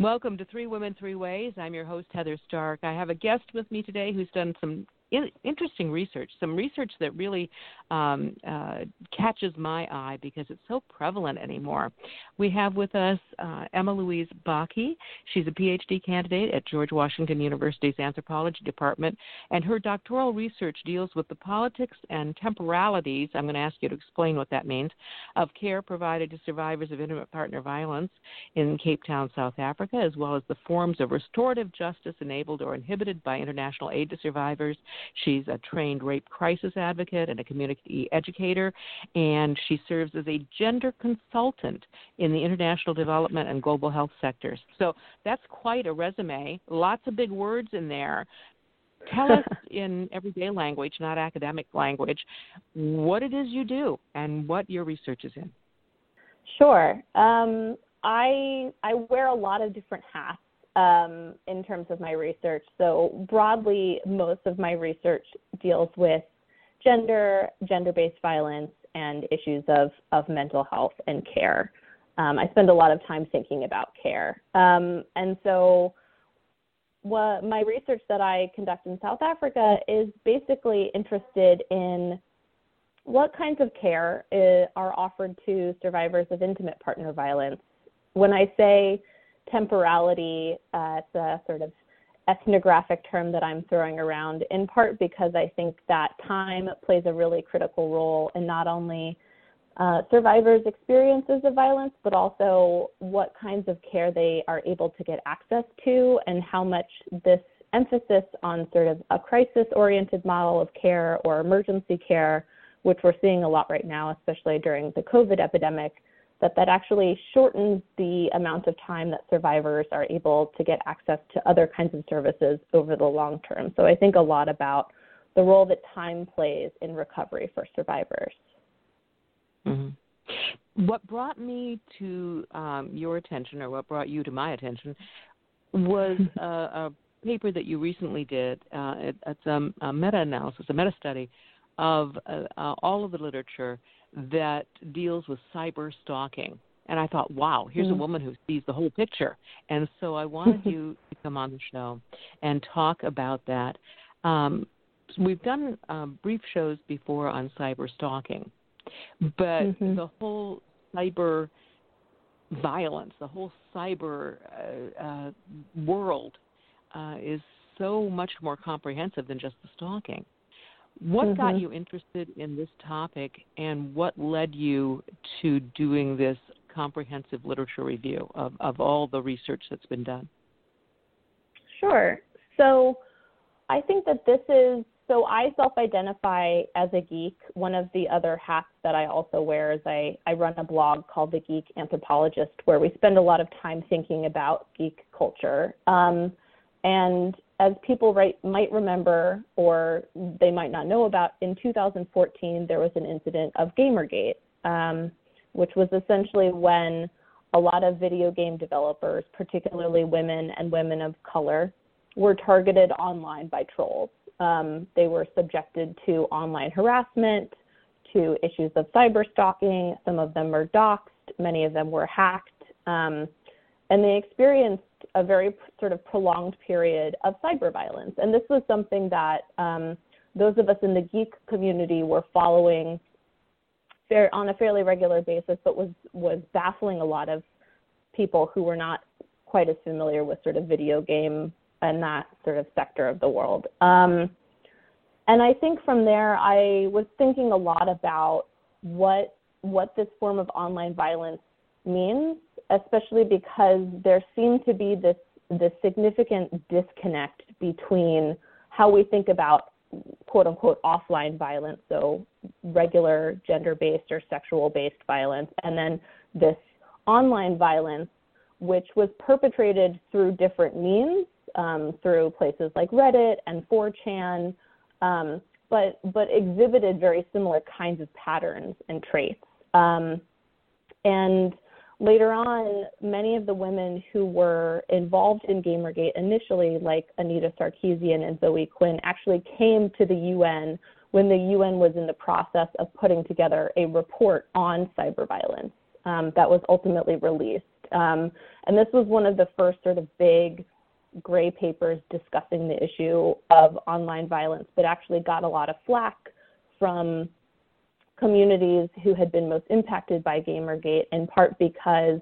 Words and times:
Welcome 0.00 0.36
to 0.38 0.44
Three 0.46 0.66
Women, 0.66 0.96
Three 0.98 1.14
Ways. 1.14 1.52
I'm 1.56 1.72
your 1.72 1.84
host, 1.84 2.08
Heather 2.12 2.36
Stark. 2.48 2.80
I 2.82 2.92
have 2.92 3.10
a 3.10 3.14
guest 3.14 3.44
with 3.54 3.70
me 3.70 3.80
today 3.80 4.12
who's 4.12 4.28
done 4.34 4.52
some 4.60 4.88
in, 5.12 5.30
interesting 5.44 5.88
research, 5.88 6.32
some 6.40 6.56
research 6.56 6.90
that 6.98 7.14
really 7.14 7.48
um, 7.90 8.34
uh, 8.46 8.78
catches 9.16 9.52
my 9.56 9.84
eye 9.90 10.18
because 10.22 10.46
it's 10.48 10.60
so 10.68 10.82
prevalent 10.88 11.38
anymore. 11.38 11.92
We 12.38 12.50
have 12.50 12.74
with 12.74 12.94
us 12.94 13.18
uh, 13.38 13.64
Emma 13.72 13.92
Louise 13.92 14.28
Backe. 14.44 14.96
She's 15.32 15.46
a 15.46 15.50
PhD 15.50 16.04
candidate 16.04 16.52
at 16.54 16.66
George 16.66 16.92
Washington 16.92 17.40
University's 17.40 17.98
Anthropology 17.98 18.64
Department, 18.64 19.16
and 19.50 19.64
her 19.64 19.78
doctoral 19.78 20.32
research 20.32 20.76
deals 20.84 21.10
with 21.14 21.28
the 21.28 21.34
politics 21.34 21.96
and 22.10 22.36
temporalities. 22.36 23.28
I'm 23.34 23.44
going 23.44 23.54
to 23.54 23.60
ask 23.60 23.76
you 23.80 23.88
to 23.88 23.94
explain 23.94 24.36
what 24.36 24.50
that 24.50 24.66
means 24.66 24.90
of 25.36 25.48
care 25.58 25.82
provided 25.82 26.30
to 26.30 26.40
survivors 26.46 26.90
of 26.90 27.00
intimate 27.00 27.30
partner 27.30 27.60
violence 27.60 28.10
in 28.54 28.78
Cape 28.78 29.02
Town, 29.06 29.30
South 29.34 29.58
Africa, 29.58 29.96
as 29.96 30.16
well 30.16 30.36
as 30.36 30.42
the 30.48 30.56
forms 30.66 31.00
of 31.00 31.10
restorative 31.10 31.72
justice 31.72 32.14
enabled 32.20 32.62
or 32.62 32.74
inhibited 32.74 33.22
by 33.22 33.38
international 33.38 33.90
aid 33.90 34.10
to 34.10 34.16
survivors 34.22 34.76
She's 35.24 35.46
a 35.48 35.58
trained 35.58 36.02
rape 36.02 36.28
crisis 36.28 36.72
advocate 36.76 37.28
and 37.28 37.38
a 37.40 37.44
community 37.44 37.73
educator, 38.12 38.72
and 39.14 39.58
she 39.68 39.80
serves 39.88 40.12
as 40.14 40.26
a 40.28 40.44
gender 40.58 40.92
consultant 41.00 41.84
in 42.18 42.32
the 42.32 42.42
international 42.42 42.94
development 42.94 43.48
and 43.48 43.62
global 43.62 43.90
health 43.90 44.10
sectors. 44.20 44.58
So 44.78 44.94
that's 45.24 45.42
quite 45.48 45.86
a 45.86 45.92
resume. 45.92 46.60
Lots 46.68 47.02
of 47.06 47.16
big 47.16 47.30
words 47.30 47.68
in 47.72 47.88
there. 47.88 48.26
Tell 49.14 49.32
us 49.32 49.44
in 49.70 50.08
everyday 50.12 50.50
language, 50.50 50.94
not 51.00 51.18
academic 51.18 51.66
language, 51.74 52.20
what 52.74 53.22
it 53.22 53.34
is 53.34 53.48
you 53.48 53.64
do 53.64 53.98
and 54.14 54.48
what 54.48 54.68
your 54.68 54.84
research 54.84 55.24
is 55.24 55.32
in. 55.36 55.50
Sure. 56.58 57.02
Um, 57.14 57.76
I 58.02 58.70
I 58.82 58.94
wear 58.94 59.28
a 59.28 59.34
lot 59.34 59.62
of 59.62 59.72
different 59.72 60.04
hats 60.12 60.38
um, 60.76 61.34
in 61.46 61.64
terms 61.64 61.86
of 61.90 62.00
my 62.00 62.12
research. 62.12 62.64
So, 62.78 63.26
broadly, 63.28 64.00
most 64.06 64.40
of 64.44 64.58
my 64.58 64.72
research 64.72 65.24
deals 65.60 65.90
with 65.96 66.22
gender, 66.84 67.48
gender 67.64 67.92
based 67.92 68.20
violence, 68.22 68.70
and 68.94 69.26
issues 69.30 69.64
of, 69.68 69.90
of 70.12 70.28
mental 70.28 70.66
health 70.70 70.92
and 71.06 71.26
care. 71.32 71.72
Um, 72.16 72.38
I 72.38 72.46
spend 72.50 72.70
a 72.70 72.74
lot 72.74 72.92
of 72.92 73.04
time 73.06 73.26
thinking 73.32 73.64
about 73.64 73.88
care. 74.00 74.40
Um, 74.54 75.02
and 75.16 75.36
so, 75.42 75.94
what 77.02 77.44
my 77.44 77.62
research 77.62 78.00
that 78.08 78.20
I 78.20 78.50
conduct 78.54 78.86
in 78.86 78.98
South 79.02 79.20
Africa 79.20 79.76
is 79.88 80.08
basically 80.24 80.90
interested 80.94 81.62
in 81.70 82.18
what 83.02 83.36
kinds 83.36 83.60
of 83.60 83.70
care 83.78 84.24
is, 84.32 84.66
uh, 84.76 84.78
are 84.78 84.98
offered 84.98 85.36
to 85.44 85.74
survivors 85.82 86.26
of 86.30 86.40
intimate 86.40 86.78
partner 86.80 87.12
violence. 87.12 87.60
When 88.14 88.32
I 88.32 88.50
say 88.56 89.02
temporality. 89.50 90.56
Uh, 90.72 90.96
it's 90.98 91.14
a 91.14 91.40
sort 91.46 91.62
of 91.62 91.72
ethnographic 92.28 93.04
term 93.10 93.32
that 93.32 93.42
I'm 93.42 93.64
throwing 93.68 93.98
around, 93.98 94.44
in 94.50 94.66
part 94.66 94.98
because 94.98 95.34
I 95.34 95.52
think 95.56 95.76
that 95.88 96.12
time 96.26 96.68
plays 96.84 97.02
a 97.06 97.12
really 97.12 97.42
critical 97.42 97.90
role 97.90 98.30
in 98.34 98.46
not 98.46 98.66
only 98.66 99.18
uh, 99.76 100.02
survivors' 100.10 100.62
experiences 100.66 101.40
of 101.44 101.54
violence, 101.54 101.92
but 102.02 102.12
also 102.12 102.90
what 103.00 103.34
kinds 103.40 103.68
of 103.68 103.76
care 103.90 104.10
they 104.12 104.42
are 104.46 104.62
able 104.64 104.90
to 104.90 105.04
get 105.04 105.20
access 105.26 105.64
to, 105.84 106.18
and 106.26 106.42
how 106.42 106.62
much 106.62 106.86
this 107.24 107.40
emphasis 107.72 108.24
on 108.42 108.68
sort 108.72 108.86
of 108.86 109.02
a 109.10 109.18
crisis 109.18 109.66
oriented 109.74 110.24
model 110.24 110.60
of 110.60 110.68
care 110.80 111.18
or 111.24 111.40
emergency 111.40 111.98
care, 112.06 112.46
which 112.82 112.98
we're 113.02 113.14
seeing 113.20 113.42
a 113.42 113.48
lot 113.48 113.68
right 113.68 113.86
now, 113.86 114.10
especially 114.10 114.58
during 114.58 114.92
the 114.94 115.02
COVID 115.02 115.40
epidemic, 115.40 115.92
that 116.40 116.54
that 116.56 116.68
actually 116.68 117.18
shortens 117.32 117.82
the 117.96 118.28
amount 118.34 118.66
of 118.66 118.74
time 118.86 119.10
that 119.10 119.24
survivors 119.30 119.86
are 119.92 120.06
able 120.10 120.52
to 120.56 120.64
get 120.64 120.78
access 120.86 121.18
to 121.32 121.48
other 121.48 121.70
kinds 121.74 121.94
of 121.94 122.04
services 122.08 122.58
over 122.72 122.96
the 122.96 123.04
long 123.04 123.40
term. 123.48 123.72
So 123.76 123.86
I 123.86 123.94
think 123.94 124.16
a 124.16 124.20
lot 124.20 124.48
about 124.48 124.92
the 125.36 125.42
role 125.42 125.66
that 125.66 125.80
time 125.94 126.26
plays 126.26 126.70
in 126.82 126.94
recovery 126.94 127.50
for 127.54 127.66
survivors. 127.74 128.34
Mm-hmm. 129.66 130.86
What 130.86 131.06
brought 131.06 131.38
me 131.38 131.78
to 131.98 132.44
um, 132.52 132.90
your 132.92 133.16
attention, 133.16 133.62
or 133.62 133.70
what 133.70 133.86
brought 133.88 134.08
you 134.08 134.22
to 134.22 134.30
my 134.30 134.52
attention, 134.52 134.94
was 135.72 136.18
a, 136.38 136.44
a 136.44 136.92
paper 137.24 137.52
that 137.52 137.64
you 137.64 137.78
recently 137.78 138.24
did. 138.24 138.60
Uh, 138.72 138.94
it, 138.98 139.16
it's 139.26 139.46
a, 139.46 139.70
a 139.86 139.92
meta-analysis, 139.92 140.66
a 140.68 140.72
meta-study 140.72 141.30
of 141.78 142.16
uh, 142.26 142.42
uh, 142.56 142.74
all 142.82 143.04
of 143.04 143.10
the 143.10 143.18
literature 143.18 143.78
that 144.30 144.66
deals 144.92 145.26
with 145.28 145.38
cyber 145.54 145.92
stalking. 146.04 146.58
And 146.86 147.00
I 147.00 147.06
thought, 147.06 147.30
wow, 147.30 147.68
here's 147.72 147.86
mm-hmm. 147.86 147.94
a 147.94 147.98
woman 147.98 148.22
who 148.22 148.34
sees 148.46 148.62
the 148.66 148.72
whole 148.72 148.90
picture. 148.90 149.36
And 149.70 149.88
so 150.00 150.14
I 150.14 150.24
wanted 150.24 150.60
you 150.64 150.96
to 151.10 151.16
come 151.22 151.36
on 151.36 151.50
the 151.50 151.58
show 151.72 152.00
and 152.42 152.64
talk 152.74 153.02
about 153.02 153.40
that. 153.46 153.76
Um, 154.22 154.66
we've 155.18 155.42
done 155.42 155.78
um, 155.88 156.18
brief 156.22 156.40
shows 156.52 156.78
before 156.88 157.28
on 157.28 157.50
cyber 157.58 157.88
stalking, 157.94 158.50
but 159.38 159.62
mm-hmm. 159.62 159.96
the 159.96 160.10
whole 160.18 160.62
cyber 160.94 161.48
violence, 162.62 163.12
the 163.18 163.26
whole 163.26 163.52
cyber 163.74 164.36
uh, 165.00 165.02
uh, 165.02 165.30
world 165.84 166.32
uh, 166.94 167.16
is 167.20 167.40
so 167.78 168.08
much 168.08 168.30
more 168.40 168.56
comprehensive 168.56 169.26
than 169.26 169.38
just 169.38 169.56
the 169.62 169.68
stalking. 169.76 170.24
What 171.00 171.26
mm-hmm. 171.26 171.40
got 171.40 171.58
you 171.58 171.72
interested 171.72 172.28
in 172.36 172.56
this 172.56 172.68
topic, 172.86 173.32
and 173.58 173.94
what 173.94 174.18
led 174.18 174.54
you 174.54 175.02
to 175.42 175.60
doing 175.60 176.16
this 176.16 176.38
comprehensive 176.74 177.44
literature 177.44 177.84
review 177.84 178.28
of, 178.34 178.54
of 178.60 178.80
all 178.80 179.06
the 179.06 179.20
research 179.20 179.62
that's 179.70 179.86
been 179.86 180.04
done? 180.04 180.28
Sure. 181.80 182.20
So 182.56 182.98
I 183.68 183.80
think 183.80 184.04
that 184.04 184.24
this 184.26 184.40
is 184.48 184.84
so 185.06 185.26
I 185.26 185.52
self 185.56 185.72
identify 185.76 186.62
as 186.76 186.88
a 186.94 187.00
geek. 187.00 187.36
One 187.52 187.74
of 187.74 187.88
the 187.92 188.08
other 188.08 188.38
hats 188.38 188.68
that 188.82 188.94
I 188.94 189.06
also 189.06 189.42
wear 189.42 189.72
is 189.72 189.80
I, 189.84 190.16
I 190.26 190.32
run 190.32 190.54
a 190.56 190.64
blog 190.64 191.06
called 191.08 191.30
The 191.30 191.40
Geek 191.40 191.66
Anthropologist, 191.76 192.52
where 192.64 192.80
we 192.80 192.90
spend 192.94 193.18
a 193.18 193.20
lot 193.20 193.40
of 193.40 193.48
time 193.60 193.84
thinking 193.90 194.26
about 194.26 194.68
geek 194.78 195.04
culture. 195.16 195.74
Um, 195.86 196.32
and 196.84 197.34
as 197.60 197.72
people 197.86 198.12
might 198.42 198.72
remember, 198.72 199.44
or 199.56 200.02
they 200.40 200.50
might 200.50 200.72
not 200.72 200.86
know 200.86 201.04
about, 201.04 201.32
in 201.40 201.56
2014 201.62 202.66
there 202.66 202.80
was 202.80 202.90
an 202.96 203.06
incident 203.06 203.52
of 203.56 203.74
Gamergate, 203.76 204.34
um, 204.64 205.10
which 205.52 205.70
was 205.76 205.88
essentially 205.92 206.50
when 206.50 207.08
a 207.54 207.58
lot 207.58 207.84
of 207.84 207.98
video 207.98 208.32
game 208.32 208.56
developers, 208.56 209.24
particularly 209.32 210.04
women 210.04 210.50
and 210.56 210.70
women 210.70 211.00
of 211.00 211.14
color, 211.22 211.72
were 212.16 212.34
targeted 212.34 212.90
online 212.92 213.46
by 213.46 213.64
trolls. 213.74 214.10
Um, 214.40 214.86
they 214.96 215.06
were 215.06 215.26
subjected 215.36 215.96
to 216.06 216.22
online 216.32 216.72
harassment, 216.72 217.52
to 218.12 218.36
issues 218.42 218.72
of 218.74 218.90
cyber 218.92 219.24
stalking. 219.32 219.94
Some 220.04 220.18
of 220.18 220.34
them 220.34 220.50
were 220.50 220.66
doxxed, 220.74 221.30
many 221.38 221.64
of 221.64 221.72
them 221.72 221.90
were 221.90 222.06
hacked, 222.06 222.50
um, 222.86 223.28
and 223.90 224.02
they 224.02 224.16
experienced 224.16 224.82
a 225.14 225.22
very 225.22 225.54
sort 225.78 225.92
of 225.92 226.04
prolonged 226.04 226.56
period 226.66 227.16
of 227.24 227.34
cyber 227.42 227.72
violence. 227.72 228.14
And 228.18 228.32
this 228.32 228.42
was 228.48 228.62
something 228.66 229.08
that 229.10 229.42
um, 229.58 229.96
those 230.34 230.56
of 230.58 230.68
us 230.68 230.76
in 230.82 230.94
the 230.94 231.02
geek 231.02 231.34
community 231.46 232.02
were 232.02 232.24
following 232.32 232.98
fair, 234.08 234.34
on 234.34 234.48
a 234.48 234.54
fairly 234.54 234.82
regular 234.82 235.22
basis, 235.22 235.58
but 235.64 235.76
was, 235.76 235.90
was 236.12 236.40
baffling 236.52 237.00
a 237.00 237.04
lot 237.04 237.28
of 237.28 237.42
people 238.14 238.50
who 238.54 238.62
were 238.62 238.76
not 238.76 239.00
quite 239.46 239.68
as 239.68 239.76
familiar 239.84 240.24
with 240.24 240.38
sort 240.42 240.56
of 240.56 240.64
video 240.64 241.00
game 241.00 241.52
and 241.82 242.02
that 242.02 242.26
sort 242.44 242.58
of 242.58 242.66
sector 242.74 243.08
of 243.08 243.20
the 243.20 243.28
world. 243.28 243.66
Um, 243.80 244.30
and 245.28 245.42
I 245.42 245.54
think 245.54 245.82
from 245.84 246.04
there, 246.04 246.36
I 246.36 246.88
was 246.88 247.06
thinking 247.18 247.52
a 247.52 247.56
lot 247.56 247.88
about 247.88 248.46
what 248.82 249.36
what 249.62 249.96
this 249.96 250.08
form 250.20 250.38
of 250.38 250.50
online 250.50 250.92
violence 250.92 251.40
means 251.86 252.36
especially 252.70 253.24
because 253.24 253.86
there 254.02 254.22
seemed 254.34 254.64
to 254.64 254.74
be 254.74 254.94
this 254.94 255.16
this 255.50 255.72
significant 255.82 256.50
disconnect 256.68 257.42
between 257.60 258.36
how 258.70 258.90
we 258.90 259.04
think 259.04 259.28
about 259.28 259.72
quote 260.26 260.46
unquote 260.46 260.80
offline 260.82 261.38
violence, 261.38 261.78
so 261.88 262.26
regular 262.62 263.40
gender 263.46 263.74
based 263.74 264.10
or 264.10 264.22
sexual 264.30 264.70
based 264.70 264.96
violence, 265.06 265.50
and 265.62 265.76
then 265.76 266.00
this 266.34 266.56
online 267.06 267.56
violence 267.58 268.08
which 268.60 268.86
was 268.96 269.08
perpetrated 269.18 270.00
through 270.10 270.32
different 270.32 270.76
means, 270.76 271.26
um, 271.56 271.92
through 272.02 272.30
places 272.30 272.70
like 272.74 272.90
Reddit 272.90 273.36
and 273.46 273.68
4chan, 273.68 274.54
um, 275.02 275.40
but 275.70 276.00
but 276.12 276.28
exhibited 276.30 276.98
very 276.98 277.26
similar 277.32 277.60
kinds 277.76 278.00
of 278.00 278.12
patterns 278.14 278.74
and 278.88 279.02
traits. 279.02 279.44
Um, 279.74 280.20
and 281.04 281.54
later 282.00 282.32
on, 282.32 282.84
many 283.00 283.36
of 283.36 283.46
the 283.46 283.54
women 283.54 284.02
who 284.12 284.24
were 284.26 284.82
involved 284.88 285.44
in 285.48 285.62
Gamergate 285.62 286.12
initially, 286.16 286.78
like 286.80 287.06
Anita 287.18 287.52
Sarkeesian 287.58 288.26
and 288.26 288.38
Zoe 288.40 288.66
Quinn, 288.66 288.98
actually 289.02 289.42
came 289.58 289.90
to 289.98 290.04
the 290.04 290.14
UN 290.14 290.78
when 291.12 291.28
the 291.28 291.36
UN 291.36 291.78
was 291.78 291.92
in 291.96 292.06
the 292.06 292.12
process 292.12 292.68
of 292.78 292.92
putting 292.94 293.22
together 293.24 293.70
a 293.76 293.86
report 293.86 294.48
on 294.54 294.90
cyber 294.98 295.28
violence 295.28 295.72
um, 296.04 296.32
that 296.34 296.48
was 296.48 296.60
ultimately 296.68 297.16
released. 297.16 297.64
Um, 297.92 298.32
and 298.66 298.76
this 298.76 298.88
was 298.92 299.06
one 299.06 299.26
of 299.26 299.36
the 299.36 299.48
first 299.56 299.78
sort 299.84 299.98
of 299.98 300.08
big 300.18 300.64
gray 301.22 301.50
papers 301.50 302.00
discussing 302.10 302.66
the 302.66 302.82
issue 302.82 303.34
of 303.50 303.78
online 303.86 304.26
violence, 304.26 304.66
but 304.74 304.84
actually 304.84 305.20
got 305.20 305.44
a 305.44 305.48
lot 305.48 305.68
of 305.68 305.76
flack 305.86 306.16
from 306.78 307.28
communities 308.24 308.88
who 309.02 309.12
had 309.12 309.30
been 309.30 309.50
most 309.50 309.66
impacted 309.68 310.24
by 310.24 310.40
Gamergate, 310.40 311.04
in 311.12 311.26
part 311.26 311.58
because 311.58 312.20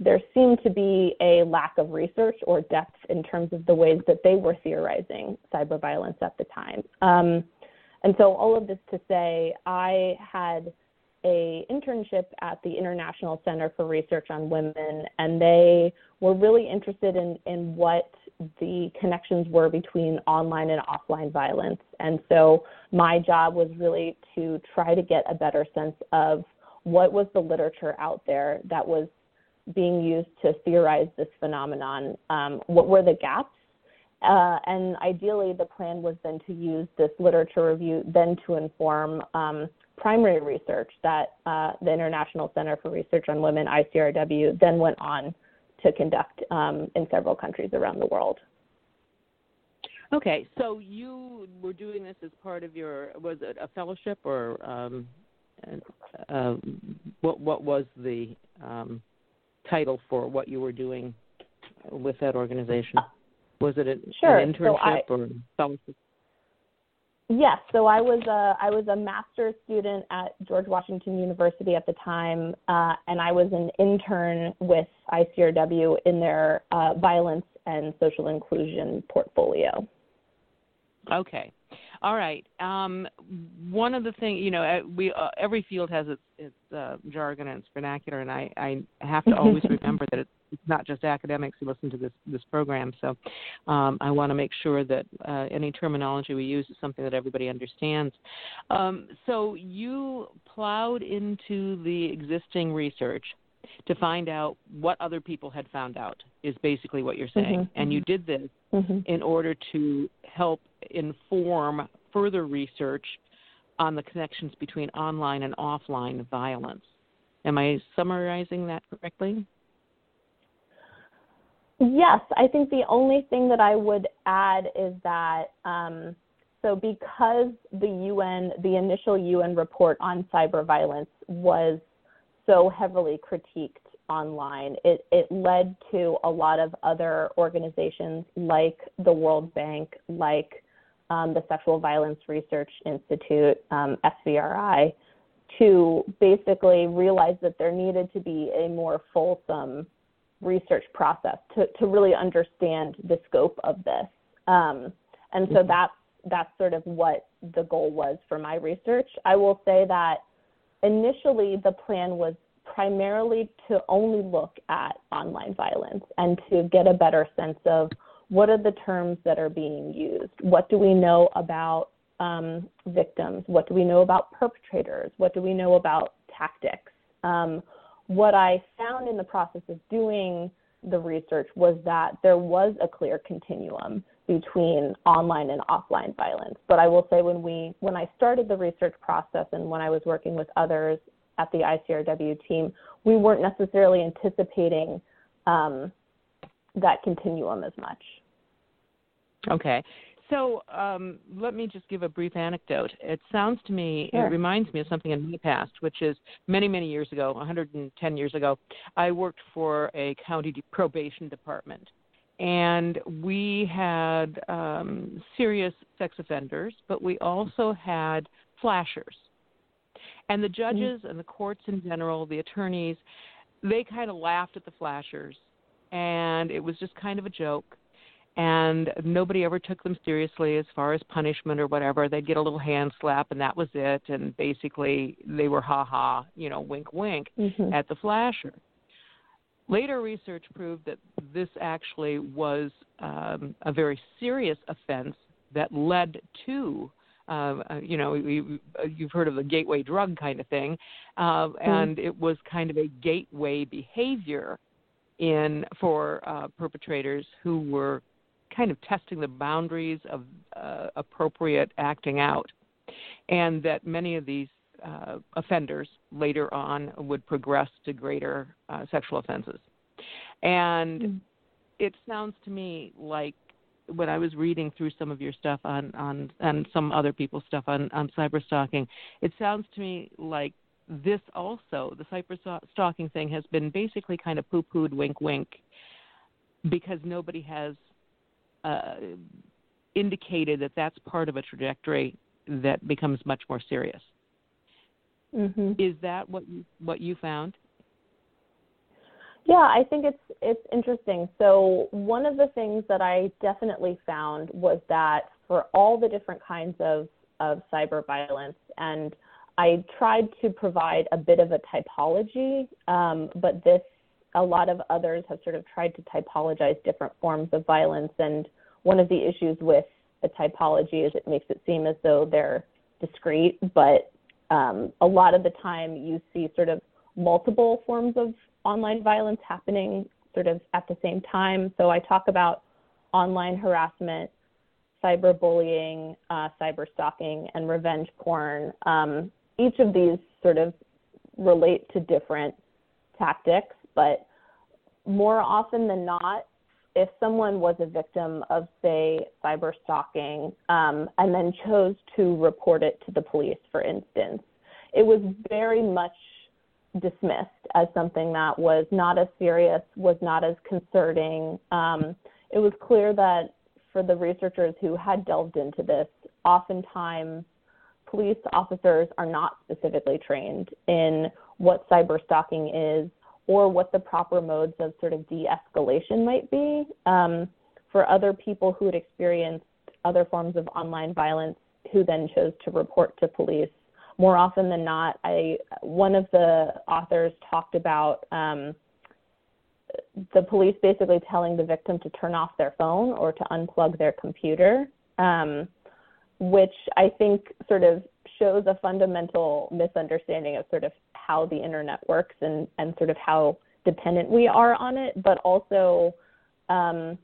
there 0.00 0.18
seemed 0.32 0.58
to 0.62 0.70
be 0.70 1.14
a 1.20 1.42
lack 1.44 1.74
of 1.76 1.90
research 1.90 2.36
or 2.46 2.62
depth 2.62 2.96
in 3.10 3.22
terms 3.22 3.52
of 3.52 3.66
the 3.66 3.74
ways 3.74 4.00
that 4.06 4.16
they 4.24 4.34
were 4.34 4.56
theorizing 4.64 5.36
cyber 5.52 5.78
violence 5.78 6.16
at 6.22 6.34
the 6.38 6.44
time. 6.44 6.82
Um, 7.02 7.44
and 8.02 8.14
so, 8.16 8.32
all 8.32 8.56
of 8.56 8.66
this 8.66 8.78
to 8.92 9.00
say, 9.08 9.52
I 9.66 10.16
had 10.18 10.72
a 11.24 11.64
internship 11.70 12.24
at 12.40 12.58
the 12.62 12.72
International 12.72 13.40
Center 13.44 13.72
for 13.76 13.86
Research 13.86 14.26
on 14.30 14.50
Women, 14.50 15.04
and 15.18 15.40
they 15.40 15.92
were 16.20 16.34
really 16.34 16.68
interested 16.68 17.16
in, 17.16 17.38
in 17.46 17.76
what 17.76 18.10
the 18.60 18.90
connections 19.00 19.46
were 19.48 19.68
between 19.68 20.18
online 20.26 20.70
and 20.70 20.82
offline 20.86 21.30
violence. 21.30 21.80
And 22.00 22.18
so 22.28 22.64
my 22.90 23.18
job 23.18 23.54
was 23.54 23.68
really 23.78 24.16
to 24.34 24.60
try 24.74 24.94
to 24.94 25.02
get 25.02 25.24
a 25.28 25.34
better 25.34 25.64
sense 25.74 25.94
of 26.12 26.44
what 26.84 27.12
was 27.12 27.26
the 27.32 27.40
literature 27.40 27.94
out 27.98 28.22
there 28.26 28.60
that 28.64 28.86
was 28.86 29.06
being 29.74 30.02
used 30.02 30.28
to 30.42 30.52
theorize 30.64 31.08
this 31.16 31.28
phenomenon, 31.38 32.16
um, 32.30 32.60
what 32.66 32.88
were 32.88 33.02
the 33.02 33.16
gaps, 33.20 33.54
uh, 34.22 34.58
and 34.66 34.96
ideally 34.96 35.52
the 35.52 35.64
plan 35.64 36.02
was 36.02 36.16
then 36.22 36.38
to 36.46 36.52
use 36.52 36.88
this 36.96 37.10
literature 37.18 37.70
review 37.70 38.02
then 38.06 38.36
to 38.46 38.54
inform 38.54 39.22
um, 39.34 39.68
primary 40.02 40.40
research 40.40 40.90
that 41.04 41.36
uh, 41.46 41.72
the 41.80 41.92
International 41.92 42.50
Center 42.54 42.76
for 42.82 42.90
Research 42.90 43.26
on 43.28 43.40
Women, 43.40 43.66
ICRW, 43.68 44.58
then 44.58 44.78
went 44.78 45.00
on 45.00 45.32
to 45.82 45.92
conduct 45.92 46.42
um, 46.50 46.90
in 46.96 47.06
several 47.10 47.36
countries 47.36 47.70
around 47.72 48.00
the 48.00 48.06
world. 48.06 48.38
Okay, 50.12 50.46
so 50.58 50.78
you 50.80 51.48
were 51.62 51.72
doing 51.72 52.02
this 52.02 52.16
as 52.22 52.30
part 52.42 52.64
of 52.64 52.76
your 52.76 53.12
was 53.22 53.38
it 53.40 53.56
a 53.60 53.68
fellowship 53.68 54.18
or 54.24 54.58
um, 54.68 55.08
uh, 56.28 56.56
what 57.22 57.40
what 57.40 57.62
was 57.62 57.84
the 57.96 58.36
um, 58.62 59.00
title 59.70 60.00
for 60.10 60.26
what 60.26 60.48
you 60.48 60.60
were 60.60 60.72
doing 60.72 61.14
with 61.90 62.16
that 62.20 62.34
organization? 62.34 62.98
Was 63.60 63.74
it 63.78 63.86
a, 63.86 63.96
sure. 64.20 64.38
an 64.38 64.52
internship 64.52 64.66
so 64.66 64.76
I, 64.76 65.00
or 65.08 65.28
fellowship? 65.56 65.96
Yes, 67.34 67.56
so 67.72 67.86
I 67.86 68.02
was 68.02 68.20
a 68.26 68.62
I 68.62 68.68
was 68.68 68.86
a 68.88 68.96
master's 68.96 69.54
student 69.64 70.04
at 70.10 70.34
George 70.46 70.66
Washington 70.66 71.18
University 71.18 71.74
at 71.74 71.86
the 71.86 71.94
time, 72.04 72.54
uh, 72.68 72.92
and 73.08 73.22
I 73.22 73.32
was 73.32 73.50
an 73.52 73.70
intern 73.78 74.52
with 74.60 74.86
ICRW 75.10 75.96
in 76.04 76.20
their 76.20 76.62
uh, 76.72 76.92
violence 76.92 77.46
and 77.64 77.94
social 78.00 78.28
inclusion 78.28 79.02
portfolio. 79.10 79.88
Okay, 81.10 81.50
all 82.02 82.16
right. 82.16 82.44
Um, 82.60 83.06
one 83.70 83.94
of 83.94 84.02
the 84.02 84.12
things 84.12 84.42
you 84.42 84.50
know, 84.50 84.82
we 84.94 85.12
uh, 85.12 85.28
every 85.38 85.64
field 85.68 85.88
has 85.90 86.06
its, 86.08 86.20
its 86.36 86.54
uh, 86.76 86.96
jargon 87.08 87.48
and 87.48 87.60
its 87.60 87.68
vernacular, 87.72 88.20
and 88.20 88.30
I 88.30 88.50
I 88.56 88.82
have 89.00 89.24
to 89.26 89.36
always 89.36 89.62
remember 89.70 90.04
that 90.10 90.18
it's 90.20 90.30
it's 90.50 90.62
not 90.66 90.86
just 90.86 91.04
academics 91.04 91.56
who 91.60 91.66
listen 91.66 91.90
to 91.90 91.96
this 91.96 92.12
this 92.26 92.42
program. 92.50 92.92
So 93.00 93.16
um, 93.66 93.98
I 94.00 94.10
want 94.10 94.30
to 94.30 94.34
make 94.34 94.50
sure 94.62 94.84
that 94.84 95.06
uh, 95.26 95.46
any 95.50 95.72
terminology 95.72 96.34
we 96.34 96.44
use 96.44 96.66
is 96.70 96.76
something 96.80 97.04
that 97.04 97.14
everybody 97.14 97.48
understands. 97.48 98.14
Um, 98.70 99.08
so 99.26 99.54
you 99.54 100.28
plowed 100.54 101.02
into 101.02 101.82
the 101.84 102.10
existing 102.12 102.72
research 102.72 103.24
to 103.86 103.94
find 103.96 104.28
out 104.28 104.56
what 104.80 105.00
other 105.00 105.20
people 105.20 105.50
had 105.50 105.66
found 105.72 105.96
out 105.96 106.22
is 106.42 106.54
basically 106.62 107.02
what 107.02 107.16
you're 107.16 107.28
saying. 107.32 107.60
Mm-hmm. 107.60 107.80
and 107.80 107.92
you 107.92 108.00
did 108.02 108.26
this 108.26 108.48
mm-hmm. 108.72 109.00
in 109.06 109.22
order 109.22 109.54
to 109.72 110.08
help 110.22 110.60
inform 110.90 111.88
further 112.12 112.46
research 112.46 113.04
on 113.78 113.94
the 113.94 114.02
connections 114.02 114.52
between 114.60 114.88
online 114.90 115.42
and 115.42 115.56
offline 115.56 116.28
violence. 116.28 116.84
Am 117.44 117.58
i 117.58 117.78
summarizing 117.96 118.66
that 118.68 118.82
correctly? 118.90 119.44
Yes, 121.80 122.20
I 122.36 122.46
think 122.46 122.70
the 122.70 122.84
only 122.88 123.26
thing 123.28 123.48
that 123.48 123.58
I 123.58 123.74
would 123.74 124.06
add 124.26 124.66
is 124.78 124.94
that 125.02 125.46
um, 125.64 126.14
so 126.62 126.76
because 126.76 127.48
the 127.72 127.88
UN, 127.88 128.52
the 128.62 128.76
initial 128.76 129.18
UN 129.18 129.56
report 129.56 129.96
on 130.00 130.24
cyber 130.32 130.64
violence 130.64 131.08
was 131.26 131.80
so 132.46 132.68
heavily 132.68 133.18
critiqued 133.18 133.76
online, 134.08 134.76
it, 134.84 135.04
it 135.12 135.30
led 135.30 135.74
to 135.90 136.16
a 136.24 136.30
lot 136.30 136.58
of 136.58 136.74
other 136.82 137.30
organizations 137.38 138.24
like 138.36 138.78
the 139.04 139.12
World 139.12 139.52
Bank, 139.54 139.94
like 140.08 140.62
um, 141.10 141.34
the 141.34 141.44
Sexual 141.48 141.78
Violence 141.78 142.18
Research 142.28 142.70
Institute, 142.84 143.58
um, 143.70 143.96
SVRI, 144.04 144.92
to 145.58 146.04
basically 146.20 146.86
realize 146.86 147.36
that 147.42 147.58
there 147.58 147.72
needed 147.72 148.12
to 148.12 148.20
be 148.20 148.50
a 148.56 148.68
more 148.68 149.02
fulsome 149.12 149.86
research 150.40 150.84
process 150.92 151.36
to, 151.54 151.66
to 151.78 151.86
really 151.86 152.14
understand 152.14 152.96
the 153.04 153.20
scope 153.28 153.58
of 153.64 153.82
this. 153.84 154.06
Um, 154.48 154.92
and 155.32 155.46
so 155.48 155.56
mm-hmm. 155.56 155.68
that's 155.68 155.92
that's 156.30 156.50
sort 156.56 156.72
of 156.72 156.82
what 156.84 157.26
the 157.56 157.64
goal 157.64 157.90
was 157.90 158.16
for 158.28 158.38
my 158.38 158.54
research. 158.54 159.08
I 159.24 159.34
will 159.34 159.60
say 159.64 159.84
that 159.88 160.18
initially 160.82 161.56
the 161.62 161.72
plan 161.72 162.12
was 162.12 162.34
primarily 162.64 163.48
to 163.68 163.80
only 163.88 164.22
look 164.22 164.56
at 164.68 164.96
online 165.10 165.54
violence 165.54 166.04
and 166.18 166.40
to 166.50 166.68
get 166.72 166.86
a 166.86 166.94
better 166.94 167.26
sense 167.36 167.58
of 167.66 167.90
what 168.28 168.48
are 168.48 168.58
the 168.58 168.72
terms 168.86 169.18
that 169.24 169.38
are 169.38 169.50
being 169.50 169.92
used, 169.92 170.32
what 170.40 170.68
do 170.70 170.78
we 170.78 170.94
know 170.94 171.28
about 171.36 171.88
um, 172.18 172.68
victims, 172.86 173.42
what 173.46 173.68
do 173.68 173.74
we 173.74 173.84
know 173.84 174.00
about 174.00 174.32
perpetrators, 174.32 175.10
what 175.16 175.34
do 175.34 175.42
we 175.42 175.52
know 175.52 175.74
about 175.74 176.14
tactics. 176.36 176.92
Um, 177.24 177.62
what 178.06 178.34
I 178.34 178.62
found 178.78 179.08
in 179.08 179.16
the 179.16 179.24
process 179.24 179.62
of 179.68 179.78
doing 179.90 180.50
the 180.82 180.98
research 180.98 181.48
was 181.54 181.78
that 181.84 182.16
there 182.22 182.38
was 182.38 182.74
a 182.80 182.88
clear 182.88 183.20
continuum 183.26 184.02
between 184.32 184.94
online 185.04 185.50
and 185.50 185.60
offline 185.62 186.16
violence. 186.16 186.56
But 186.68 186.78
I 186.78 186.88
will 186.88 187.06
say 187.10 187.22
when 187.22 187.42
we 187.42 187.74
when 187.80 187.96
I 187.96 188.08
started 188.16 188.48
the 188.48 188.56
research 188.56 188.94
process 189.00 189.46
and 189.52 189.68
when 189.68 189.80
I 189.80 189.90
was 189.90 190.02
working 190.06 190.34
with 190.34 190.48
others 190.56 190.98
at 191.38 191.50
the 191.52 191.58
ICRW 191.58 192.38
team, 192.46 192.72
we 193.04 193.16
weren't 193.16 193.42
necessarily 193.42 194.02
anticipating 194.02 195.00
um, 195.46 195.92
that 196.74 197.02
continuum 197.02 197.64
as 197.64 197.72
much. 197.78 198.02
Okay. 199.50 199.82
So 200.30 200.62
um, 200.72 201.18
let 201.36 201.52
me 201.52 201.66
just 201.66 201.86
give 201.88 202.02
a 202.02 202.08
brief 202.08 202.36
anecdote. 202.36 202.90
It 203.00 203.20
sounds 203.30 203.60
to 203.66 203.72
me, 203.72 204.08
sure. 204.14 204.26
it 204.26 204.30
reminds 204.30 204.72
me 204.72 204.80
of 204.80 204.86
something 204.88 205.10
in 205.10 205.30
my 205.30 205.36
past, 205.36 205.72
which 205.80 206.00
is 206.00 206.16
many, 206.46 206.68
many 206.68 206.88
years 206.88 207.08
ago, 207.12 207.32
110 207.32 208.16
years 208.16 208.34
ago, 208.34 208.58
I 208.96 209.10
worked 209.10 209.40
for 209.52 209.90
a 209.94 210.16
county 210.26 210.54
probation 210.70 211.28
department. 211.28 211.86
And 212.42 212.98
we 213.22 213.70
had 213.72 214.40
um, 214.48 215.22
serious 215.36 215.72
sex 215.96 216.16
offenders, 216.18 216.74
but 216.88 217.00
we 217.00 217.16
also 217.18 217.72
had 217.72 218.28
flashers. 218.60 219.14
And 220.28 220.42
the 220.42 220.48
mm-hmm. 220.48 220.62
judges 220.62 220.98
mm-hmm. 220.98 221.08
and 221.08 221.18
the 221.18 221.24
courts 221.24 221.62
in 221.68 221.82
general, 221.82 222.26
the 222.26 222.40
attorneys, 222.40 222.96
they 223.62 223.84
kind 223.88 224.10
of 224.10 224.16
laughed 224.16 224.56
at 224.56 224.64
the 224.64 224.72
flashers. 224.78 225.36
And 225.92 226.50
it 226.50 226.60
was 226.60 226.76
just 226.78 226.94
kind 226.96 227.18
of 227.18 227.26
a 227.26 227.30
joke 227.30 227.76
and 228.36 228.90
nobody 229.04 229.44
ever 229.44 229.58
took 229.58 229.82
them 229.82 229.96
seriously 230.04 230.56
as 230.56 230.64
far 230.74 230.94
as 230.94 231.00
punishment 231.08 231.60
or 231.60 231.66
whatever. 231.66 232.08
They'd 232.08 232.26
get 232.26 232.38
a 232.38 232.42
little 232.42 232.58
hand 232.58 232.92
slap, 233.00 233.30
and 233.30 233.40
that 233.40 233.56
was 233.56 233.68
it. 233.74 234.02
And 234.08 234.34
basically, 234.36 235.18
they 235.26 235.48
were 235.48 235.60
ha 235.60 235.84
ha, 235.84 236.24
you 236.34 236.48
know, 236.48 236.60
wink 236.60 236.92
wink 236.92 237.30
mm-hmm. 237.38 237.72
at 237.74 237.88
the 237.88 237.94
flasher. 237.96 238.54
Later 239.68 240.00
research 240.00 240.44
proved 240.54 240.84
that 240.86 240.98
this 241.32 241.48
actually 241.60 242.18
was 242.18 242.70
um, 242.98 243.54
a 243.62 243.72
very 243.72 243.98
serious 244.20 244.58
offense 244.68 245.14
that 245.54 245.72
led 245.72 246.20
to, 246.46 246.90
uh, 247.28 247.32
uh 247.70 247.80
you 247.82 247.96
know, 247.96 248.14
you, 248.14 248.58
you've 248.96 249.12
heard 249.12 249.28
of 249.28 249.34
the 249.34 249.42
gateway 249.42 249.82
drug 249.82 250.16
kind 250.16 250.40
of 250.40 250.46
thing, 250.48 250.76
uh, 251.16 251.48
mm-hmm. 251.48 251.70
and 251.70 251.98
it 251.98 252.18
was 252.18 252.36
kind 252.50 252.70
of 252.70 252.76
a 252.76 252.88
gateway 253.02 253.64
behavior 253.64 254.58
in 255.18 255.64
for 255.80 256.20
uh, 256.28 256.48
perpetrators 256.58 257.24
who 257.42 257.60
were 257.70 258.02
kind 258.54 258.70
of 258.70 258.80
testing 258.82 259.20
the 259.20 259.28
boundaries 259.28 260.00
of 260.10 260.24
uh, 260.56 260.88
appropriate 260.96 261.70
acting 261.78 262.20
out, 262.20 262.50
and 263.28 263.62
that 263.62 263.86
many 263.86 264.16
of 264.16 264.26
these 264.26 264.48
uh, 264.84 265.18
offenders 265.36 265.88
later 266.10 266.52
on 266.52 266.92
would 266.96 267.24
progress 267.26 267.68
to 267.84 267.92
greater 267.92 268.54
uh, 268.68 268.84
sexual 268.90 269.18
offenses. 269.18 269.60
And 270.42 271.02
mm. 271.02 271.20
it 271.78 271.94
sounds 272.08 272.34
to 272.44 272.50
me 272.50 272.92
like 272.98 273.34
when 273.86 274.08
I 274.08 274.18
was 274.18 274.34
reading 274.34 274.72
through 274.76 274.90
some 274.98 275.10
of 275.10 275.20
your 275.20 275.32
stuff 275.32 275.60
on 275.64 275.94
on 275.94 276.32
and 276.40 276.66
some 276.72 276.92
other 276.92 277.12
people's 277.12 277.44
stuff 277.46 277.64
on 277.66 277.90
on 277.92 278.10
cyber 278.16 278.44
stalking, 278.44 278.86
it 279.20 279.32
sounds 279.38 279.66
to 279.74 279.80
me 279.80 280.10
like 280.18 280.52
this 280.88 281.20
also 281.34 281.94
the 281.98 282.04
cyber 282.04 282.38
stalking 282.72 283.08
thing 283.10 283.28
has 283.28 283.44
been 283.52 283.70
basically 283.70 284.16
kind 284.16 284.38
of 284.38 284.48
poo 284.50 284.62
pooed, 284.62 284.92
wink 284.92 285.20
wink, 285.20 285.48
because 286.68 286.98
nobody 287.04 287.42
has 287.42 287.74
uh, 288.64 288.94
indicated 289.94 290.60
that 290.60 290.72
that's 290.76 290.98
part 291.00 291.28
of 291.28 291.36
a 291.36 291.42
trajectory 291.42 292.16
that 292.48 292.86
becomes 292.86 293.18
much 293.24 293.42
more 293.48 293.60
serious. 293.68 294.00
Mm-hmm. 295.34 295.72
Is 295.78 295.94
that 296.02 296.28
what 296.28 296.48
you 296.48 296.64
what 296.78 297.00
you 297.00 297.16
found? 297.16 297.56
Yeah, 299.44 299.54
I 299.54 299.84
think 299.88 300.04
it's 300.04 300.38
it's 300.40 300.60
interesting. 300.72 301.28
So 301.38 301.88
one 301.90 302.26
of 302.26 302.36
the 302.36 302.48
things 302.54 302.84
that 302.88 303.00
I 303.00 303.30
definitely 303.40 303.98
found 304.06 304.50
was 304.52 304.80
that 304.88 305.30
for 305.48 305.66
all 305.74 305.98
the 305.98 306.08
different 306.08 306.40
kinds 306.46 306.76
of 306.80 307.08
of 307.40 307.62
cyber 307.72 308.06
violence, 308.06 308.56
and 308.78 309.14
I 309.58 309.84
tried 309.98 310.28
to 310.42 310.50
provide 310.50 311.08
a 311.12 311.16
bit 311.16 311.40
of 311.40 311.52
a 311.52 311.60
typology, 311.74 312.68
um, 312.88 313.30
but 313.36 313.64
this 313.64 313.82
a 314.34 314.42
lot 314.42 314.68
of 314.68 314.80
others 314.90 315.24
have 315.28 315.38
sort 315.44 315.56
of 315.56 315.64
tried 315.66 315.94
to 315.96 316.02
typologize 316.02 316.82
different 316.84 317.12
forms 317.20 317.48
of 317.52 317.66
violence, 317.66 318.12
and 318.18 318.48
one 318.82 319.00
of 319.00 319.08
the 319.08 319.28
issues 319.28 319.56
with 319.60 319.84
a 320.22 320.28
typology 320.28 321.04
is 321.06 321.12
it 321.14 321.26
makes 321.26 321.46
it 321.48 321.60
seem 321.66 321.86
as 321.86 321.96
though 322.02 322.24
they're 322.30 322.64
discrete, 323.00 323.58
but 323.74 324.12
um, 324.52 324.92
a 325.00 325.06
lot 325.06 325.32
of 325.32 325.42
the 325.42 325.52
time 325.62 325.96
you 325.96 326.20
see 326.32 326.50
sort 326.54 326.68
of 326.68 326.80
multiple 327.16 327.82
forms 327.86 328.14
of 328.16 328.34
online 328.64 329.02
violence 329.02 329.40
happening 329.48 330.06
sort 330.34 330.46
of 330.46 330.60
at 330.74 330.86
the 330.88 330.96
same 331.02 331.22
time. 331.22 331.72
So 331.78 331.90
I 331.90 331.98
talk 331.98 332.24
about 332.28 332.62
online 333.14 333.56
harassment, 333.56 334.30
cyberbullying, 335.02 336.16
uh, 336.28 336.48
cyber 336.60 336.84
stalking, 336.92 337.48
and 337.54 337.66
revenge 337.68 338.08
porn. 338.18 338.72
Um, 338.84 339.32
each 339.58 339.78
of 339.78 339.94
these 339.94 340.18
sort 340.42 340.58
of 340.58 340.74
relate 341.38 341.90
to 341.94 342.00
different 342.00 342.54
tactics, 343.18 343.74
but 343.94 344.26
more 345.06 345.40
often 345.40 345.88
than 345.88 346.04
not, 346.04 346.46
if 346.94 347.08
someone 347.18 347.60
was 347.60 347.74
a 347.78 347.86
victim 347.86 348.44
of, 348.50 348.68
say, 348.82 349.20
cyber 349.44 349.72
stalking 349.84 350.52
um, 350.68 351.08
and 351.18 351.34
then 351.34 351.52
chose 351.64 351.94
to 352.16 352.36
report 352.36 352.82
it 352.82 353.00
to 353.06 353.12
the 353.12 353.22
police, 353.22 353.58
for 353.70 353.82
instance, 353.82 354.42
it 354.92 355.04
was 355.04 355.20
very 355.48 355.82
much 355.82 356.12
dismissed 357.00 357.48
as 357.74 357.88
something 357.94 358.32
that 358.34 358.58
was 358.58 358.84
not 358.90 359.18
as 359.18 359.28
serious, 359.38 359.80
was 359.96 360.16
not 360.20 360.44
as 360.44 360.54
concerning. 360.68 361.58
Um, 361.70 362.14
it 362.50 362.58
was 362.58 362.72
clear 362.82 363.14
that 363.14 363.54
for 363.92 364.02
the 364.02 364.14
researchers 364.14 364.74
who 364.80 364.96
had 364.96 365.24
delved 365.24 365.56
into 365.56 365.82
this, 365.82 366.06
oftentimes 366.44 367.44
police 368.06 368.36
officers 368.52 369.08
are 369.16 369.26
not 369.26 369.56
specifically 369.64 370.18
trained 370.24 370.68
in 370.86 371.28
what 371.56 371.88
cyber 371.88 372.22
stalking 372.24 372.74
is 372.74 373.10
or 373.46 373.68
what 373.68 373.92
the 373.92 373.98
proper 373.98 374.40
modes 374.40 374.74
of 374.78 374.92
sort 375.00 375.12
of 375.12 375.28
de 375.28 375.46
escalation 375.46 376.24
might 376.24 376.50
be. 376.50 376.84
Um, 377.06 377.48
for 377.90 378.08
other 378.08 378.32
people 378.32 378.72
who 378.72 378.86
had 378.86 378.94
experienced 378.94 379.66
other 380.04 380.24
forms 380.24 380.56
of 380.56 380.66
online 380.68 381.12
violence 381.12 381.56
who 381.92 382.04
then 382.04 382.28
chose 382.34 382.52
to 382.64 382.70
report 382.70 383.18
to 383.20 383.28
police, 383.28 383.68
more 384.18 384.36
often 384.36 384.68
than 384.68 384.84
not, 384.84 385.18
I 385.24 385.58
one 385.80 386.14
of 386.14 386.26
the 386.32 386.72
authors 386.86 387.32
talked 387.50 387.74
about 387.74 388.24
um, 388.30 388.74
the 390.34 390.42
police 390.42 390.76
basically 390.82 391.20
telling 391.30 391.56
the 391.56 391.64
victim 391.64 391.98
to 392.00 392.10
turn 392.10 392.34
off 392.34 392.50
their 392.58 392.74
phone 392.78 393.12
or 393.12 393.32
to 393.32 393.44
unplug 393.50 393.98
their 393.98 394.12
computer, 394.12 394.86
um, 395.18 395.66
which 396.38 396.74
I 396.96 397.10
think 397.18 397.52
sort 397.68 397.84
of 397.84 398.02
shows 398.42 398.64
a 398.66 398.76
fundamental 398.82 399.68
misunderstanding 399.70 400.56
of 400.56 400.64
sort 400.68 400.82
of 400.82 400.90
how 401.12 401.46
the 401.46 401.56
internet 401.56 402.00
works 402.08 402.34
and, 402.40 402.66
and 402.78 402.92
sort 402.98 403.08
of 403.08 403.16
how 403.24 403.56
dependent 403.84 404.28
we 404.28 404.48
are 404.48 404.74
on 404.74 404.98
it, 404.98 405.22
but 405.22 405.38
also 405.38 406.12
um, 406.68 407.16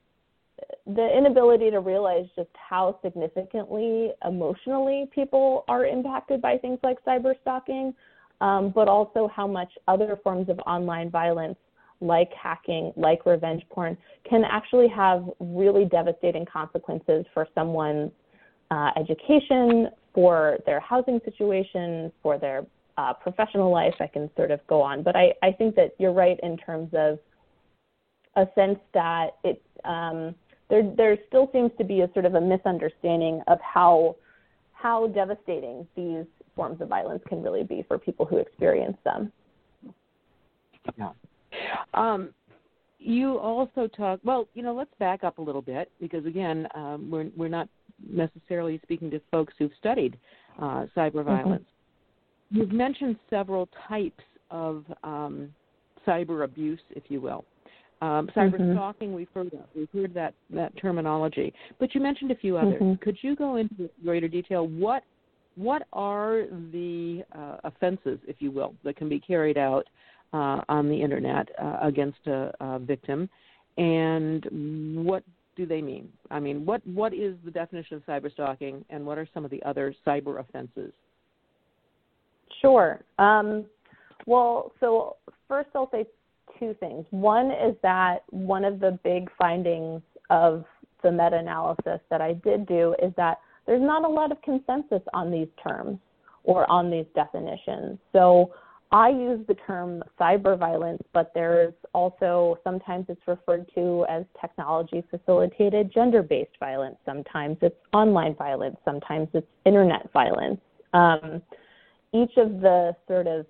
the 0.87 1.08
inability 1.16 1.70
to 1.72 1.80
realize 1.80 2.26
just 2.37 2.50
how 2.54 3.00
significantly 3.02 4.12
emotionally 4.25 5.08
people 5.12 5.64
are 5.66 5.87
impacted 5.87 6.40
by 6.40 6.56
things 6.56 6.78
like 6.84 7.04
cyber 7.04 7.34
stalking, 7.42 7.92
um, 8.40 8.70
but 8.72 8.87
also 8.87 9.28
how 9.34 9.46
much 9.46 9.72
other 9.88 10.18
forms 10.22 10.48
of 10.48 10.60
online 10.60 11.10
violence, 11.10 11.58
like 12.00 12.30
hacking, 12.32 12.92
like 12.96 13.26
revenge 13.26 13.62
porn, 13.70 13.98
can 14.28 14.44
actually 14.44 14.88
have 14.88 15.28
really 15.40 15.84
devastating 15.84 16.46
consequences 16.46 17.25
for 17.34 17.48
someone's 17.56 18.12
uh, 18.70 18.90
education, 18.96 19.88
for 20.18 20.58
their 20.66 20.80
housing 20.80 21.20
situation, 21.25 22.10
for 22.25 22.38
their 22.38 22.66
uh, 22.96 23.12
professional 23.12 23.70
life. 23.70 23.94
I 24.00 24.08
can 24.08 24.28
sort 24.34 24.50
of 24.50 24.58
go 24.66 24.82
on, 24.82 25.04
but 25.04 25.14
I, 25.14 25.32
I 25.44 25.52
think 25.52 25.76
that 25.76 25.94
you're 26.00 26.12
right 26.12 26.37
in 26.42 26.56
terms 26.56 26.90
of 26.92 27.20
a 28.34 28.48
sense 28.56 28.80
that 28.94 29.37
it 29.44 29.62
um, 29.84 30.34
there 30.70 30.82
there 30.96 31.16
still 31.28 31.48
seems 31.52 31.70
to 31.78 31.84
be 31.84 32.00
a 32.00 32.12
sort 32.14 32.25
of 32.25 32.34
a 32.34 32.40
misunderstanding 32.40 33.42
of 33.46 33.60
how 33.60 34.16
how 34.72 35.06
devastating 35.06 35.87
these 35.94 36.26
forms 36.56 36.80
of 36.80 36.88
violence 36.88 37.22
can 37.28 37.40
really 37.40 37.62
be 37.62 37.84
for 37.87 37.96
people 37.96 38.26
who 38.26 38.38
experience 38.38 38.96
them. 39.04 39.30
Yeah. 40.98 41.10
Um, 41.94 42.30
you 42.98 43.38
also 43.38 43.87
talk 43.87 44.18
well. 44.25 44.48
You 44.54 44.64
know, 44.64 44.75
let's 44.75 44.90
back 44.98 45.22
up 45.22 45.38
a 45.38 45.42
little 45.42 45.62
bit 45.62 45.92
because 46.00 46.26
again, 46.26 46.66
um, 46.75 47.08
we're 47.08 47.30
we're 47.37 47.46
not 47.46 47.68
necessarily 48.06 48.80
speaking 48.82 49.10
to 49.10 49.20
folks 49.30 49.54
who've 49.58 49.72
studied 49.78 50.18
uh, 50.60 50.86
cyber 50.96 51.16
mm-hmm. 51.16 51.28
violence. 51.28 51.64
Mm-hmm. 51.64 52.58
You've 52.58 52.72
mentioned 52.72 53.16
several 53.30 53.68
types 53.88 54.24
of 54.50 54.84
um, 55.04 55.54
cyber 56.06 56.44
abuse, 56.44 56.80
if 56.90 57.04
you 57.08 57.20
will. 57.20 57.44
Um, 58.00 58.30
cyber 58.36 58.60
mm-hmm. 58.60 58.74
stalking, 58.74 59.12
we've 59.12 59.28
heard 59.34 59.48
of. 59.48 59.64
We've 59.74 59.88
heard 59.92 60.14
that, 60.14 60.32
that 60.50 60.72
terminology. 60.80 61.52
But 61.80 61.94
you 61.94 62.00
mentioned 62.00 62.30
a 62.30 62.36
few 62.36 62.56
others. 62.56 62.80
Mm-hmm. 62.80 63.02
Could 63.02 63.18
you 63.22 63.34
go 63.34 63.56
into 63.56 63.90
greater 64.04 64.28
detail? 64.28 64.66
What 64.66 65.02
what 65.56 65.82
are 65.92 66.44
the 66.72 67.24
uh, 67.36 67.56
offenses, 67.64 68.20
if 68.28 68.36
you 68.38 68.52
will, 68.52 68.74
that 68.84 68.96
can 68.96 69.08
be 69.08 69.18
carried 69.18 69.58
out 69.58 69.88
uh, 70.32 70.60
on 70.68 70.88
the 70.88 70.94
internet 71.02 71.48
uh, 71.60 71.78
against 71.82 72.24
a, 72.28 72.52
a, 72.60 72.78
victim, 72.78 73.28
and 73.76 74.46
what 75.04 75.24
do 75.58 75.66
they 75.66 75.82
mean? 75.82 76.08
I 76.30 76.38
mean, 76.38 76.64
what 76.64 76.86
what 76.86 77.12
is 77.12 77.34
the 77.44 77.50
definition 77.50 77.96
of 77.96 78.06
cyber 78.06 78.32
stalking, 78.32 78.84
and 78.88 79.04
what 79.04 79.18
are 79.18 79.28
some 79.34 79.44
of 79.44 79.50
the 79.50 79.62
other 79.64 79.92
cyber 80.06 80.38
offenses? 80.40 80.92
Sure. 82.62 83.00
Um, 83.18 83.66
well, 84.24 84.72
so 84.78 85.16
first 85.48 85.68
I'll 85.74 85.90
say 85.90 86.06
two 86.60 86.74
things. 86.78 87.04
One 87.10 87.50
is 87.50 87.74
that 87.82 88.18
one 88.30 88.64
of 88.64 88.78
the 88.78 88.98
big 89.02 89.28
findings 89.36 90.00
of 90.30 90.64
the 91.02 91.10
meta 91.10 91.38
analysis 91.38 92.00
that 92.08 92.20
I 92.20 92.34
did 92.34 92.66
do 92.66 92.94
is 93.02 93.12
that 93.16 93.38
there's 93.66 93.82
not 93.82 94.04
a 94.04 94.08
lot 94.08 94.30
of 94.30 94.40
consensus 94.42 95.02
on 95.12 95.30
these 95.30 95.48
terms 95.62 95.98
or 96.44 96.70
on 96.70 96.88
these 96.88 97.06
definitions. 97.16 97.98
So 98.12 98.52
I 98.90 99.11
use 99.11 99.40
the 99.47 99.54
term 99.66 100.02
cyber 100.18 100.59
violence, 100.59 101.02
but 101.12 101.33
there's 101.35 101.75
also 101.92 102.59
sometimes 102.64 103.07
it's 103.09 103.21
referred 103.26 103.66
to 103.75 104.07
as 104.09 104.25
technology 104.40 105.02
facilitated 105.11 105.92
gender 105.92 106.23
based 106.23 106.59
violence. 106.59 106.97
Sometimes 107.04 107.59
it's 107.61 107.76
online 107.92 108.35
violence. 108.35 108.76
Sometimes 108.85 109.28
it's 109.35 109.47
internet 109.66 110.11
violence. 110.12 110.61
Um, 110.95 111.42
each 112.14 112.33
of 112.38 112.61
the 112.61 112.97
sort 113.07 113.26
of 113.26 113.45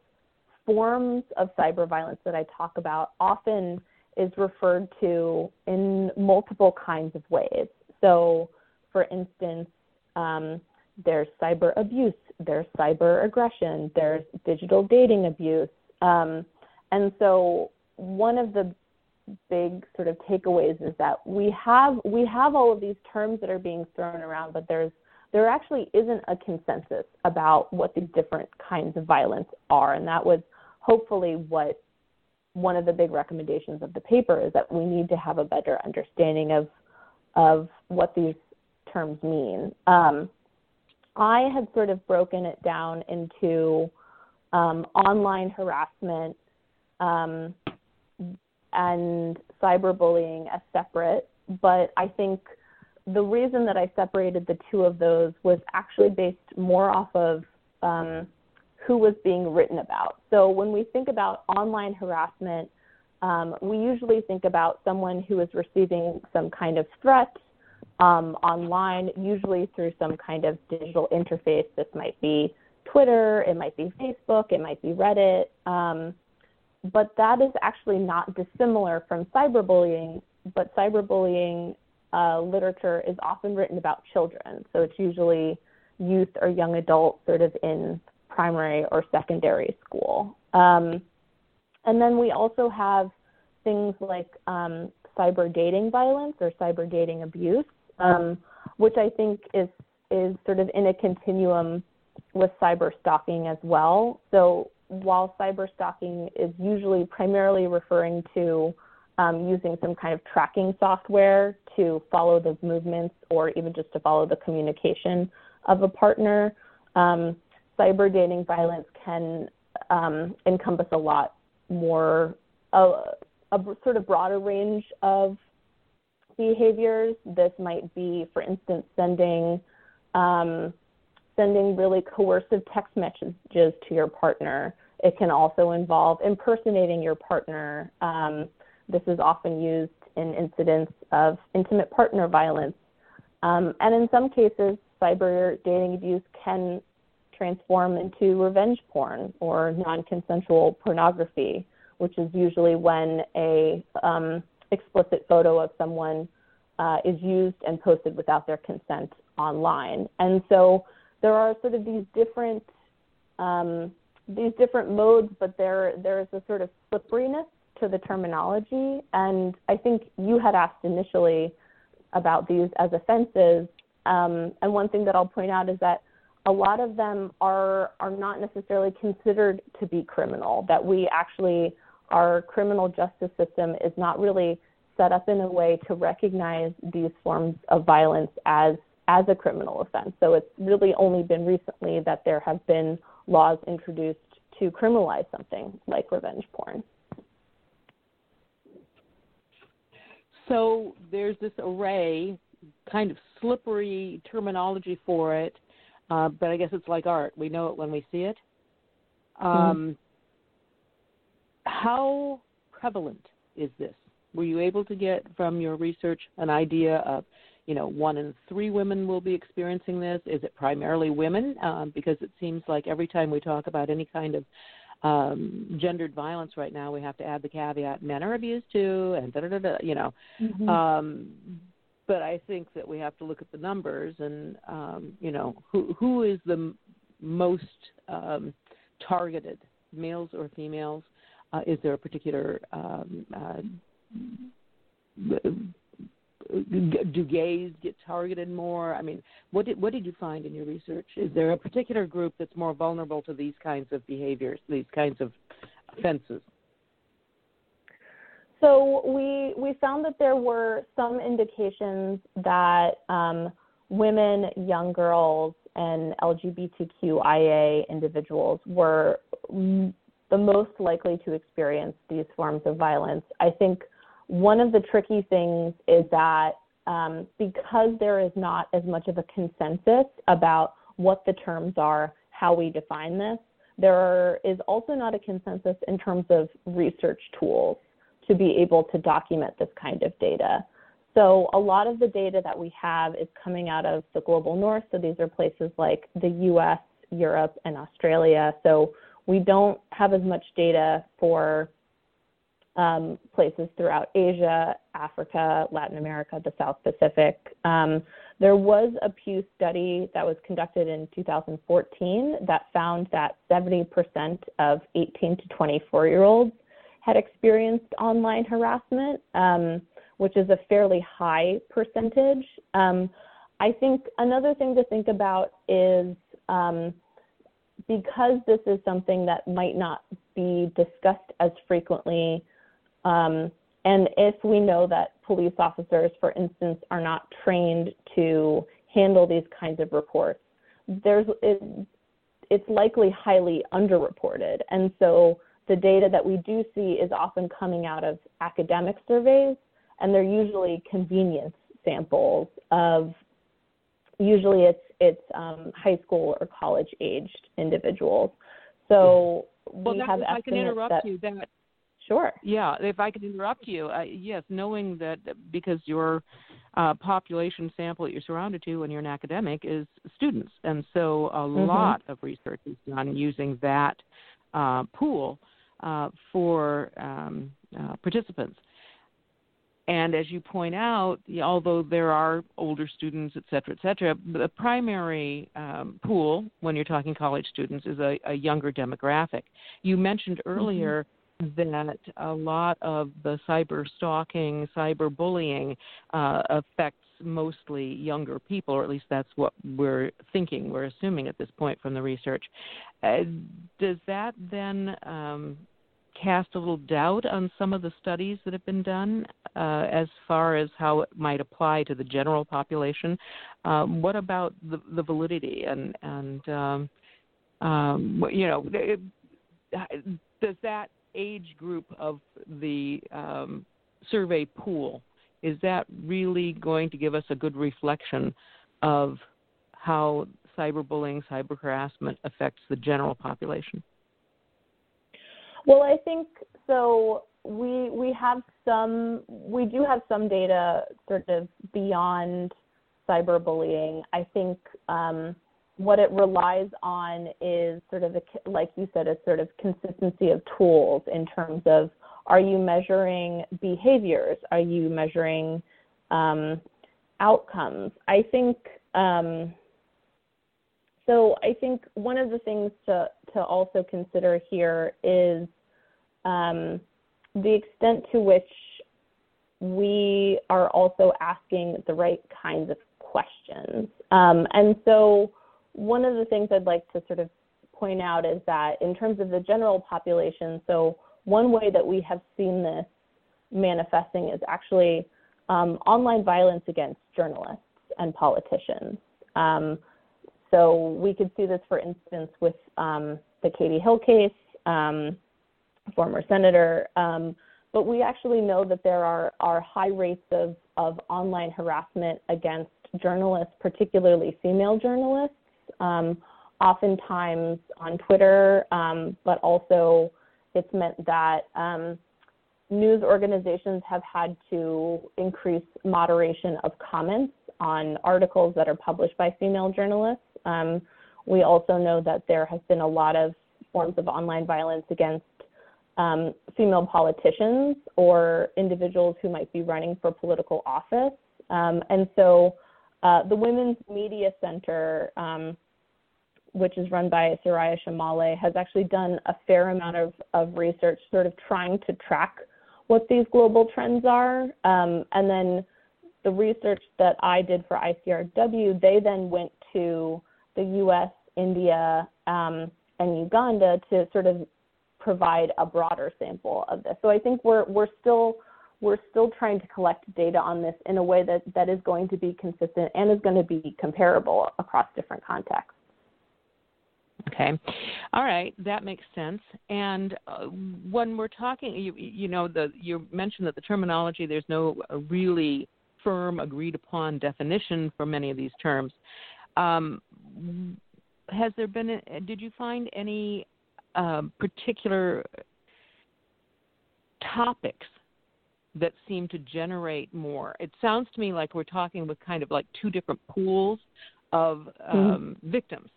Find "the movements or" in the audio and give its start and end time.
112.40-113.50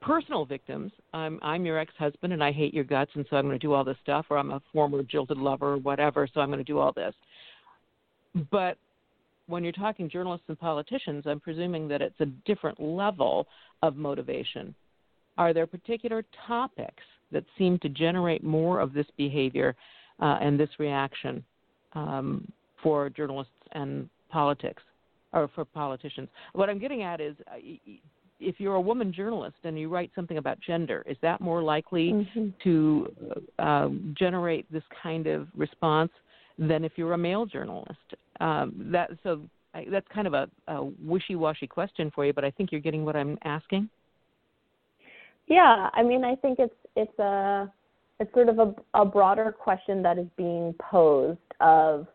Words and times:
Personal 0.00 0.44
victims, 0.44 0.92
I'm, 1.12 1.40
I'm 1.42 1.66
your 1.66 1.78
ex 1.78 1.92
husband 1.98 2.32
and 2.32 2.44
I 2.44 2.52
hate 2.52 2.72
your 2.72 2.84
guts, 2.84 3.10
and 3.14 3.26
so 3.28 3.36
I'm 3.36 3.46
going 3.46 3.58
to 3.58 3.66
do 3.66 3.72
all 3.72 3.82
this 3.82 3.96
stuff, 4.02 4.26
or 4.30 4.38
I'm 4.38 4.52
a 4.52 4.62
former 4.72 5.02
jilted 5.02 5.38
lover 5.38 5.72
or 5.72 5.78
whatever, 5.78 6.28
so 6.32 6.40
I'm 6.40 6.48
going 6.48 6.58
to 6.58 6.64
do 6.64 6.78
all 6.78 6.92
this. 6.92 7.14
But 8.52 8.76
when 9.48 9.64
you're 9.64 9.72
talking 9.72 10.08
journalists 10.08 10.44
and 10.46 10.56
politicians, 10.56 11.24
I'm 11.26 11.40
presuming 11.40 11.88
that 11.88 12.02
it's 12.02 12.20
a 12.20 12.26
different 12.46 12.80
level 12.80 13.48
of 13.82 13.96
motivation 13.96 14.76
are 15.40 15.54
there 15.54 15.66
particular 15.66 16.22
topics 16.46 17.02
that 17.32 17.44
seem 17.56 17.78
to 17.78 17.88
generate 17.88 18.42
more 18.44 18.78
of 18.84 18.92
this 18.92 19.06
behavior 19.16 19.74
uh, 20.20 20.36
and 20.44 20.60
this 20.62 20.68
reaction 20.78 21.42
um, 21.94 22.46
for 22.82 23.08
journalists 23.08 23.62
and 23.72 23.90
politics, 24.28 24.82
or 25.32 25.48
for 25.54 25.64
politicians? 25.64 26.28
What 26.52 26.68
I'm 26.68 26.78
getting 26.78 27.02
at 27.02 27.18
is, 27.22 27.34
uh, 27.50 27.56
if 28.38 28.56
you're 28.58 28.74
a 28.74 28.80
woman 28.90 29.14
journalist 29.20 29.56
and 29.64 29.78
you 29.78 29.88
write 29.88 30.10
something 30.14 30.36
about 30.36 30.58
gender, 30.60 31.02
is 31.06 31.16
that 31.22 31.40
more 31.40 31.62
likely 31.62 32.06
Mm-hmm. 32.12 32.48
to 32.64 32.72
uh, 33.58 33.88
generate 34.24 34.70
this 34.70 34.86
kind 35.02 35.26
of 35.26 35.48
response 35.56 36.12
than 36.58 36.84
if 36.84 36.92
you're 36.96 37.14
a 37.14 37.18
male 37.18 37.46
journalist? 37.46 38.08
Um, 38.40 38.66
that 38.92 39.08
so 39.22 39.40
I, 39.72 39.86
that's 39.90 40.08
kind 40.12 40.26
of 40.26 40.34
a, 40.34 40.44
a 40.68 40.84
wishy-washy 41.12 41.66
question 41.66 42.10
for 42.14 42.26
you, 42.26 42.34
but 42.34 42.44
I 42.44 42.50
think 42.50 42.72
you're 42.72 42.86
getting 42.88 43.04
what 43.06 43.16
I'm 43.16 43.38
asking. 43.44 43.88
Yeah, 45.50 45.90
I 45.92 46.04
mean, 46.04 46.24
I 46.24 46.36
think 46.36 46.60
it's 46.60 46.74
it's 46.94 47.18
a 47.18 47.70
it's 48.20 48.32
sort 48.32 48.48
of 48.48 48.60
a, 48.60 48.74
a 48.94 49.04
broader 49.04 49.50
question 49.52 50.00
that 50.02 50.16
is 50.16 50.28
being 50.36 50.74
posed 50.80 51.38
of 51.60 52.06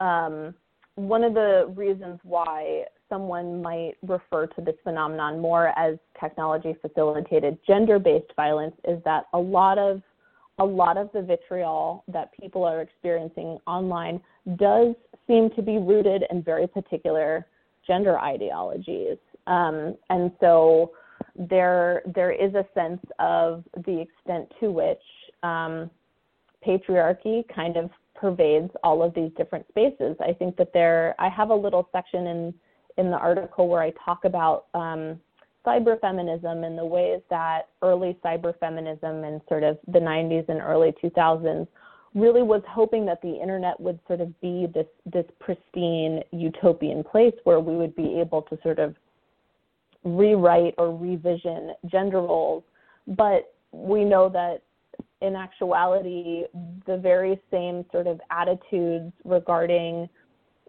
um, 0.00 0.54
one 0.96 1.24
of 1.24 1.32
the 1.32 1.72
reasons 1.74 2.20
why 2.22 2.84
someone 3.08 3.62
might 3.62 3.94
refer 4.06 4.46
to 4.46 4.60
this 4.60 4.74
phenomenon 4.84 5.40
more 5.40 5.68
as 5.78 5.96
technology 6.20 6.76
facilitated 6.82 7.58
gender 7.66 7.98
based 7.98 8.30
violence 8.36 8.74
is 8.86 9.02
that 9.04 9.24
a 9.32 9.38
lot 9.38 9.78
of 9.78 10.02
a 10.58 10.64
lot 10.64 10.98
of 10.98 11.08
the 11.14 11.22
vitriol 11.22 12.04
that 12.08 12.30
people 12.38 12.62
are 12.64 12.82
experiencing 12.82 13.58
online 13.66 14.20
does 14.56 14.94
seem 15.26 15.48
to 15.56 15.62
be 15.62 15.78
rooted 15.78 16.24
in 16.30 16.42
very 16.42 16.66
particular 16.66 17.46
gender 17.86 18.18
ideologies. 18.18 19.16
Um, 19.46 19.96
and 20.10 20.30
so 20.40 20.92
there 21.36 22.02
there 22.14 22.32
is 22.32 22.54
a 22.54 22.66
sense 22.74 23.00
of 23.18 23.64
the 23.86 24.00
extent 24.00 24.52
to 24.60 24.70
which 24.70 25.02
um, 25.42 25.90
patriarchy 26.66 27.44
kind 27.54 27.76
of 27.76 27.90
pervades 28.14 28.70
all 28.84 29.02
of 29.02 29.14
these 29.14 29.30
different 29.36 29.66
spaces. 29.68 30.16
I 30.20 30.32
think 30.32 30.56
that 30.56 30.72
there 30.72 31.14
I 31.18 31.28
have 31.28 31.50
a 31.50 31.54
little 31.54 31.88
section 31.92 32.26
in 32.26 32.54
in 32.98 33.10
the 33.10 33.16
article 33.16 33.68
where 33.68 33.82
I 33.82 33.92
talk 34.04 34.24
about 34.24 34.66
um, 34.74 35.20
cyberfeminism 35.66 36.66
and 36.66 36.76
the 36.76 36.84
ways 36.84 37.20
that 37.30 37.68
early 37.82 38.18
cyberfeminism 38.24 39.26
in 39.26 39.40
sort 39.48 39.62
of 39.62 39.78
the 39.88 39.98
90s 39.98 40.48
and 40.48 40.60
early 40.60 40.94
2000s 41.02 41.66
really 42.14 42.42
was 42.42 42.62
hoping 42.68 43.06
that 43.06 43.22
the 43.22 43.40
internet 43.40 43.78
would 43.78 43.98
sort 44.06 44.20
of 44.20 44.38
be 44.40 44.66
this 44.74 44.86
this 45.06 45.26
pristine 45.38 46.22
utopian 46.32 47.04
place 47.04 47.34
where 47.44 47.60
we 47.60 47.76
would 47.76 47.94
be 47.94 48.18
able 48.18 48.42
to 48.42 48.58
sort 48.62 48.78
of 48.78 48.96
rewrite 50.04 50.74
or 50.78 50.96
revision 50.96 51.72
gender 51.86 52.20
roles 52.20 52.62
but 53.06 53.54
we 53.72 54.04
know 54.04 54.28
that 54.28 54.62
in 55.20 55.36
actuality 55.36 56.44
the 56.86 56.96
very 56.96 57.40
same 57.50 57.84
sort 57.92 58.06
of 58.06 58.20
attitudes 58.30 59.12
regarding 59.24 60.08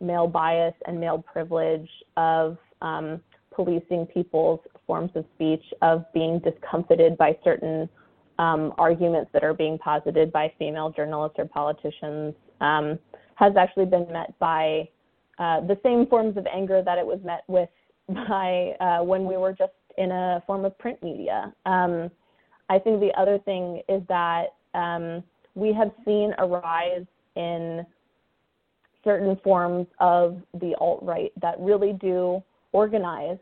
male 0.01 0.27
bias 0.27 0.73
and 0.87 0.99
male 0.99 1.19
privilege 1.19 1.87
of 2.17 2.57
um, 2.81 3.21
policing 3.53 4.05
people's 4.07 4.59
forms 4.87 5.11
of 5.15 5.25
speech 5.35 5.63
of 5.81 6.03
being 6.13 6.39
discomfited 6.39 7.17
by 7.17 7.37
certain 7.43 7.87
um, 8.39 8.73
arguments 8.77 9.29
that 9.33 9.43
are 9.43 9.53
being 9.53 9.77
posited 9.77 10.31
by 10.31 10.51
female 10.57 10.89
journalists 10.89 11.35
or 11.37 11.45
politicians 11.45 12.33
um, 12.59 12.97
has 13.35 13.53
actually 13.57 13.85
been 13.85 14.07
met 14.11 14.37
by 14.39 14.87
uh, 15.39 15.61
the 15.61 15.77
same 15.83 16.05
forms 16.07 16.35
of 16.37 16.45
anger 16.53 16.81
that 16.83 16.97
it 16.97 17.05
was 17.05 17.19
met 17.23 17.43
with 17.47 17.69
by 18.07 18.75
uh, 18.79 19.03
when 19.03 19.25
we 19.25 19.37
were 19.37 19.53
just 19.53 19.73
in 19.97 20.11
a 20.11 20.43
form 20.47 20.65
of 20.65 20.77
print 20.77 21.01
media. 21.03 21.53
Um, 21.65 22.09
I 22.69 22.79
think 22.79 22.99
the 22.99 23.11
other 23.17 23.39
thing 23.39 23.81
is 23.89 24.01
that 24.07 24.53
um, 24.73 25.23
we 25.55 25.73
have 25.73 25.91
seen 26.05 26.33
a 26.37 26.45
rise 26.47 27.05
in 27.35 27.85
certain 29.03 29.37
forms 29.43 29.87
of 29.99 30.41
the 30.59 30.75
alt 30.79 30.99
right 31.01 31.31
that 31.41 31.59
really 31.59 31.93
do 31.93 32.41
organize 32.71 33.37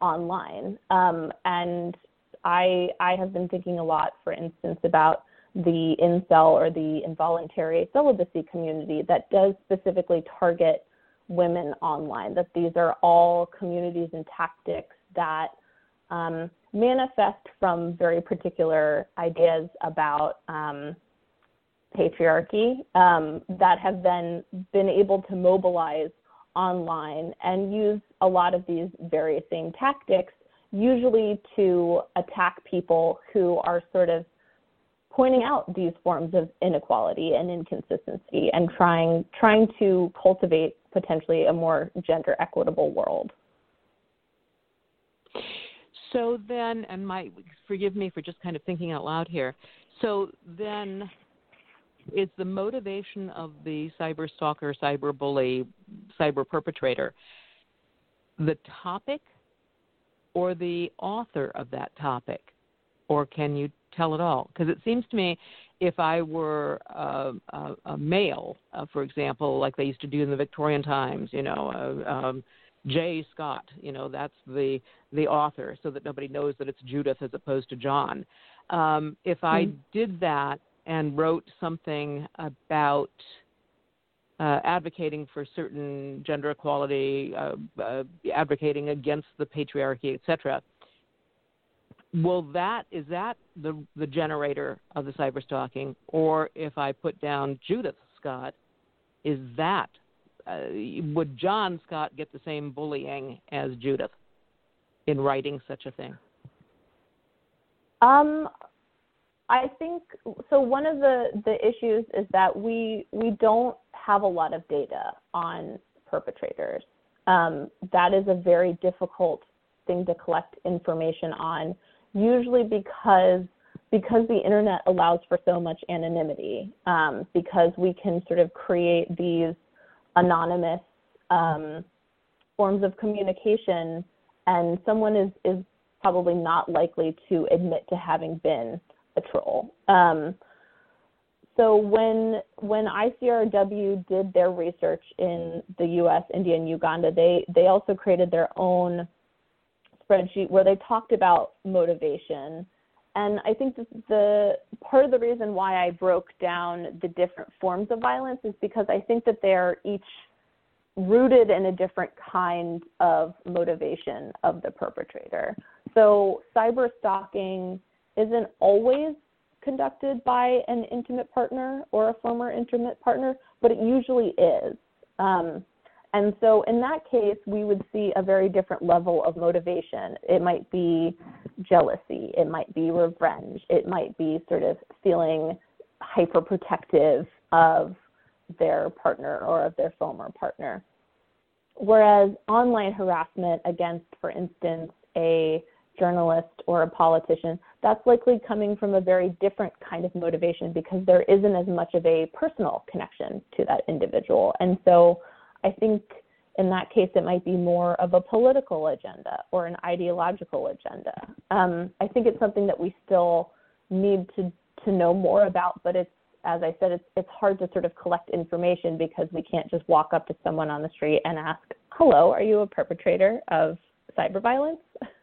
online. 0.00 0.78
Um, 0.90 1.32
and 1.44 1.96
I 2.44 2.88
I 2.98 3.14
have 3.16 3.32
been 3.32 3.48
thinking 3.48 3.78
a 3.78 3.84
lot, 3.84 4.14
for 4.24 4.32
instance, 4.32 4.78
about 4.84 5.24
the 5.54 5.94
incel 6.02 6.52
or 6.52 6.70
the 6.70 7.02
involuntary 7.04 7.88
celibacy 7.92 8.44
community 8.50 9.02
that 9.06 9.30
does 9.30 9.54
specifically 9.64 10.24
target 10.40 10.84
women 11.32 11.74
online. 11.82 12.34
That 12.34 12.48
these 12.54 12.72
are 12.76 12.94
all 13.02 13.46
communities 13.46 14.10
and 14.12 14.26
tactics 14.36 14.94
that 15.14 15.48
um, 16.10 16.50
manifest 16.72 17.46
from 17.58 17.94
very 17.96 18.20
particular 18.20 19.06
ideas 19.18 19.68
about 19.82 20.38
um, 20.48 20.94
patriarchy 21.96 22.84
um, 22.94 23.42
that 23.48 23.78
have 23.78 24.02
then 24.02 24.44
been 24.72 24.88
able 24.88 25.22
to 25.22 25.36
mobilize 25.36 26.10
online 26.54 27.32
and 27.42 27.74
use 27.74 28.00
a 28.20 28.26
lot 28.26 28.54
of 28.54 28.64
these 28.66 28.88
very 29.10 29.42
same 29.50 29.72
tactics, 29.72 30.32
usually 30.70 31.40
to 31.56 32.00
attack 32.16 32.62
people 32.64 33.20
who 33.32 33.58
are 33.58 33.82
sort 33.92 34.08
of 34.08 34.24
pointing 35.10 35.42
out 35.42 35.74
these 35.74 35.92
forms 36.02 36.34
of 36.34 36.48
inequality 36.62 37.32
and 37.34 37.50
inconsistency 37.50 38.48
and 38.52 38.70
trying 38.76 39.24
trying 39.38 39.68
to 39.78 40.12
cultivate 40.20 40.76
potentially 40.92 41.46
a 41.46 41.52
more 41.52 41.90
gender 42.06 42.36
equitable 42.38 42.92
world. 42.92 43.32
So 46.12 46.38
then, 46.46 46.84
and 46.90 47.06
my 47.06 47.30
forgive 47.66 47.96
me 47.96 48.10
for 48.10 48.20
just 48.20 48.40
kind 48.40 48.54
of 48.54 48.62
thinking 48.64 48.92
out 48.92 49.04
loud 49.04 49.28
here. 49.28 49.54
So 50.00 50.30
then, 50.58 51.08
is 52.14 52.28
the 52.36 52.44
motivation 52.44 53.30
of 53.30 53.52
the 53.64 53.90
cyber 53.98 54.28
stalker, 54.36 54.74
cyber 54.80 55.16
bully, 55.16 55.66
cyber 56.18 56.46
perpetrator 56.46 57.14
the 58.38 58.56
topic 58.82 59.20
or 60.34 60.54
the 60.54 60.90
author 60.98 61.52
of 61.54 61.70
that 61.70 61.92
topic? 61.96 62.40
Or 63.08 63.26
can 63.26 63.56
you 63.56 63.70
tell 63.96 64.14
it 64.14 64.20
all? 64.20 64.50
Because 64.52 64.68
it 64.68 64.78
seems 64.84 65.04
to 65.10 65.16
me 65.16 65.38
if 65.82 65.98
I 65.98 66.22
were 66.22 66.80
a, 66.94 67.32
a, 67.52 67.74
a 67.86 67.98
male, 67.98 68.56
uh, 68.72 68.86
for 68.92 69.02
example, 69.02 69.58
like 69.58 69.74
they 69.74 69.82
used 69.82 70.00
to 70.02 70.06
do 70.06 70.22
in 70.22 70.30
the 70.30 70.36
Victorian 70.36 70.80
times, 70.80 71.28
you 71.32 71.42
know, 71.42 72.04
uh, 72.06 72.08
um, 72.08 72.44
J. 72.86 73.26
Scott, 73.32 73.64
you 73.80 73.90
know, 73.90 74.08
that's 74.08 74.32
the 74.46 74.80
the 75.12 75.26
author, 75.26 75.76
so 75.82 75.90
that 75.90 76.04
nobody 76.04 76.28
knows 76.28 76.54
that 76.58 76.68
it's 76.68 76.80
Judith 76.82 77.18
as 77.20 77.30
opposed 77.32 77.68
to 77.70 77.76
John. 77.76 78.24
Um, 78.70 79.16
if 79.24 79.42
I 79.42 79.64
Mm. 79.64 79.74
did 79.92 80.20
that 80.20 80.60
and 80.86 81.18
wrote 81.18 81.46
something 81.58 82.26
about 82.38 83.10
uh, 84.40 84.60
advocating 84.64 85.26
for 85.34 85.44
certain 85.44 86.22
gender 86.26 86.50
equality, 86.50 87.34
uh, 87.36 87.54
uh, 87.80 88.04
advocating 88.34 88.88
against 88.90 89.28
the 89.38 89.46
patriarchy, 89.46 90.14
etc. 90.14 90.62
Will 92.14 92.42
that 92.52 92.84
is 92.90 93.06
that 93.08 93.36
the 93.62 93.82
the 93.96 94.06
generator 94.06 94.78
of 94.94 95.06
the 95.06 95.12
cyber 95.12 95.42
stalking, 95.42 95.96
or 96.08 96.50
if 96.54 96.76
I 96.76 96.92
put 96.92 97.18
down 97.20 97.58
Judith 97.66 97.94
Scott, 98.20 98.54
is 99.24 99.38
that 99.56 99.88
uh, 100.46 100.66
would 101.14 101.38
John 101.38 101.80
Scott 101.86 102.14
get 102.16 102.30
the 102.32 102.40
same 102.44 102.70
bullying 102.70 103.40
as 103.50 103.72
Judith 103.76 104.10
in 105.06 105.20
writing 105.20 105.60
such 105.66 105.86
a 105.86 105.90
thing? 105.92 106.14
Um, 108.02 108.48
I 109.48 109.70
think 109.78 110.02
so. 110.50 110.60
One 110.60 110.86
of 110.86 110.98
the 110.98 111.28
the 111.44 111.56
issues 111.66 112.04
is 112.14 112.26
that 112.32 112.54
we 112.54 113.06
we 113.12 113.30
don't 113.40 113.76
have 113.92 114.22
a 114.22 114.26
lot 114.26 114.52
of 114.52 114.66
data 114.68 115.12
on 115.32 115.78
perpetrators. 116.10 116.82
Um, 117.26 117.70
that 117.92 118.12
is 118.12 118.24
a 118.28 118.34
very 118.34 118.76
difficult 118.82 119.42
thing 119.86 120.04
to 120.06 120.14
collect 120.14 120.56
information 120.64 121.32
on, 121.32 121.74
usually 122.14 122.64
because 122.64 123.42
because 123.90 124.26
the 124.26 124.40
internet 124.42 124.80
allows 124.86 125.20
for 125.28 125.38
so 125.44 125.60
much 125.60 125.78
anonymity. 125.90 126.72
Um, 126.86 127.26
because 127.34 127.72
we 127.76 127.94
can 128.02 128.22
sort 128.26 128.38
of 128.38 128.52
create 128.54 129.14
these 129.16 129.54
anonymous 130.16 130.80
um, 131.30 131.84
forms 132.56 132.82
of 132.82 132.96
communication, 132.96 134.04
and 134.46 134.78
someone 134.84 135.16
is 135.16 135.30
is 135.44 135.62
probably 136.00 136.34
not 136.34 136.68
likely 136.68 137.16
to 137.28 137.46
admit 137.52 137.84
to 137.88 137.96
having 137.96 138.36
been 138.38 138.80
a 139.16 139.20
troll. 139.20 139.72
Um, 139.88 140.34
so 141.56 141.76
when 141.76 142.40
when 142.56 142.86
ICRW 142.86 144.06
did 144.08 144.32
their 144.32 144.50
research 144.50 145.02
in 145.18 145.62
the 145.78 145.86
U.S., 145.86 146.22
India, 146.32 146.56
and 146.56 146.68
Uganda, 146.68 147.12
they 147.12 147.44
they 147.54 147.66
also 147.66 147.94
created 147.94 148.30
their 148.30 148.48
own 148.58 149.06
spreadsheet 150.12 150.50
where 150.50 150.64
they 150.64 150.76
talked 150.86 151.12
about 151.12 151.52
motivation. 151.64 152.66
And 153.14 153.40
I 153.44 153.52
think 153.52 153.76
the 154.08 154.54
part 154.80 155.04
of 155.04 155.10
the 155.10 155.18
reason 155.18 155.54
why 155.54 155.86
I 155.86 155.90
broke 155.90 156.28
down 156.40 156.98
the 157.02 157.08
different 157.08 157.50
forms 157.60 157.88
of 157.90 158.00
violence 158.00 158.40
is 158.44 158.54
because 158.60 158.86
I 158.88 159.00
think 159.00 159.24
that 159.24 159.38
they're 159.42 159.76
each 159.84 160.00
rooted 160.96 161.50
in 161.50 161.66
a 161.66 161.72
different 161.72 162.10
kind 162.32 162.82
of 163.00 163.34
motivation 163.46 164.32
of 164.44 164.62
the 164.62 164.70
perpetrator. 164.70 165.56
So 165.94 166.42
cyber 166.54 166.88
stalking 166.98 167.80
isn't 168.16 168.48
always 168.60 169.14
conducted 169.62 170.22
by 170.24 170.60
an 170.68 170.84
intimate 170.90 171.32
partner 171.32 171.84
or 171.92 172.10
a 172.10 172.14
former 172.14 172.50
intimate 172.50 173.00
partner, 173.00 173.34
but 173.60 173.70
it 173.70 173.78
usually 173.78 174.34
is. 174.38 174.76
Um, 175.18 175.64
and 176.14 176.34
so 176.40 176.62
in 176.62 176.80
that 176.80 177.08
case, 177.10 177.38
we 177.46 177.64
would 177.64 177.82
see 177.92 178.12
a 178.16 178.22
very 178.22 178.48
different 178.48 178.82
level 178.82 179.24
of 179.24 179.36
motivation. 179.36 180.16
It 180.28 180.42
might 180.42 180.70
be 180.70 181.16
jealousy, 181.62 182.32
it 182.36 182.48
might 182.48 182.72
be 182.74 182.90
revenge, 182.90 183.62
it 183.70 183.88
might 183.88 184.16
be 184.18 184.40
sort 184.48 184.62
of 184.62 184.76
feeling 185.02 185.58
hyperprotective 186.02 187.26
of 187.52 187.94
their 188.58 188.90
partner 188.90 189.38
or 189.38 189.64
of 189.64 189.74
their 189.76 189.94
former 189.98 190.30
partner. 190.30 190.84
Whereas 191.74 192.30
online 192.48 192.92
harassment 192.92 193.62
against, 193.64 194.04
for 194.20 194.30
instance, 194.30 194.92
a 195.16 195.64
journalist 195.98 196.48
or 196.66 196.82
a 196.82 196.88
politician, 196.88 197.58
that's 197.82 198.04
likely 198.06 198.40
coming 198.46 198.76
from 198.76 198.94
a 198.94 199.00
very 199.00 199.30
different 199.40 199.72
kind 199.88 200.04
of 200.04 200.14
motivation 200.14 200.72
because 200.72 201.04
there 201.06 201.22
isn't 201.22 201.54
as 201.54 201.66
much 201.66 201.94
of 201.94 202.04
a 202.04 202.26
personal 202.34 202.84
connection 202.90 203.40
to 203.56 203.64
that 203.66 203.82
individual. 203.88 204.54
And 204.60 204.78
so 204.84 205.20
I 205.64 205.70
think 205.70 206.02
in 206.58 206.68
that 206.70 206.90
case, 206.90 207.10
it 207.14 207.24
might 207.24 207.44
be 207.44 207.52
more 207.52 207.94
of 207.94 208.14
a 208.14 208.20
political 208.20 208.88
agenda 208.88 209.42
or 209.52 209.66
an 209.66 209.76
ideological 209.84 210.66
agenda. 210.68 211.14
Um, 211.50 211.90
I 212.00 212.08
think 212.08 212.26
it's 212.26 212.38
something 212.38 212.66
that 212.66 212.78
we 212.78 212.94
still 213.06 213.52
need 213.90 214.28
to, 214.36 214.52
to 214.84 214.92
know 214.92 215.14
more 215.14 215.46
about, 215.46 215.80
but 215.82 215.96
it's, 215.96 216.10
as 216.44 216.62
I 216.62 216.74
said, 216.80 216.92
it's, 216.92 217.04
it's 217.16 217.28
hard 217.30 217.58
to 217.60 217.70
sort 217.72 217.84
of 217.84 217.94
collect 217.94 218.28
information 218.30 218.98
because 218.98 219.28
we 219.32 219.42
can't 219.42 219.70
just 219.70 219.88
walk 219.88 220.10
up 220.12 220.26
to 220.26 220.36
someone 220.44 220.70
on 220.70 220.82
the 220.82 220.90
street 220.90 221.22
and 221.24 221.38
ask, 221.38 221.62
hello, 221.90 222.30
are 222.32 222.42
you 222.42 222.60
a 222.60 222.66
perpetrator 222.66 223.40
of 223.48 223.78
cyber 224.18 224.42
violence? 224.42 224.80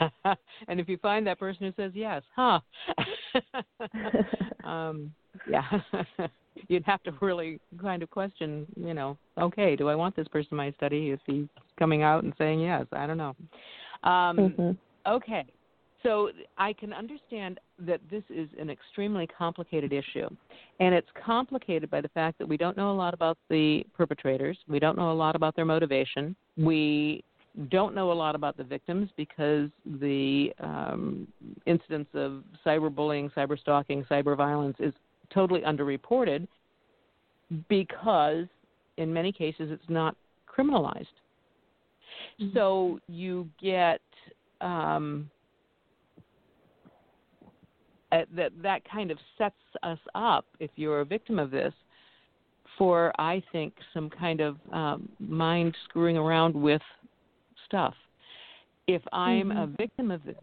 and 0.68 0.80
if 0.80 0.88
you 0.88 0.96
find 0.98 1.26
that 1.26 1.38
person 1.38 1.66
who 1.66 1.82
says 1.82 1.92
yes, 1.94 2.22
huh? 2.34 2.60
um, 4.64 5.12
yeah. 5.48 5.64
you'd 6.68 6.84
have 6.84 7.02
to 7.04 7.12
really 7.20 7.60
kind 7.80 8.02
of 8.02 8.10
question, 8.10 8.66
you 8.76 8.94
know, 8.94 9.16
okay, 9.38 9.76
do 9.76 9.88
I 9.88 9.94
want 9.94 10.16
this 10.16 10.28
person 10.28 10.48
in 10.52 10.56
my 10.56 10.72
study 10.72 11.10
if 11.10 11.20
he's 11.26 11.46
coming 11.78 12.02
out 12.02 12.24
and 12.24 12.32
saying 12.38 12.60
yes? 12.60 12.86
I 12.92 13.06
don't 13.06 13.16
know. 13.16 13.34
Um, 14.02 14.36
mm-hmm. 14.36 14.70
Okay, 15.06 15.46
so 16.02 16.30
I 16.58 16.72
can 16.72 16.92
understand 16.92 17.60
that 17.80 18.00
this 18.10 18.22
is 18.30 18.48
an 18.58 18.70
extremely 18.70 19.26
complicated 19.26 19.92
issue. 19.92 20.28
And 20.78 20.94
it's 20.94 21.08
complicated 21.24 21.90
by 21.90 22.00
the 22.00 22.08
fact 22.08 22.38
that 22.38 22.48
we 22.48 22.56
don't 22.56 22.76
know 22.76 22.90
a 22.90 22.94
lot 22.94 23.14
about 23.14 23.38
the 23.48 23.84
perpetrators, 23.94 24.58
we 24.68 24.78
don't 24.78 24.96
know 24.96 25.12
a 25.12 25.14
lot 25.14 25.36
about 25.36 25.56
their 25.56 25.64
motivation. 25.64 26.34
We 26.56 27.24
don't 27.68 27.94
know 27.94 28.12
a 28.12 28.14
lot 28.14 28.34
about 28.34 28.56
the 28.56 28.64
victims 28.64 29.10
because 29.16 29.68
the 29.84 30.52
um, 30.60 31.26
incidence 31.66 32.08
of 32.14 32.44
cyberbullying, 32.64 33.32
cyber 33.34 33.58
stalking, 33.58 34.04
cyber 34.04 34.36
violence 34.36 34.76
is 34.78 34.94
totally 35.32 35.60
underreported 35.62 36.46
because 37.68 38.46
in 38.96 39.12
many 39.12 39.32
cases 39.32 39.70
it's 39.70 39.88
not 39.88 40.16
criminalized. 40.48 41.06
Mm-hmm. 42.40 42.56
So 42.56 43.00
you 43.08 43.48
get 43.60 44.00
um, 44.60 45.28
that 48.10 48.50
that 48.62 48.82
kind 48.90 49.10
of 49.10 49.18
sets 49.38 49.54
us 49.82 49.98
up 50.14 50.44
if 50.58 50.70
you're 50.76 51.00
a 51.00 51.04
victim 51.04 51.38
of 51.38 51.50
this 51.50 51.72
for 52.78 53.12
I 53.20 53.42
think 53.52 53.74
some 53.92 54.08
kind 54.08 54.40
of 54.40 54.56
um, 54.72 55.08
mind 55.18 55.76
screwing 55.84 56.16
around 56.16 56.54
with 56.54 56.82
stuff. 57.70 57.94
If 58.86 59.02
I'm 59.12 59.50
mm-hmm. 59.50 59.58
a 59.58 59.66
victim 59.66 60.10
of 60.10 60.24
this, 60.24 60.34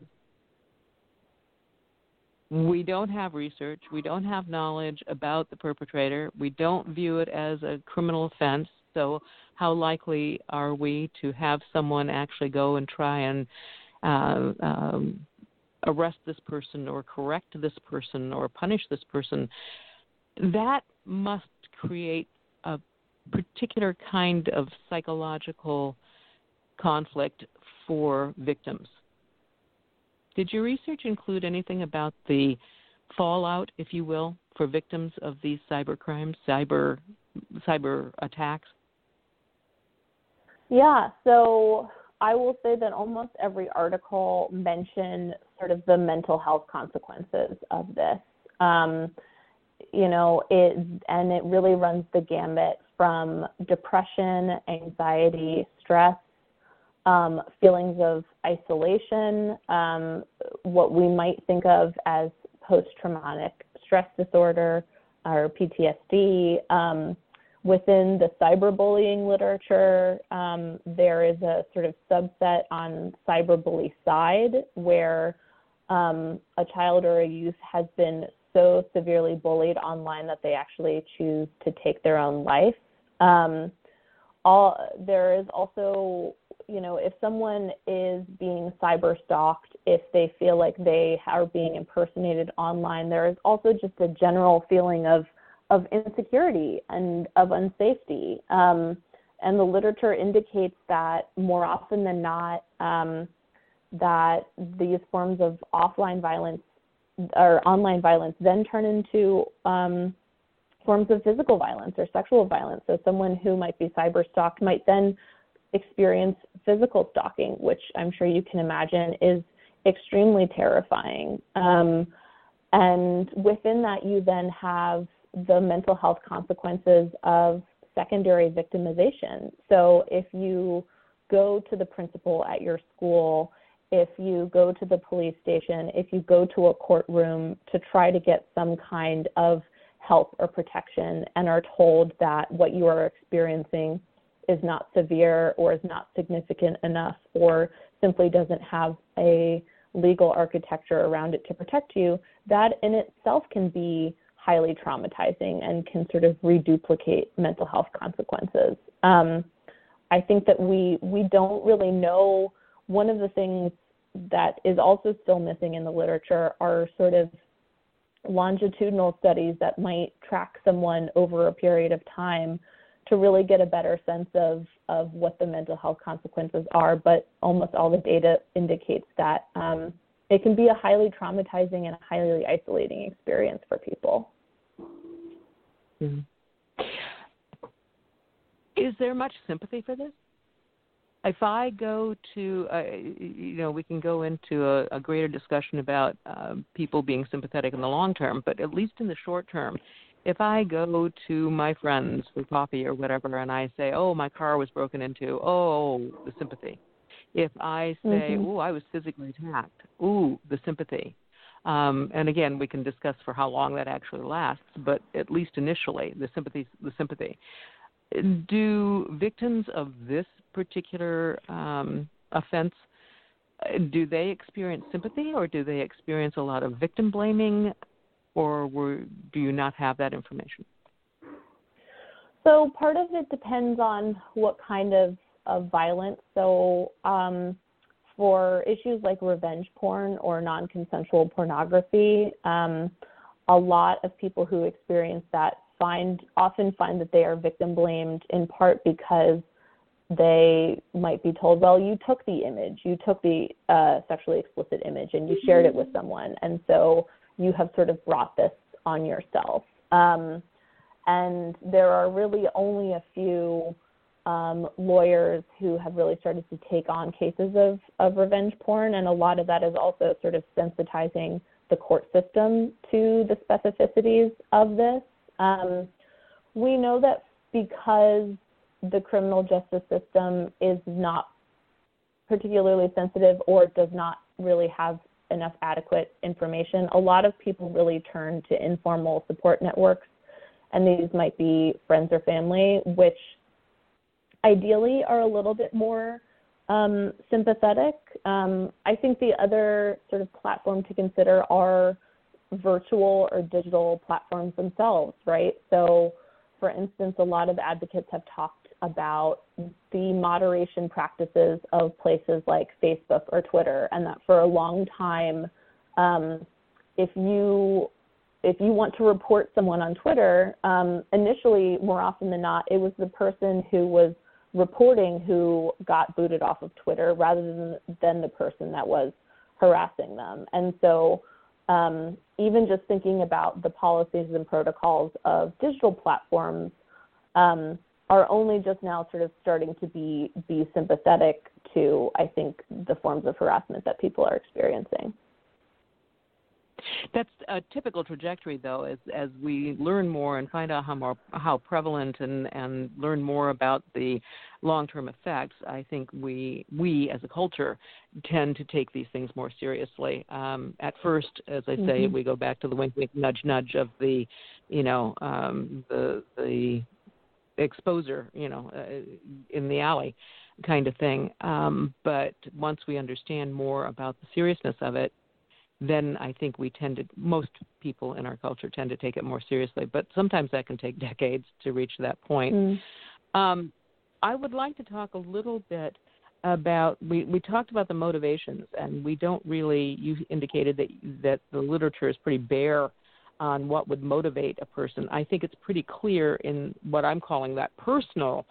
we 2.49 2.81
don't 2.81 3.09
have 3.09 3.33
research, 3.33 3.81
we 3.91 4.01
don't 4.01 4.23
have 4.23 4.47
knowledge 4.47 5.03
about 5.07 5.49
the 5.49 5.57
perpetrator, 5.57 6.31
we 6.39 6.51
don't 6.51 6.87
view 6.87 7.19
it 7.19 7.27
as 7.27 7.61
a 7.63 7.81
criminal 7.85 8.25
offense. 8.33 8.69
So, 8.93 9.21
how 9.55 9.73
likely 9.73 10.39
are 10.49 10.73
we 10.73 11.09
to 11.21 11.31
have 11.33 11.59
someone 11.73 12.09
actually 12.09 12.49
go 12.49 12.77
and 12.77 12.87
try 12.87 13.19
and 13.19 13.47
uh, 14.03 14.53
um, 14.61 15.19
arrest 15.87 16.17
this 16.25 16.39
person 16.47 16.87
or 16.87 17.03
correct 17.03 17.59
this 17.61 17.73
person 17.89 18.31
or 18.31 18.47
punish 18.47 18.81
this 18.89 19.03
person? 19.11 19.49
That 20.53 20.81
must 21.05 21.45
create 21.81 22.29
a 22.63 22.79
particular 23.31 23.95
kind 24.09 24.47
of 24.49 24.67
psychological 24.89 25.97
conflict 26.79 27.45
for 27.85 28.33
victims. 28.37 28.87
Did 30.35 30.51
your 30.51 30.63
research 30.63 31.01
include 31.05 31.43
anything 31.43 31.83
about 31.83 32.13
the 32.27 32.57
fallout, 33.17 33.71
if 33.77 33.87
you 33.91 34.05
will, 34.05 34.37
for 34.55 34.67
victims 34.67 35.11
of 35.21 35.37
these 35.41 35.59
cyber 35.69 35.97
crimes, 35.97 36.35
cyber 36.47 36.97
cyber 37.67 38.11
attacks? 38.19 38.67
Yeah, 40.69 41.09
so 41.23 41.89
I 42.19 42.35
will 42.35 42.57
say 42.63 42.75
that 42.79 42.93
almost 42.93 43.29
every 43.41 43.69
article 43.75 44.49
mentioned 44.51 45.35
sort 45.57 45.71
of 45.71 45.81
the 45.85 45.97
mental 45.97 46.37
health 46.37 46.65
consequences 46.69 47.57
of 47.71 47.87
this. 47.95 48.19
Um, 48.59 49.11
you 49.93 50.09
know, 50.09 50.41
it 50.49 50.77
and 51.07 51.31
it 51.31 51.43
really 51.43 51.75
runs 51.75 52.03
the 52.13 52.21
gambit 52.21 52.79
from 52.97 53.45
depression, 53.67 54.57
anxiety, 54.67 55.67
stress, 55.79 56.15
um, 57.07 57.41
feelings 57.61 57.97
of 58.01 58.25
isolation, 58.45 59.57
um, 59.69 60.23
what 60.63 60.93
we 60.93 61.07
might 61.07 61.41
think 61.47 61.65
of 61.65 61.93
as 62.05 62.29
post 62.61 62.89
traumatic 63.01 63.65
stress 63.83 64.05
disorder 64.17 64.83
or 65.25 65.49
PTSD. 65.49 66.57
Um, 66.69 67.15
within 67.63 68.19
the 68.19 68.29
cyberbullying 68.41 69.27
literature, 69.27 70.19
um, 70.31 70.79
there 70.85 71.23
is 71.25 71.41
a 71.41 71.63
sort 71.73 71.85
of 71.85 71.95
subset 72.11 72.63
on 72.71 73.13
cyberbully 73.27 73.93
side 74.03 74.63
where 74.75 75.37
um, 75.89 76.39
a 76.57 76.65
child 76.73 77.05
or 77.05 77.21
a 77.21 77.27
youth 77.27 77.55
has 77.61 77.85
been 77.95 78.25
so 78.51 78.85
severely 78.93 79.35
bullied 79.35 79.77
online 79.77 80.27
that 80.27 80.39
they 80.43 80.53
actually 80.53 81.05
choose 81.17 81.47
to 81.63 81.73
take 81.83 82.03
their 82.03 82.17
own 82.17 82.43
life. 82.43 82.75
Um, 83.21 83.71
all, 84.43 84.93
there 85.05 85.39
is 85.39 85.45
also 85.53 86.35
you 86.67 86.81
know, 86.81 86.97
if 86.97 87.13
someone 87.21 87.71
is 87.87 88.23
being 88.39 88.71
cyber 88.81 89.15
stalked, 89.25 89.75
if 89.85 90.01
they 90.11 90.33
feel 90.37 90.57
like 90.57 90.75
they 90.77 91.21
are 91.25 91.45
being 91.45 91.75
impersonated 91.75 92.51
online, 92.57 93.09
there 93.09 93.27
is 93.27 93.37
also 93.45 93.71
just 93.71 93.93
a 93.99 94.09
general 94.09 94.65
feeling 94.69 95.05
of 95.05 95.25
of 95.69 95.85
insecurity 95.91 96.79
and 96.89 97.27
of 97.35 97.49
unsafety. 97.49 98.37
Um, 98.49 98.97
and 99.41 99.59
the 99.59 99.63
literature 99.63 100.13
indicates 100.13 100.75
that 100.87 101.29
more 101.35 101.65
often 101.65 102.03
than 102.03 102.21
not, 102.21 102.63
um, 102.79 103.27
that 103.91 104.47
these 104.79 104.99
forms 105.11 105.41
of 105.41 105.57
offline 105.73 106.21
violence 106.21 106.61
or 107.35 107.65
online 107.67 108.01
violence 108.01 108.35
then 108.39 108.63
turn 108.63 108.85
into 108.85 109.45
um, 109.65 110.15
forms 110.85 111.07
of 111.09 111.21
physical 111.23 111.57
violence 111.57 111.95
or 111.97 112.07
sexual 112.13 112.45
violence. 112.45 112.81
So 112.87 112.97
someone 113.03 113.35
who 113.35 113.57
might 113.57 113.77
be 113.77 113.89
cyber 113.97 114.23
stalked 114.31 114.61
might 114.61 114.85
then 114.85 115.17
experience 115.73 116.35
physical 116.65 117.09
stalking, 117.11 117.51
which 117.59 117.81
I'm 117.95 118.11
sure 118.11 118.27
you 118.27 118.41
can 118.41 118.59
imagine 118.59 119.15
is 119.21 119.43
extremely 119.85 120.47
terrifying. 120.55 121.41
Um, 121.55 122.07
and 122.73 123.29
within 123.35 123.81
that, 123.83 124.05
you 124.05 124.21
then 124.21 124.49
have 124.49 125.07
the 125.47 125.59
mental 125.61 125.95
health 125.95 126.19
consequences 126.27 127.09
of 127.23 127.61
secondary 127.95 128.49
victimization. 128.49 129.51
So 129.69 130.05
if 130.11 130.25
you 130.31 130.85
go 131.29 131.61
to 131.69 131.75
the 131.75 131.85
principal 131.85 132.45
at 132.45 132.61
your 132.61 132.79
school, 132.95 133.51
if 133.91 134.09
you 134.17 134.49
go 134.53 134.73
to 134.73 134.85
the 134.85 134.97
police 134.97 135.35
station, 135.41 135.91
if 135.93 136.07
you 136.11 136.19
go 136.21 136.45
to 136.55 136.67
a 136.67 136.73
courtroom 136.73 137.57
to 137.71 137.79
try 137.91 138.11
to 138.11 138.19
get 138.19 138.45
some 138.53 138.75
kind 138.89 139.29
of 139.37 139.61
help 139.99 140.35
or 140.39 140.47
protection 140.47 141.25
and 141.35 141.47
are 141.47 141.63
told 141.75 142.13
that 142.19 142.51
what 142.51 142.73
you 142.73 142.85
are 142.87 143.05
experiencing 143.05 143.99
is 144.47 144.59
not 144.63 144.87
severe 144.95 145.53
or 145.57 145.73
is 145.73 145.79
not 145.83 146.09
significant 146.15 146.77
enough 146.83 147.15
or 147.33 147.69
simply 148.01 148.29
doesn't 148.29 148.61
have 148.61 148.95
a 149.17 149.63
legal 149.93 150.31
architecture 150.31 151.01
around 151.01 151.33
it 151.33 151.45
to 151.47 151.53
protect 151.53 151.95
you, 151.95 152.19
that 152.47 152.73
in 152.83 152.93
itself 152.93 153.43
can 153.51 153.69
be 153.69 154.15
highly 154.35 154.75
traumatizing 154.75 155.63
and 155.67 155.85
can 155.87 156.07
sort 156.11 156.23
of 156.23 156.37
reduplicate 156.41 157.31
mental 157.37 157.65
health 157.65 157.87
consequences. 157.97 158.77
Um, 159.03 159.43
I 160.09 160.21
think 160.21 160.45
that 160.45 160.59
we 160.59 160.97
we 161.01 161.27
don't 161.31 161.65
really 161.65 161.91
know. 161.91 162.53
One 162.85 163.09
of 163.09 163.19
the 163.19 163.27
things 163.29 163.71
that 164.31 164.59
is 164.63 164.79
also 164.79 165.13
still 165.23 165.39
missing 165.39 165.73
in 165.73 165.83
the 165.83 165.91
literature 165.91 166.53
are 166.61 166.87
sort 166.97 167.13
of 167.13 167.29
longitudinal 168.27 169.17
studies 169.19 169.55
that 169.59 169.77
might 169.77 170.13
track 170.27 170.59
someone 170.63 171.09
over 171.15 171.47
a 171.47 171.53
period 171.53 171.91
of 171.91 172.01
time 172.13 172.59
to 173.09 173.17
really 173.17 173.43
get 173.43 173.61
a 173.61 173.65
better 173.65 173.99
sense 174.05 174.27
of, 174.33 174.65
of 174.89 175.13
what 175.13 175.37
the 175.39 175.45
mental 175.45 175.75
health 175.75 175.97
consequences 176.03 176.65
are. 176.71 176.95
But 176.95 177.27
almost 177.41 177.75
all 177.75 177.89
the 177.89 177.97
data 177.97 178.37
indicates 178.55 179.07
that 179.17 179.47
um, 179.55 179.93
it 180.29 180.43
can 180.43 180.55
be 180.55 180.67
a 180.67 180.73
highly 180.73 181.11
traumatizing 181.19 181.87
and 181.87 181.95
highly 182.07 182.45
isolating 182.45 183.03
experience 183.03 183.61
for 183.69 183.77
people. 183.77 184.29
Mm-hmm. 186.01 186.19
Is 188.77 188.87
is 188.87 188.93
there 188.99 189.13
much 189.13 189.33
sympathy 189.47 189.81
for 189.81 189.95
this? 189.95 190.11
If 191.23 191.41
I 191.41 191.71
go 191.71 192.15
to, 192.35 192.67
uh, 192.71 192.83
you 193.19 193.55
know, 193.57 193.71
we 193.71 193.83
can 193.83 193.99
go 193.99 194.21
into 194.21 194.65
a, 194.65 194.87
a 194.91 194.99
greater 194.99 195.27
discussion 195.27 195.79
about 195.79 196.15
uh, 196.25 196.55
people 196.73 197.01
being 197.01 197.25
sympathetic 197.29 197.73
in 197.73 197.81
the 197.81 197.87
long 197.87 198.13
term, 198.13 198.43
but 198.45 198.59
at 198.59 198.73
least 198.73 198.93
in 198.99 199.07
the 199.07 199.15
short 199.25 199.49
term, 199.51 199.77
if 200.25 200.41
I 200.41 200.63
go 200.63 201.09
to 201.27 201.51
my 201.51 201.73
friends 201.75 202.25
for 202.33 202.43
coffee 202.45 202.85
or 202.85 202.93
whatever 202.93 203.37
and 203.37 203.51
I 203.51 203.71
say, 203.77 203.93
"Oh, 203.93 204.13
my 204.13 204.29
car 204.29 204.57
was 204.57 204.69
broken 204.71 205.01
into," 205.01 205.39
oh, 205.41 206.11
the 206.25 206.33
sympathy. 206.37 206.79
If 207.33 207.51
I 207.59 207.97
say, 208.03 208.35
Mhm. 208.37 208.45
"Oh, 208.45 208.57
I 208.57 208.71
was 208.71 208.83
physically 208.91 209.29
attacked," 209.29 209.81
ooh, 210.01 210.39
the 210.49 210.59
sympathy. 210.65 211.15
Um, 211.65 212.11
and 212.13 212.29
again, 212.29 212.57
we 212.57 212.67
can 212.67 212.83
discuss 212.83 213.15
for 213.25 213.33
how 213.33 213.47
long 213.49 213.75
that 213.75 213.87
actually 213.87 214.23
lasts, 214.23 214.63
but 214.77 215.01
at 215.13 215.29
least 215.29 215.57
initially, 215.57 216.13
the 216.15 216.29
sympathy, 216.33 216.67
the 216.81 216.91
sympathy. 216.97 217.37
Do 218.47 219.05
victims 219.19 219.67
of 219.69 219.93
this 220.07 220.25
particular 220.53 221.39
um, 221.49 222.09
offense 222.31 222.73
uh, 223.65 223.79
do 223.91 224.05
they 224.05 224.29
experience 224.29 224.85
sympathy, 224.91 225.33
or 225.33 225.47
do 225.47 225.63
they 225.63 225.81
experience 225.81 226.35
a 226.37 226.41
lot 226.41 226.63
of 226.63 226.73
victim 226.73 227.09
blaming, 227.11 227.73
or 228.37 228.67
were, 228.67 228.99
do 229.33 229.39
you 229.39 229.51
not 229.51 229.73
have 229.73 229.97
that 229.97 230.13
information? 230.13 230.63
So 232.43 232.71
part 232.77 232.95
of 232.95 233.07
it 233.11 233.27
depends 233.29 233.79
on 233.79 234.15
what 234.35 234.57
kind 234.65 234.93
of, 234.93 235.17
of 235.47 235.71
violence. 235.71 236.19
So 236.35 236.91
um, 237.03 237.57
for 238.15 238.63
issues 238.67 239.01
like 239.01 239.17
revenge 239.23 239.67
porn 239.75 240.19
or 240.19 240.39
non-consensual 240.39 241.29
pornography, 241.29 242.31
um, 242.43 242.91
a 243.47 243.57
lot 243.57 243.97
of 244.03 244.15
people 244.19 244.45
who 244.45 244.65
experience 244.65 245.25
that 245.31 245.55
find 245.79 246.21
often 246.37 246.71
find 246.73 247.01
that 247.01 247.11
they 247.11 247.23
are 247.23 247.35
victim 247.35 247.73
blamed 247.73 248.21
in 248.29 248.45
part 248.45 248.83
because 248.83 249.41
they 250.15 250.79
might 250.93 251.23
be 251.23 251.33
told, 251.33 251.59
well, 251.59 251.79
you 251.79 251.97
took 252.05 252.23
the 252.27 252.43
image, 252.45 252.81
you 252.83 252.97
took 253.03 253.19
the 253.23 253.47
uh, 253.67 254.01
sexually 254.07 254.39
explicit 254.39 254.81
image, 254.85 255.09
and 255.13 255.27
you 255.27 255.37
shared 255.43 255.65
it 255.65 255.73
with 255.73 255.87
someone, 255.91 256.35
and 256.43 256.59
so 256.67 257.07
you 257.37 257.53
have 257.53 257.69
sort 257.75 257.89
of 257.89 258.03
brought 258.05 258.35
this 258.35 258.51
on 258.85 259.05
yourself. 259.05 259.63
Um, 259.91 260.41
and 261.07 261.55
there 261.65 261.89
are 261.89 262.11
really 262.11 262.45
only 262.55 262.93
a 262.93 263.03
few 263.13 263.75
um, 264.25 264.67
lawyers 264.77 265.43
who 265.57 265.77
have 265.77 265.95
really 265.95 266.17
started 266.19 266.43
to 266.49 266.59
take 266.69 266.89
on 266.89 267.11
cases 267.13 267.51
of, 267.55 267.79
of 267.99 268.17
revenge 268.17 268.53
porn, 268.59 268.95
and 268.95 269.07
a 269.07 269.11
lot 269.11 269.39
of 269.39 269.47
that 269.47 269.63
is 269.63 269.73
also 269.79 270.15
sort 270.21 270.35
of 270.35 270.43
sensitizing 270.57 271.39
the 271.69 271.77
court 271.77 272.05
system 272.13 272.73
to 272.91 273.25
the 273.27 273.37
specificities 273.49 274.31
of 274.51 274.75
this. 274.75 275.01
Um, 275.39 275.87
we 276.55 276.75
know 276.75 276.99
that 276.99 277.23
because 277.53 278.29
the 278.83 278.99
criminal 279.01 279.43
justice 279.43 279.83
system 279.89 280.51
is 280.59 280.79
not 280.85 281.29
particularly 282.27 282.91
sensitive 282.95 283.37
or 283.47 283.67
does 283.67 283.89
not 283.93 284.17
really 284.37 284.67
have 284.75 284.99
enough 285.31 285.53
adequate 285.61 286.15
information, 286.23 286.87
a 286.93 286.97
lot 286.97 287.25
of 287.25 287.37
people 287.39 287.69
really 287.69 288.03
turn 288.11 288.41
to 288.49 288.65
informal 288.65 289.23
support 289.27 289.61
networks, 289.61 290.07
and 290.73 290.87
these 290.87 291.09
might 291.13 291.37
be 291.37 291.73
friends 291.87 292.09
or 292.11 292.19
family, 292.21 292.81
which 292.85 293.17
ideally 294.45 295.03
are 295.07 295.21
a 295.21 295.27
little 295.27 295.53
bit 295.53 295.73
more 295.73 296.21
um, 296.69 297.13
sympathetic. 297.29 297.95
Um, 298.25 298.71
I 298.85 298.95
think 298.95 299.19
the 299.19 299.31
other 299.41 299.99
sort 300.09 300.21
of 300.21 300.31
platform 300.33 300.83
to 300.83 300.93
consider 300.93 301.43
are 301.51 301.97
virtual 302.53 303.29
or 303.31 303.41
digital 303.41 304.01
platforms 304.05 304.53
themselves, 304.55 305.13
right? 305.25 305.53
So, 305.69 306.13
for 306.59 306.69
instance, 306.69 307.15
a 307.19 307.23
lot 307.23 307.49
of 307.49 307.59
advocates 307.59 308.07
have 308.11 308.23
talked 308.33 308.66
about 308.81 309.39
the 309.91 310.13
moderation 310.13 310.87
practices 310.87 311.59
of 311.73 311.97
places 311.97 312.43
like 312.47 312.67
Facebook 312.81 313.23
or 313.29 313.41
Twitter, 313.41 313.87
and 313.91 314.05
that 314.05 314.19
for 314.25 314.39
a 314.39 314.45
long 314.45 314.85
time, 314.97 315.47
um, 315.97 316.45
if 316.97 317.09
you 317.15 317.89
if 318.43 318.55
you 318.59 318.67
want 318.67 318.95
to 318.97 319.03
report 319.03 319.51
someone 319.55 319.81
on 319.81 319.95
Twitter, 319.95 320.55
um, 320.63 321.03
initially, 321.11 321.77
more 321.81 322.01
often 322.01 322.29
than 322.29 322.41
not, 322.41 322.65
it 322.69 322.77
was 322.77 322.93
the 322.99 323.07
person 323.07 323.63
who 323.71 323.87
was 323.87 324.13
reporting 324.53 325.19
who 325.19 325.71
got 325.85 326.15
booted 326.15 326.41
off 326.41 326.61
of 326.61 326.73
Twitter 326.75 327.13
rather 327.13 327.41
than 327.41 327.77
than 328.01 328.21
the 328.21 328.29
person 328.29 328.71
that 328.71 328.87
was 328.87 329.11
harassing 329.59 330.15
them. 330.15 330.45
And 330.53 330.73
so, 330.81 331.23
um, 331.67 332.15
even 332.37 332.67
just 332.67 332.83
thinking 332.87 333.23
about 333.23 333.63
the 333.63 333.69
policies 333.69 334.27
and 334.33 334.47
protocols 334.47 335.11
of 335.25 335.51
digital 335.59 335.91
platforms 335.91 336.71
um, 337.35 337.77
are 338.09 338.29
only 338.29 338.59
just 338.59 338.81
now 338.81 339.07
sort 339.11 339.23
of 339.23 339.31
starting 339.41 339.75
to 339.79 339.87
be 339.87 340.31
be 340.47 340.67
sympathetic 340.73 341.51
to, 341.73 342.09
I 342.15 342.27
think, 342.27 342.61
the 342.87 342.95
forms 342.95 343.25
of 343.25 343.35
harassment 343.37 343.83
that 343.85 343.99
people 343.99 344.23
are 344.25 344.35
experiencing. 344.35 345.13
That's 347.13 347.29
a 347.47 347.61
typical 347.73 348.03
trajectory, 348.03 348.57
though, 348.57 348.83
as 348.83 348.99
as 349.13 349.29
we 349.41 349.75
learn 349.79 350.07
more 350.07 350.37
and 350.37 350.49
find 350.49 350.71
out 350.71 350.85
how 350.85 350.95
more 350.95 351.17
how 351.31 351.57
prevalent 351.57 352.17
and 352.19 352.53
and 352.55 352.89
learn 352.97 353.21
more 353.21 353.49
about 353.49 353.83
the 353.95 354.21
long-term 354.61 355.09
effects. 355.09 355.55
I 355.67 355.85
think 355.89 356.09
we 356.13 356.65
we 356.75 357.09
as 357.09 357.23
a 357.23 357.27
culture 357.27 357.77
tend 358.25 358.55
to 358.57 358.63
take 358.65 358.91
these 358.93 359.07
things 359.11 359.29
more 359.35 359.51
seriously. 359.59 360.23
Um, 360.29 360.75
at 360.79 360.93
first, 361.01 361.41
as 361.47 361.63
I 361.67 361.75
say, 361.77 362.07
Mhm. 362.07 362.11
we 362.11 362.23
go 362.23 362.35
back 362.35 362.59
to 362.59 362.67
the 362.67 362.75
wink, 362.75 362.95
wink, 362.95 363.11
nudge, 363.15 363.43
nudge 363.43 363.75
of 363.75 363.89
the, 363.99 364.27
you 364.69 364.83
know, 364.83 365.15
um, 365.21 365.83
the 365.89 366.23
the 366.37 366.83
exposer, 367.57 368.27
you 368.33 368.49
know, 368.49 368.71
uh, 368.75 369.01
in 369.49 369.67
the 369.67 369.79
alley 369.79 370.15
kind 370.65 370.87
of 370.87 370.95
thing. 370.97 371.31
Um, 371.41 371.93
but 372.03 372.33
once 372.55 372.79
we 372.87 372.97
understand 372.97 373.53
more 373.53 373.87
about 373.87 374.15
the 374.21 374.27
seriousness 374.33 374.75
of 374.81 374.95
it, 374.95 375.13
then 375.79 376.17
I 376.17 376.33
think 376.39 376.57
we 376.57 376.71
tend 376.71 376.95
to, 376.97 377.05
most 377.15 377.49
people 377.81 378.15
in 378.15 378.25
our 378.25 378.37
culture 378.37 378.69
tend 378.69 378.89
to 378.89 378.97
take 378.97 379.17
it 379.17 379.23
more 379.23 379.41
seriously. 379.47 379.85
But 379.85 380.07
sometimes 380.15 380.49
that 380.51 380.65
can 380.65 380.77
take 380.77 380.97
decades 381.09 381.45
to 381.63 381.73
reach 381.73 381.91
that 381.99 382.19
point. 382.21 382.55
Mm. 382.55 382.79
Um, 383.35 383.71
I 384.23 384.33
would 384.33 384.53
like 384.53 384.75
to 384.77 384.83
talk 384.83 385.13
a 385.13 385.19
little 385.19 385.61
bit 385.69 385.95
about 386.43 386.97
we, 387.03 387.23
we 387.25 387.39
talked 387.39 387.71
about 387.71 387.87
the 387.87 387.93
motivations, 387.93 388.65
and 388.79 389.03
we 389.03 389.15
don't 389.15 389.43
really. 389.45 389.97
You 389.99 390.17
indicated 390.29 390.77
that 390.77 390.87
that 391.21 391.39
the 391.51 391.59
literature 391.59 392.09
is 392.09 392.15
pretty 392.17 392.37
bare 392.37 392.89
on 393.39 393.67
what 393.67 393.87
would 393.87 394.03
motivate 394.03 394.57
a 394.61 394.65
person. 394.65 395.07
I 395.11 395.23
think 395.23 395.43
it's 395.43 395.55
pretty 395.61 395.83
clear 395.83 396.35
in 396.37 396.73
what 396.89 397.05
I'm 397.05 397.19
calling 397.19 397.55
that 397.55 397.75
personal, 397.77 398.45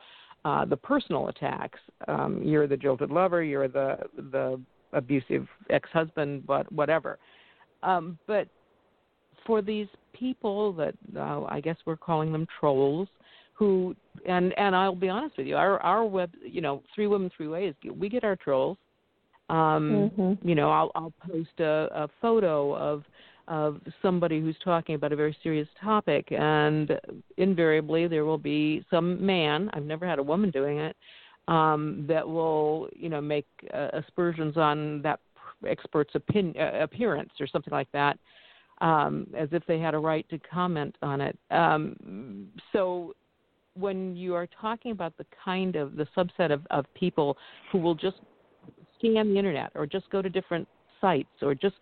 uh, 0.45 0.65
the 0.65 0.77
personal 0.77 1.29
attacks. 1.29 1.79
Um, 2.09 2.43
you're 2.43 2.67
the 2.67 2.77
jilted 2.77 3.11
lover. 3.11 3.43
You're 3.43 3.69
the 3.69 3.99
the 4.17 4.61
abusive 4.93 5.49
ex-husband, 5.71 6.47
but 6.47 6.71
whatever. 6.73 7.19
Um, 7.83 8.19
but 8.27 8.49
for 9.47 9.63
these 9.63 9.89
people 10.13 10.73
that 10.75 10.95
uh, 11.17 11.45
I 11.45 11.61
guess 11.61 11.77
we're 11.85 11.97
calling 11.97 12.33
them 12.33 12.47
trolls, 12.61 13.09
who 13.55 13.95
and 14.27 14.57
and 14.59 14.75
I'll 14.75 14.95
be 14.95 15.09
honest 15.09 15.37
with 15.39 15.47
you, 15.47 15.57
our 15.57 15.81
our 15.81 16.05
web, 16.05 16.31
you 16.45 16.61
know, 16.61 16.83
three 16.95 17.07
women 17.07 17.31
three 17.37 17.49
ways, 17.49 17.75
we 17.95 18.09
get 18.09 18.25
our 18.25 18.37
trolls. 18.37 18.79
Um, 19.49 20.11
Mhm. 20.17 20.39
You 20.43 20.55
know, 20.55 20.71
I'll 20.71 20.91
I'll 20.95 21.13
post 21.29 21.61
a, 21.61 21.89
a 21.93 22.09
photo 22.21 22.77
of 22.77 23.05
of 23.49 23.81
somebody 24.03 24.41
who's 24.41 24.57
talking 24.63 24.95
about 24.95 25.13
a 25.13 25.17
very 25.17 25.37
serious 25.43 25.69
topic, 25.81 26.29
and 26.33 26.93
invariably 27.37 28.09
there 28.09 28.25
will 28.25 28.39
be 28.39 28.85
some 28.91 29.25
man. 29.25 29.71
I've 29.73 29.85
never 29.85 30.07
had 30.07 30.19
a 30.19 30.23
woman 30.23 30.51
doing 30.51 30.79
it 30.79 30.97
um, 31.49 32.05
that 32.09 32.27
will 32.27 32.89
you 32.95 33.09
know 33.09 33.21
make 33.21 33.47
uh, 33.73 33.89
aspersions 33.93 34.57
on 34.57 35.03
that 35.03 35.21
expert's 35.67 36.15
opinion, 36.15 36.55
uh, 36.59 36.83
appearance 36.83 37.31
or 37.41 37.47
something 37.47 37.73
like 37.73 37.91
that, 37.93 38.19
um, 38.81 39.27
as 39.37 39.49
if 39.53 39.65
they 39.67 39.79
had 39.79 39.95
a 39.95 39.99
right 39.99 40.29
to 40.29 40.39
comment 40.39 40.97
on 41.03 41.21
it. 41.21 41.39
Um, 41.51 42.49
so 42.73 43.15
when 43.75 44.17
you 44.17 44.35
are 44.35 44.49
talking 44.61 44.93
about 44.93 45.17
the 45.19 45.27
kind 45.45 45.77
of 45.77 45.97
the 45.97 46.07
subset 46.17 46.51
of, 46.51 46.67
of 46.71 46.87
people 46.95 47.37
who 47.71 47.79
will 47.79 47.95
just 47.95 48.17
scan 48.99 49.33
the 49.33 49.39
internet 49.39 49.71
or 49.75 49.87
just 49.87 50.09
go 50.11 50.23
to 50.23 50.31
different 50.31 50.67
sites 51.01 51.29
or 51.43 51.55
just 51.55 51.77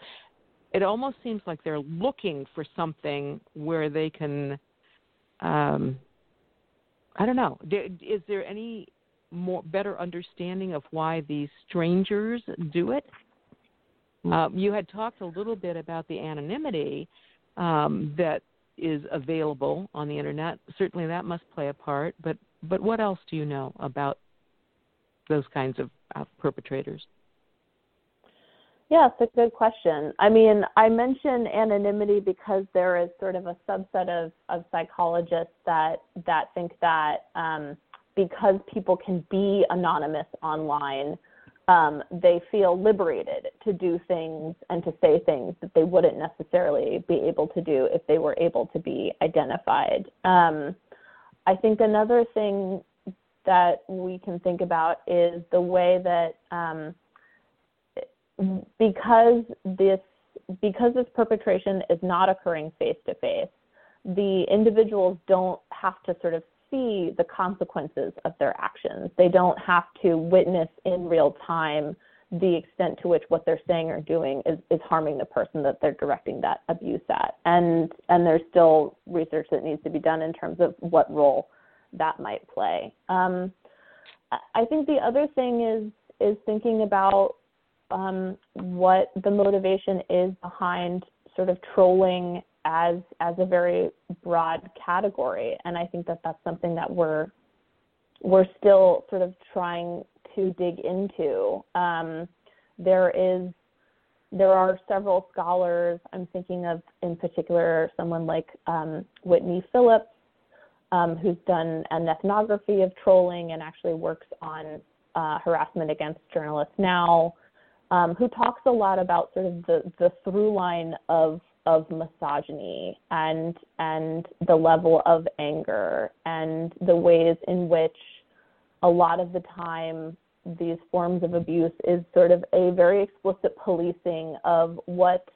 it 0.75 0.83
almost 0.83 1.17
seems 1.23 1.41
like 1.47 1.63
they're 1.65 1.79
looking 1.79 2.45
for 2.55 2.65
something 2.77 3.41
where 3.55 3.89
they 3.89 4.11
can 4.11 4.59
um, 5.41 5.99
I 7.17 7.27
don't 7.27 7.37
know. 7.37 7.59
Is 7.71 8.21
there 8.27 8.45
any 8.45 8.89
more 9.31 9.63
better 9.63 9.99
understanding 9.99 10.75
of 10.75 10.83
why 10.91 11.23
these 11.23 11.49
strangers 11.69 12.43
do 12.73 12.93
it? 12.93 13.05
Uh, 14.31 14.49
you 14.53 14.73
had 14.73 14.89
talked 14.89 15.21
a 15.21 15.27
little 15.27 15.55
bit 15.55 15.77
about 15.77 16.09
the 16.09 16.19
anonymity 16.19 17.07
um, 17.57 18.15
that 18.17 18.43
is 18.79 19.03
available 19.13 19.89
on 19.95 20.09
the 20.09 20.19
internet. 20.19 20.59
Certainly, 20.77 21.07
that 21.07 21.25
must 21.25 21.43
play 21.55 21.69
a 21.69 21.75
part. 21.75 22.15
But 22.23 22.37
but 22.65 22.81
what 22.81 22.99
else 22.99 23.19
do 23.31 23.37
you 23.37 23.45
know 23.45 23.73
about 23.79 24.19
those 25.29 25.45
kinds 25.53 25.79
of 25.79 25.91
uh, 26.17 26.25
perpetrators? 26.39 27.07
Yeah, 28.95 29.09
it's 29.09 29.33
a 29.33 29.37
good 29.37 29.53
question. 29.53 30.13
I 30.21 30.29
mean, 30.29 30.63
I 30.77 30.89
mention 30.89 31.49
anonymity 31.49 32.21
because 32.21 32.65
there 32.75 32.97
is 32.97 33.09
sort 33.19 33.35
of 33.35 33.49
a 33.49 33.57
subset 33.69 34.09
of, 34.09 34.31
of 34.49 34.65
psychologists 34.71 35.53
that 35.67 35.97
that 36.27 36.55
think 36.55 36.71
that 36.81 37.27
um, 37.35 37.77
because 38.15 38.61
people 38.73 38.97
can 38.97 39.27
be 39.33 39.65
anonymous 39.71 40.29
online, 40.45 41.19
um, 41.67 42.05
they 42.13 42.41
feel 42.53 42.81
liberated 42.81 43.49
to 43.65 43.73
do 43.73 43.99
things 44.07 44.55
and 44.71 44.85
to 44.85 44.95
say 45.01 45.21
things 45.27 45.57
that 45.61 45.75
they 45.75 45.83
wouldn't 45.83 46.17
necessarily 46.17 47.03
be 47.09 47.15
able 47.15 47.49
to 47.49 47.61
do 47.63 47.89
if 47.91 48.07
they 48.07 48.19
were 48.19 48.37
able 48.39 48.67
to 48.67 48.79
be 48.79 49.11
identified. 49.23 50.09
Um, 50.23 50.77
I 51.49 51.57
think 51.57 51.81
another 51.81 52.25
thing 52.33 52.81
that 53.45 53.83
we 53.89 54.21
can 54.21 54.39
think 54.39 54.61
about 54.61 54.99
is 55.09 55.43
the 55.51 55.61
way 55.61 56.01
that 56.05 56.37
um, 56.57 56.95
because 58.79 59.45
this 59.65 60.01
because 60.61 60.93
this 60.95 61.07
perpetration 61.15 61.83
is 61.89 61.99
not 62.03 62.29
occurring 62.29 62.73
face 62.79 62.97
to 63.07 63.15
face, 63.15 63.49
the 64.05 64.45
individuals 64.51 65.17
don't 65.27 65.61
have 65.71 66.03
to 66.03 66.17
sort 66.21 66.35
of 66.35 66.43
see 66.71 67.15
the 67.17 67.25
consequences 67.25 68.13
of 68.25 68.33
their 68.39 68.55
actions. 68.61 69.11
They 69.17 69.29
don't 69.29 69.59
have 69.59 69.85
to 70.03 70.17
witness 70.17 70.69
in 70.85 71.09
real 71.09 71.37
time 71.47 71.97
the 72.41 72.57
extent 72.57 72.99
to 73.01 73.09
which 73.09 73.23
what 73.29 73.47
they're 73.47 73.61
saying 73.67 73.91
or 73.91 74.01
doing 74.01 74.43
is, 74.45 74.59
is 74.71 74.81
harming 74.85 75.19
the 75.19 75.25
person 75.25 75.63
that 75.63 75.79
they're 75.81 75.97
directing 76.01 76.41
that 76.41 76.63
abuse 76.69 77.01
at. 77.09 77.37
And 77.45 77.93
and 78.09 78.27
there's 78.27 78.43
still 78.51 78.99
research 79.07 79.47
that 79.51 79.63
needs 79.63 79.83
to 79.85 79.91
be 79.91 79.99
done 79.99 80.23
in 80.23 80.33
terms 80.33 80.59
of 80.61 80.75
what 80.81 81.11
role 81.13 81.49
that 81.93 82.19
might 82.19 82.47
play. 82.49 82.93
Um, 83.09 83.53
I 84.55 84.65
think 84.65 84.87
the 84.87 84.97
other 84.97 85.29
thing 85.35 85.63
is 85.63 85.93
is 86.21 86.37
thinking 86.45 86.83
about 86.83 87.37
um, 87.95 88.37
what 88.55 89.13
the 89.23 89.31
motivation 89.31 90.03
is 90.11 90.33
behind 90.43 91.05
sort 91.37 91.49
of 91.49 91.59
trolling 91.75 92.43
as 92.65 92.97
as 93.21 93.35
a 93.39 93.47
very 93.47 93.91
broad 94.23 94.69
category, 94.85 95.57
and 95.65 95.79
I 95.79 95.87
think 95.87 96.07
that 96.07 96.21
that's 96.25 96.43
something 96.43 96.75
that 96.75 96.91
we're 96.91 97.29
we're 98.23 98.47
still 98.59 99.05
sort 99.11 99.23
of 99.23 99.35
trying 99.53 100.03
to 100.35 100.53
dig 100.59 100.81
into. 100.81 101.63
Um, 101.75 102.29
there 102.79 103.11
is 103.11 103.53
there 104.33 104.53
are 104.53 104.81
several 104.89 105.29
scholars. 105.31 106.01
I'm 106.13 106.27
thinking 106.33 106.67
of 106.67 106.83
in 107.03 107.15
particular 107.15 107.91
someone 107.97 108.27
like 108.27 108.49
um, 108.67 109.05
Whitney 109.23 109.65
Phillips, 109.71 110.07
um, 110.91 111.17
who's 111.17 111.37
done 111.47 111.85
an 111.91 112.09
ethnography 112.09 112.83
of 112.83 112.91
trolling 113.03 113.53
and 113.53 113.63
actually 113.63 113.95
works 113.95 114.27
on 114.43 114.81
uh, 115.15 115.39
harassment 115.45 115.93
against 115.93 116.19
journalists 116.33 116.75
now, 116.77 117.35
um, 117.91 118.15
who 118.15 118.29
talks 118.29 118.63
a 118.67 118.71
lot 118.71 118.99
about 118.99 119.31
sort 119.35 119.47
of 119.47 119.65
the, 119.67 119.93
the 119.99 120.13
through 120.25 120.53
line 120.53 120.95
of 121.09 121.41
of 121.67 121.87
misogyny 121.91 122.99
and 123.11 123.57
and 123.79 124.27
the 124.47 124.55
level 124.55 125.01
of 125.07 125.27
anger 125.39 126.11
and 126.27 126.75
the 126.87 126.95
ways 126.95 127.37
in 127.49 127.69
which 127.69 127.97
a 128.83 128.89
lot 128.89 129.19
of 129.19 129.33
the 129.33 129.43
time 129.57 130.17
these 130.59 130.77
forms 130.91 131.23
of 131.23 131.33
abuse 131.33 131.73
is 131.89 132.01
sort 132.13 132.31
of 132.31 132.45
a 132.53 132.71
very 132.73 133.03
explicit 133.03 133.57
policing 133.57 134.37
of 134.45 134.79
what 134.85 135.27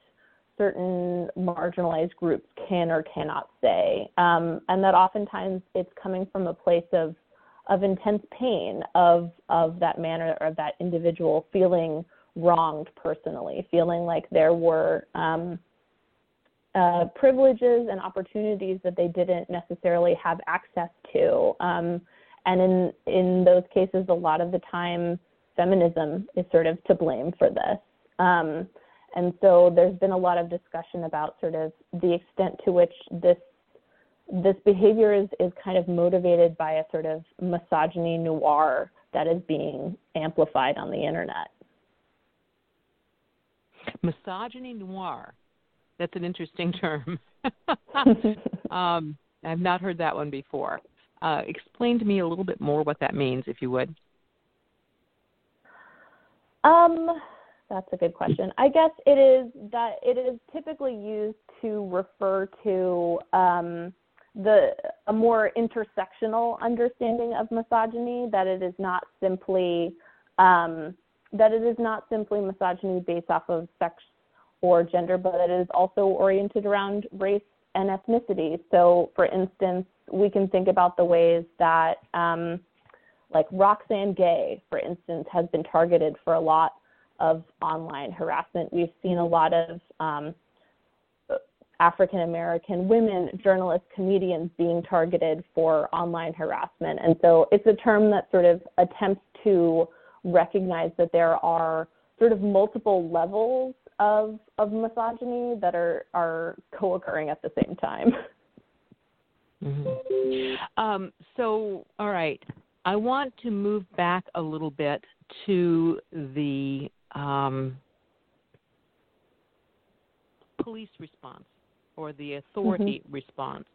certain 0.57 1.29
marginalized 1.37 2.13
groups 2.15 2.45
can 2.67 2.91
or 2.91 3.03
cannot 3.03 3.49
say, 3.61 4.11
um, 4.17 4.61
and 4.67 4.83
that 4.83 4.93
oftentimes 4.93 5.61
it's 5.73 5.89
coming 6.01 6.27
from 6.31 6.47
a 6.47 6.53
place 6.53 6.85
of 6.93 7.15
of 7.69 7.83
intense 7.83 8.23
pain 8.37 8.81
of 8.93 9.31
of 9.49 9.79
that 9.79 9.99
man 9.99 10.21
or, 10.21 10.37
or 10.41 10.51
that 10.55 10.73
individual 10.79 11.47
feeling 11.51 12.03
wronged 12.35 12.89
personally, 12.95 13.67
feeling 13.71 14.01
like 14.01 14.29
there 14.29 14.53
were 14.53 15.05
um, 15.15 15.59
uh, 16.75 17.05
privileges 17.15 17.87
and 17.89 17.99
opportunities 17.99 18.79
that 18.83 18.95
they 18.95 19.07
didn't 19.07 19.49
necessarily 19.49 20.15
have 20.23 20.39
access 20.47 20.89
to. 21.13 21.53
Um, 21.59 22.01
and 22.45 22.61
in 22.61 22.93
in 23.07 23.43
those 23.43 23.63
cases, 23.73 24.05
a 24.09 24.13
lot 24.13 24.41
of 24.41 24.51
the 24.51 24.61
time, 24.71 25.19
feminism 25.55 26.27
is 26.35 26.45
sort 26.51 26.67
of 26.67 26.81
to 26.85 26.95
blame 26.95 27.33
for 27.37 27.49
this. 27.49 27.79
Um, 28.19 28.67
and 29.15 29.33
so 29.41 29.71
there's 29.75 29.97
been 29.97 30.11
a 30.11 30.17
lot 30.17 30.37
of 30.37 30.49
discussion 30.49 31.05
about 31.05 31.35
sort 31.41 31.55
of 31.55 31.71
the 32.01 32.13
extent 32.13 32.59
to 32.65 32.71
which 32.71 32.93
this 33.11 33.37
this 34.31 34.55
behavior 34.63 35.13
is, 35.13 35.27
is 35.39 35.51
kind 35.63 35.77
of 35.77 35.87
motivated 35.87 36.55
by 36.57 36.73
a 36.73 36.83
sort 36.91 37.07
of 37.07 37.23
misogynoir 37.41 38.89
that 39.11 39.25
is 39.25 39.41
being 39.47 39.97
amplified 40.15 40.77
on 40.77 40.91
the 40.91 41.03
internet. 41.03 41.49
Misogynoir. 44.03 45.31
That's 45.97 46.15
an 46.15 46.23
interesting 46.23 46.71
term. 46.73 47.19
um, 48.71 49.17
I've 49.43 49.59
not 49.59 49.81
heard 49.81 49.97
that 49.97 50.15
one 50.15 50.29
before. 50.29 50.79
Uh, 51.21 51.41
explain 51.47 51.99
to 51.99 52.05
me 52.05 52.19
a 52.19 52.27
little 52.27 52.45
bit 52.45 52.61
more 52.61 52.83
what 52.83 52.99
that 52.99 53.13
means, 53.13 53.43
if 53.47 53.61
you 53.61 53.69
would. 53.71 53.93
Um, 56.63 57.19
that's 57.69 57.87
a 57.91 57.97
good 57.97 58.13
question. 58.13 58.51
I 58.57 58.69
guess 58.69 58.91
it 59.05 59.17
is 59.17 59.51
that 59.71 59.95
it 60.01 60.17
is 60.17 60.39
typically 60.51 60.93
used 60.93 61.37
to 61.61 61.87
refer 61.89 62.49
to 62.63 63.19
um, 63.33 63.93
the 64.35 64.71
a 65.07 65.13
more 65.13 65.51
intersectional 65.57 66.59
understanding 66.61 67.33
of 67.33 67.49
misogyny. 67.51 68.27
That 68.31 68.47
it 68.47 68.63
is 68.63 68.73
not 68.79 69.03
simply 69.21 69.93
um, 70.37 70.95
that 71.33 71.51
it 71.51 71.63
is 71.63 71.75
not 71.79 72.05
simply 72.09 72.41
misogyny 72.41 73.01
based 73.05 73.29
off 73.29 73.43
of 73.49 73.67
sex 73.77 73.95
or 74.61 74.83
gender, 74.83 75.17
but 75.17 75.35
it 75.35 75.51
is 75.51 75.67
also 75.71 76.01
oriented 76.01 76.65
around 76.65 77.07
race 77.13 77.41
and 77.75 77.89
ethnicity. 77.89 78.59
So, 78.71 79.11
for 79.15 79.25
instance, 79.27 79.85
we 80.11 80.29
can 80.29 80.47
think 80.47 80.67
about 80.67 80.97
the 80.97 81.05
ways 81.05 81.45
that, 81.59 81.95
um, 82.13 82.59
like 83.31 83.45
Roxane 83.51 84.13
Gay, 84.13 84.61
for 84.69 84.79
instance, 84.79 85.27
has 85.31 85.45
been 85.51 85.63
targeted 85.63 86.15
for 86.23 86.33
a 86.33 86.39
lot 86.39 86.73
of 87.19 87.43
online 87.61 88.11
harassment. 88.11 88.73
We've 88.73 88.91
seen 89.03 89.17
a 89.17 89.25
lot 89.25 89.53
of 89.53 89.79
um, 89.99 90.33
African 91.79 92.21
American 92.21 92.87
women, 92.87 93.29
journalists, 93.41 93.87
comedians 93.95 94.49
being 94.57 94.83
targeted 94.83 95.43
for 95.55 95.93
online 95.93 96.33
harassment. 96.33 96.99
And 97.01 97.15
so 97.21 97.47
it's 97.51 97.65
a 97.67 97.75
term 97.75 98.11
that 98.11 98.29
sort 98.31 98.45
of 98.45 98.61
attempts 98.77 99.21
to 99.43 99.87
recognize 100.23 100.91
that 100.97 101.11
there 101.11 101.35
are 101.43 101.87
sort 102.17 102.31
of 102.31 102.41
multiple 102.41 103.09
levels 103.09 103.75
of 103.99 104.39
of 104.57 104.71
misogyny 104.71 105.55
that 105.61 105.75
are 105.75 106.05
are 106.13 106.55
co-occurring 106.77 107.29
at 107.29 107.41
the 107.41 107.51
same 107.63 107.75
time. 107.75 108.11
Mm-hmm. 109.63 110.81
Um, 110.81 111.11
so, 111.35 111.85
all 111.99 112.11
right, 112.11 112.41
I 112.85 112.95
want 112.95 113.33
to 113.43 113.51
move 113.51 113.83
back 113.97 114.23
a 114.35 114.41
little 114.41 114.71
bit 114.71 115.03
to 115.45 115.99
the 116.11 116.89
um, 117.13 117.75
police 120.63 120.89
response 120.97 121.43
or 121.97 122.13
the 122.13 122.35
authority 122.35 123.01
mm-hmm. 123.03 123.13
response 123.13 123.65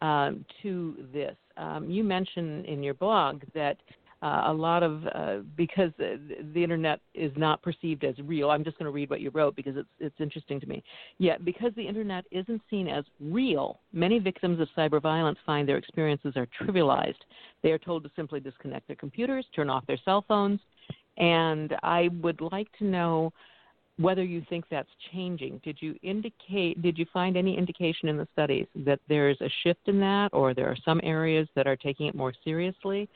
um, 0.00 0.44
to 0.62 0.96
this. 1.12 1.36
Um, 1.56 1.90
you 1.90 2.04
mentioned 2.04 2.66
in 2.66 2.82
your 2.82 2.94
blog 2.94 3.42
that 3.54 3.78
uh, 4.24 4.44
a 4.46 4.52
lot 4.52 4.82
of 4.82 5.06
uh, 5.08 5.36
because 5.54 5.90
the, 5.98 6.18
the 6.54 6.62
internet 6.62 6.98
is 7.14 7.30
not 7.36 7.60
perceived 7.62 8.04
as 8.04 8.14
real. 8.24 8.50
I'm 8.50 8.64
just 8.64 8.78
going 8.78 8.86
to 8.86 8.90
read 8.90 9.10
what 9.10 9.20
you 9.20 9.28
wrote 9.30 9.54
because 9.54 9.76
it's 9.76 9.88
it's 10.00 10.16
interesting 10.18 10.58
to 10.60 10.66
me. 10.66 10.82
Yet, 11.18 11.44
because 11.44 11.72
the 11.76 11.86
internet 11.86 12.24
isn't 12.30 12.62
seen 12.70 12.88
as 12.88 13.04
real, 13.20 13.80
many 13.92 14.18
victims 14.18 14.60
of 14.60 14.68
cyber 14.76 15.00
violence 15.00 15.38
find 15.44 15.68
their 15.68 15.76
experiences 15.76 16.32
are 16.36 16.48
trivialized. 16.58 17.20
They 17.62 17.70
are 17.72 17.78
told 17.78 18.02
to 18.04 18.10
simply 18.16 18.40
disconnect 18.40 18.86
their 18.86 18.96
computers, 18.96 19.44
turn 19.54 19.68
off 19.68 19.86
their 19.86 19.98
cell 20.06 20.24
phones, 20.26 20.60
and 21.18 21.74
I 21.82 22.08
would 22.22 22.40
like 22.40 22.68
to 22.78 22.84
know 22.84 23.30
whether 23.98 24.24
you 24.24 24.42
think 24.48 24.64
that's 24.70 24.88
changing. 25.12 25.60
Did 25.62 25.76
you 25.80 25.96
indicate? 26.02 26.80
Did 26.80 26.96
you 26.96 27.04
find 27.12 27.36
any 27.36 27.58
indication 27.58 28.08
in 28.08 28.16
the 28.16 28.26
studies 28.32 28.66
that 28.74 29.00
there's 29.06 29.40
a 29.42 29.50
shift 29.62 29.86
in 29.86 30.00
that, 30.00 30.30
or 30.32 30.54
there 30.54 30.68
are 30.68 30.76
some 30.82 31.00
areas 31.04 31.46
that 31.56 31.66
are 31.66 31.76
taking 31.76 32.06
it 32.06 32.14
more 32.14 32.32
seriously? 32.42 33.06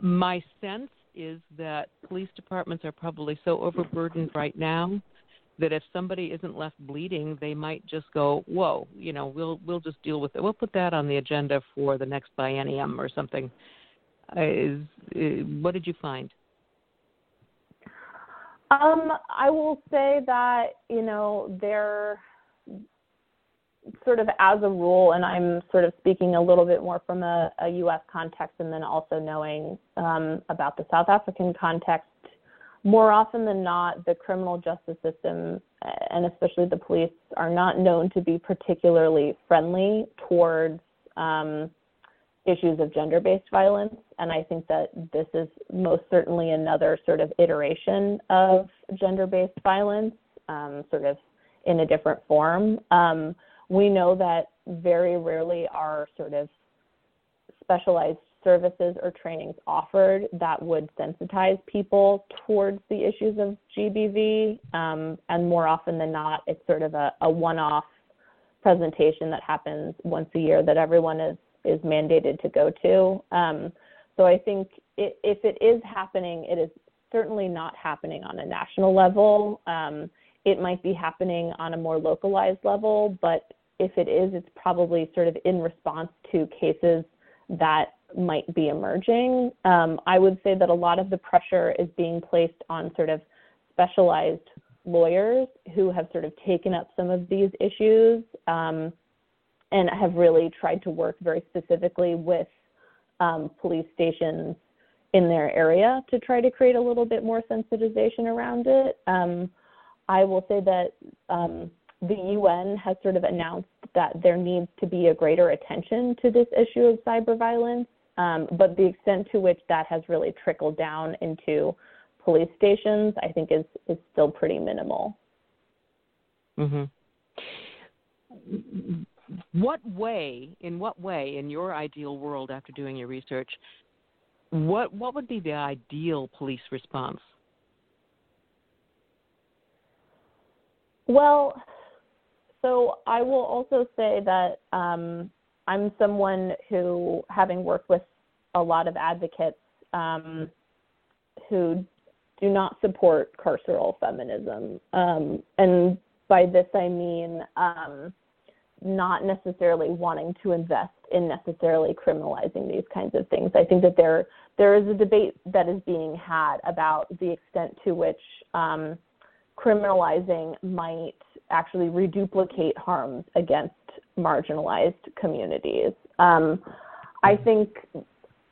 My 0.00 0.42
sense 0.60 0.90
is 1.14 1.40
that 1.58 1.88
police 2.08 2.28
departments 2.36 2.84
are 2.84 2.92
probably 2.92 3.38
so 3.44 3.60
overburdened 3.60 4.30
right 4.34 4.56
now 4.56 5.00
that 5.58 5.72
if 5.72 5.82
somebody 5.92 6.26
isn't 6.26 6.56
left 6.56 6.78
bleeding, 6.80 7.36
they 7.40 7.54
might 7.54 7.84
just 7.86 8.06
go, 8.12 8.42
"Whoa, 8.46 8.88
you 8.94 9.12
know, 9.12 9.26
we'll 9.26 9.60
we'll 9.66 9.80
just 9.80 10.02
deal 10.02 10.20
with 10.20 10.34
it. 10.34 10.42
We'll 10.42 10.52
put 10.52 10.72
that 10.72 10.94
on 10.94 11.06
the 11.06 11.16
agenda 11.16 11.62
for 11.74 11.98
the 11.98 12.06
next 12.06 12.30
biennium 12.38 12.98
or 12.98 13.08
something." 13.08 13.50
Uh, 14.34 14.40
is, 14.40 14.80
uh, 15.14 15.44
what 15.60 15.74
did 15.74 15.86
you 15.86 15.94
find? 16.00 16.32
Um, 18.70 19.12
I 19.28 19.50
will 19.50 19.82
say 19.90 20.20
that 20.26 20.68
you 20.88 21.02
know 21.02 21.56
there 21.60 22.18
sort 24.04 24.20
of 24.20 24.28
as 24.38 24.58
a 24.62 24.68
rule, 24.68 25.12
and 25.12 25.24
I'm 25.24 25.60
sort 25.70 25.84
of 25.84 25.92
speaking 25.98 26.34
a 26.34 26.42
little 26.42 26.64
bit 26.64 26.82
more 26.82 27.02
from 27.06 27.22
a, 27.22 27.50
a 27.60 27.68
U.S. 27.68 28.00
context 28.10 28.54
and 28.58 28.72
then 28.72 28.82
also 28.82 29.18
knowing 29.18 29.78
um, 29.96 30.42
about 30.48 30.76
the 30.76 30.86
South 30.90 31.08
African 31.08 31.52
context, 31.58 32.06
more 32.84 33.12
often 33.12 33.44
than 33.44 33.62
not, 33.62 34.04
the 34.06 34.14
criminal 34.14 34.58
justice 34.58 34.96
system 35.02 35.60
and 36.10 36.26
especially 36.26 36.66
the 36.66 36.76
police 36.76 37.12
are 37.36 37.50
not 37.50 37.78
known 37.78 38.10
to 38.10 38.20
be 38.20 38.38
particularly 38.38 39.36
friendly 39.48 40.06
towards 40.28 40.80
um, 41.16 41.70
issues 42.44 42.78
of 42.80 42.92
gender 42.92 43.20
based 43.20 43.48
violence. 43.50 43.94
And 44.18 44.30
I 44.30 44.42
think 44.42 44.66
that 44.68 44.90
this 45.12 45.26
is 45.34 45.48
most 45.72 46.02
certainly 46.10 46.50
another 46.50 46.98
sort 47.06 47.20
of 47.20 47.32
iteration 47.38 48.20
of 48.30 48.68
gender 48.98 49.26
based 49.26 49.58
violence, 49.62 50.14
um, 50.48 50.84
sort 50.90 51.04
of 51.04 51.16
in 51.66 51.80
a 51.80 51.86
different 51.86 52.20
form. 52.26 52.80
Um, 52.90 53.34
we 53.72 53.88
know 53.88 54.14
that 54.14 54.48
very 54.66 55.16
rarely 55.16 55.66
are 55.72 56.06
sort 56.18 56.34
of 56.34 56.48
specialized 57.64 58.18
services 58.44 58.96
or 59.02 59.10
trainings 59.10 59.54
offered 59.66 60.26
that 60.34 60.60
would 60.62 60.90
sensitize 60.96 61.58
people 61.66 62.26
towards 62.46 62.80
the 62.90 63.02
issues 63.02 63.38
of 63.38 63.56
GBV. 63.76 64.58
Um, 64.74 65.16
and 65.30 65.48
more 65.48 65.66
often 65.66 65.96
than 65.96 66.12
not, 66.12 66.42
it's 66.46 66.64
sort 66.66 66.82
of 66.82 66.92
a, 66.92 67.14
a 67.22 67.30
one 67.30 67.58
off 67.58 67.84
presentation 68.62 69.30
that 69.30 69.42
happens 69.42 69.94
once 70.02 70.28
a 70.34 70.38
year 70.38 70.62
that 70.62 70.76
everyone 70.76 71.18
is, 71.18 71.38
is 71.64 71.80
mandated 71.80 72.40
to 72.42 72.50
go 72.50 72.70
to. 72.82 73.34
Um, 73.34 73.72
so 74.18 74.26
I 74.26 74.36
think 74.36 74.68
it, 74.98 75.18
if 75.24 75.38
it 75.44 75.56
is 75.64 75.80
happening, 75.82 76.44
it 76.44 76.58
is 76.58 76.68
certainly 77.10 77.48
not 77.48 77.74
happening 77.74 78.22
on 78.24 78.38
a 78.38 78.44
national 78.44 78.94
level. 78.94 79.62
Um, 79.66 80.10
it 80.44 80.60
might 80.60 80.82
be 80.82 80.92
happening 80.92 81.52
on 81.58 81.72
a 81.72 81.76
more 81.78 81.98
localized 81.98 82.58
level, 82.64 83.16
but 83.22 83.54
if 83.78 83.92
it 83.96 84.08
is, 84.08 84.34
it's 84.34 84.48
probably 84.54 85.10
sort 85.14 85.28
of 85.28 85.36
in 85.44 85.60
response 85.60 86.10
to 86.30 86.48
cases 86.58 87.04
that 87.48 87.94
might 88.16 88.52
be 88.54 88.68
emerging. 88.68 89.50
Um, 89.64 90.00
I 90.06 90.18
would 90.18 90.38
say 90.44 90.54
that 90.54 90.68
a 90.68 90.74
lot 90.74 90.98
of 90.98 91.10
the 91.10 91.18
pressure 91.18 91.74
is 91.78 91.88
being 91.96 92.20
placed 92.20 92.62
on 92.68 92.92
sort 92.96 93.08
of 93.08 93.20
specialized 93.72 94.40
lawyers 94.84 95.48
who 95.74 95.90
have 95.90 96.08
sort 96.12 96.24
of 96.24 96.32
taken 96.46 96.74
up 96.74 96.90
some 96.96 97.10
of 97.10 97.28
these 97.28 97.50
issues 97.60 98.22
um, 98.46 98.92
and 99.70 99.88
have 99.90 100.14
really 100.14 100.50
tried 100.60 100.82
to 100.82 100.90
work 100.90 101.16
very 101.22 101.42
specifically 101.50 102.14
with 102.14 102.48
um, 103.20 103.50
police 103.60 103.86
stations 103.94 104.56
in 105.14 105.28
their 105.28 105.54
area 105.54 106.02
to 106.10 106.18
try 106.18 106.40
to 106.40 106.50
create 106.50 106.74
a 106.74 106.80
little 106.80 107.04
bit 107.04 107.22
more 107.22 107.42
sensitization 107.50 108.24
around 108.26 108.66
it. 108.66 108.98
Um, 109.06 109.50
I 110.08 110.24
will 110.24 110.44
say 110.48 110.60
that 110.60 110.92
um, 111.28 111.70
the 112.02 112.14
UN 112.14 112.76
has 112.76 112.96
sort 113.02 113.16
of 113.16 113.24
announced 113.24 113.68
that 113.94 114.12
there 114.22 114.36
needs 114.36 114.68
to 114.80 114.86
be 114.86 115.06
a 115.06 115.14
greater 115.14 115.50
attention 115.50 116.16
to 116.22 116.30
this 116.30 116.46
issue 116.56 116.84
of 116.86 116.98
cyber 117.06 117.38
violence, 117.38 117.86
um, 118.18 118.48
but 118.58 118.76
the 118.76 118.84
extent 118.84 119.28
to 119.32 119.40
which 119.40 119.60
that 119.68 119.86
has 119.86 120.02
really 120.08 120.34
trickled 120.42 120.76
down 120.76 121.16
into 121.20 121.74
police 122.24 122.48
stations, 122.56 123.14
I 123.22 123.28
think, 123.28 123.50
is 123.52 123.64
is 123.88 123.98
still 124.12 124.30
pretty 124.30 124.58
minimal. 124.58 125.16
Mm-hmm. 126.58 126.84
What 129.52 129.80
way, 129.88 130.50
in 130.60 130.78
what 130.78 131.00
way, 131.00 131.36
in 131.38 131.48
your 131.48 131.74
ideal 131.74 132.18
world, 132.18 132.50
after 132.50 132.72
doing 132.72 132.96
your 132.96 133.08
research, 133.08 133.48
what 134.50 134.92
what 134.92 135.14
would 135.14 135.28
be 135.28 135.40
the 135.40 135.52
ideal 135.52 136.28
police 136.36 136.60
response? 136.70 137.20
Well, 141.06 141.54
so 142.62 142.98
I 143.06 143.22
will 143.22 143.44
also 143.44 143.86
say 143.96 144.20
that 144.24 144.60
um, 144.72 145.30
I'm 145.66 145.92
someone 145.98 146.52
who, 146.68 147.22
having 147.28 147.64
worked 147.64 147.88
with 147.88 148.02
a 148.54 148.62
lot 148.62 148.88
of 148.88 148.96
advocates 148.96 149.58
um, 149.92 150.50
who 151.48 151.84
do 152.40 152.48
not 152.48 152.76
support 152.80 153.36
carceral 153.36 153.98
feminism, 154.00 154.80
um, 154.92 155.42
and 155.58 155.98
by 156.28 156.46
this 156.46 156.66
I 156.74 156.88
mean 156.88 157.42
um, 157.56 158.12
not 158.84 159.24
necessarily 159.24 159.90
wanting 159.90 160.34
to 160.42 160.52
invest 160.52 160.90
in 161.12 161.28
necessarily 161.28 161.94
criminalizing 161.94 162.68
these 162.68 162.84
kinds 162.92 163.14
of 163.14 163.28
things. 163.28 163.50
I 163.54 163.64
think 163.64 163.82
that 163.82 163.96
there 163.96 164.26
there 164.58 164.74
is 164.76 164.86
a 164.88 164.94
debate 164.94 165.34
that 165.46 165.68
is 165.68 165.80
being 165.86 166.16
had 166.16 166.56
about 166.64 167.06
the 167.20 167.30
extent 167.30 167.76
to 167.84 167.94
which 167.94 168.20
um, 168.54 168.98
criminalizing 169.56 170.54
might 170.62 171.14
actually 171.52 171.88
reduplicate 171.88 172.76
harms 172.78 173.24
against 173.36 173.74
marginalized 174.18 174.94
communities. 175.16 175.92
Um, 176.18 176.62
I 177.22 177.36
think 177.36 177.68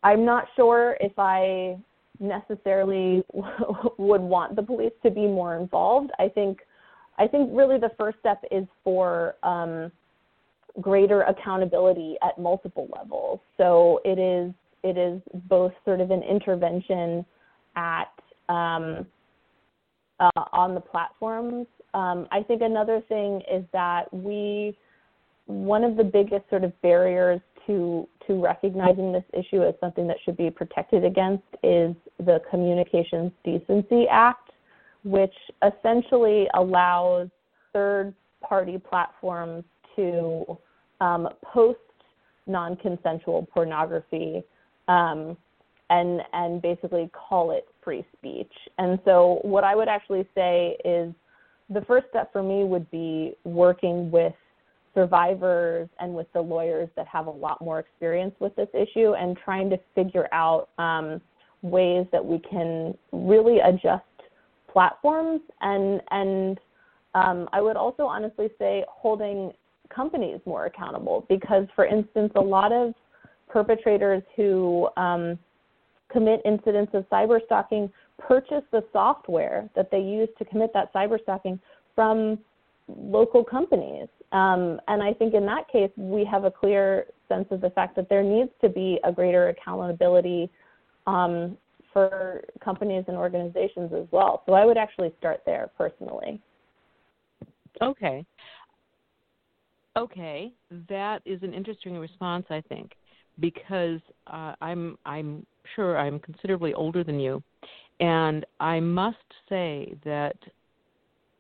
I'm 0.02 0.24
not 0.24 0.46
sure 0.56 0.96
if 1.00 1.12
I 1.18 1.76
necessarily 2.20 3.24
would 3.98 4.20
want 4.20 4.56
the 4.56 4.62
police 4.62 4.92
to 5.02 5.10
be 5.10 5.26
more 5.26 5.56
involved. 5.56 6.10
I 6.18 6.28
think 6.28 6.60
I 7.18 7.26
think 7.26 7.50
really 7.52 7.78
the 7.78 7.90
first 7.98 8.18
step 8.20 8.42
is 8.50 8.64
for 8.82 9.34
um, 9.42 9.92
greater 10.80 11.22
accountability 11.22 12.16
at 12.22 12.38
multiple 12.38 12.88
levels. 12.96 13.40
So 13.56 14.00
it 14.04 14.18
is 14.18 14.54
it 14.82 14.96
is 14.96 15.20
both 15.48 15.72
sort 15.84 16.00
of 16.00 16.10
an 16.10 16.22
intervention 16.22 17.24
at 17.76 18.12
um, 18.48 19.06
uh, 20.20 20.30
on 20.52 20.74
the 20.74 20.80
platforms. 20.80 21.66
Um, 21.94 22.28
I 22.30 22.42
think 22.42 22.62
another 22.62 23.02
thing 23.08 23.42
is 23.50 23.64
that 23.72 24.12
we, 24.12 24.76
one 25.46 25.82
of 25.82 25.96
the 25.96 26.04
biggest 26.04 26.48
sort 26.50 26.62
of 26.64 26.80
barriers 26.82 27.40
to 27.66 28.06
to 28.26 28.40
recognizing 28.40 29.12
this 29.12 29.24
issue 29.32 29.62
as 29.64 29.74
something 29.80 30.06
that 30.06 30.16
should 30.24 30.36
be 30.36 30.50
protected 30.50 31.04
against 31.04 31.42
is 31.62 31.96
the 32.18 32.40
Communications 32.48 33.32
Decency 33.44 34.06
Act, 34.08 34.50
which 35.04 35.34
essentially 35.66 36.46
allows 36.54 37.28
third 37.72 38.14
party 38.40 38.78
platforms 38.78 39.64
to 39.96 40.58
um, 41.00 41.28
post 41.42 41.78
non 42.46 42.76
consensual 42.76 43.48
pornography 43.52 44.42
um, 44.88 45.36
and 45.88 46.20
and 46.32 46.62
basically 46.62 47.10
call 47.12 47.50
it 47.50 47.66
free 47.82 48.04
speech. 48.16 48.52
And 48.78 48.98
so 49.04 49.40
what 49.42 49.64
I 49.64 49.74
would 49.74 49.88
actually 49.88 50.26
say 50.34 50.76
is 50.84 51.12
the 51.68 51.82
first 51.82 52.06
step 52.10 52.32
for 52.32 52.42
me 52.42 52.64
would 52.64 52.90
be 52.90 53.34
working 53.44 54.10
with 54.10 54.34
survivors 54.94 55.88
and 56.00 56.14
with 56.14 56.26
the 56.32 56.40
lawyers 56.40 56.88
that 56.96 57.06
have 57.06 57.26
a 57.26 57.30
lot 57.30 57.60
more 57.60 57.78
experience 57.78 58.34
with 58.40 58.54
this 58.56 58.68
issue 58.74 59.14
and 59.14 59.36
trying 59.44 59.70
to 59.70 59.78
figure 59.94 60.28
out 60.32 60.68
um, 60.78 61.20
ways 61.62 62.06
that 62.10 62.24
we 62.24 62.38
can 62.38 62.96
really 63.12 63.58
adjust 63.60 64.04
platforms 64.72 65.40
and 65.60 66.00
and 66.10 66.60
um, 67.14 67.48
I 67.52 67.60
would 67.60 67.76
also 67.76 68.04
honestly 68.04 68.48
say 68.58 68.84
holding 68.88 69.52
companies 69.94 70.40
more 70.46 70.66
accountable 70.66 71.26
because, 71.28 71.66
for 71.74 71.84
instance, 71.84 72.32
a 72.36 72.40
lot 72.40 72.72
of 72.72 72.94
perpetrators 73.48 74.22
who 74.36 74.88
um, 74.96 75.38
commit 76.10 76.40
incidents 76.44 76.92
of 76.94 77.08
cyber 77.08 77.44
stalking 77.46 77.90
purchase 78.18 78.62
the 78.70 78.84
software 78.92 79.68
that 79.74 79.90
they 79.90 80.00
use 80.00 80.28
to 80.38 80.44
commit 80.44 80.72
that 80.74 80.92
cyber 80.92 81.20
stalking 81.22 81.58
from 81.94 82.38
local 82.88 83.44
companies. 83.44 84.08
Um, 84.32 84.80
and 84.88 85.02
I 85.02 85.12
think 85.12 85.34
in 85.34 85.46
that 85.46 85.68
case, 85.70 85.90
we 85.96 86.24
have 86.24 86.44
a 86.44 86.50
clear 86.50 87.06
sense 87.28 87.46
of 87.50 87.60
the 87.60 87.70
fact 87.70 87.96
that 87.96 88.08
there 88.08 88.22
needs 88.22 88.50
to 88.60 88.68
be 88.68 88.98
a 89.04 89.12
greater 89.12 89.48
accountability 89.48 90.50
um, 91.06 91.56
for 91.92 92.42
companies 92.64 93.04
and 93.08 93.16
organizations 93.16 93.92
as 93.92 94.06
well. 94.10 94.42
So 94.46 94.52
I 94.52 94.64
would 94.64 94.76
actually 94.76 95.12
start 95.18 95.40
there 95.44 95.70
personally. 95.76 96.40
Okay. 97.82 98.24
Okay, 99.96 100.52
that 100.88 101.20
is 101.24 101.42
an 101.42 101.52
interesting 101.52 101.98
response, 101.98 102.46
I 102.48 102.62
think, 102.68 102.92
because 103.40 104.00
uh, 104.26 104.54
I'm 104.60 104.98
I'm 105.04 105.46
sure 105.74 105.98
I'm 105.98 106.18
considerably 106.18 106.74
older 106.74 107.04
than 107.04 107.18
you, 107.18 107.42
and 108.00 108.44
I 108.60 108.80
must 108.80 109.16
say 109.48 109.94
that 110.04 110.36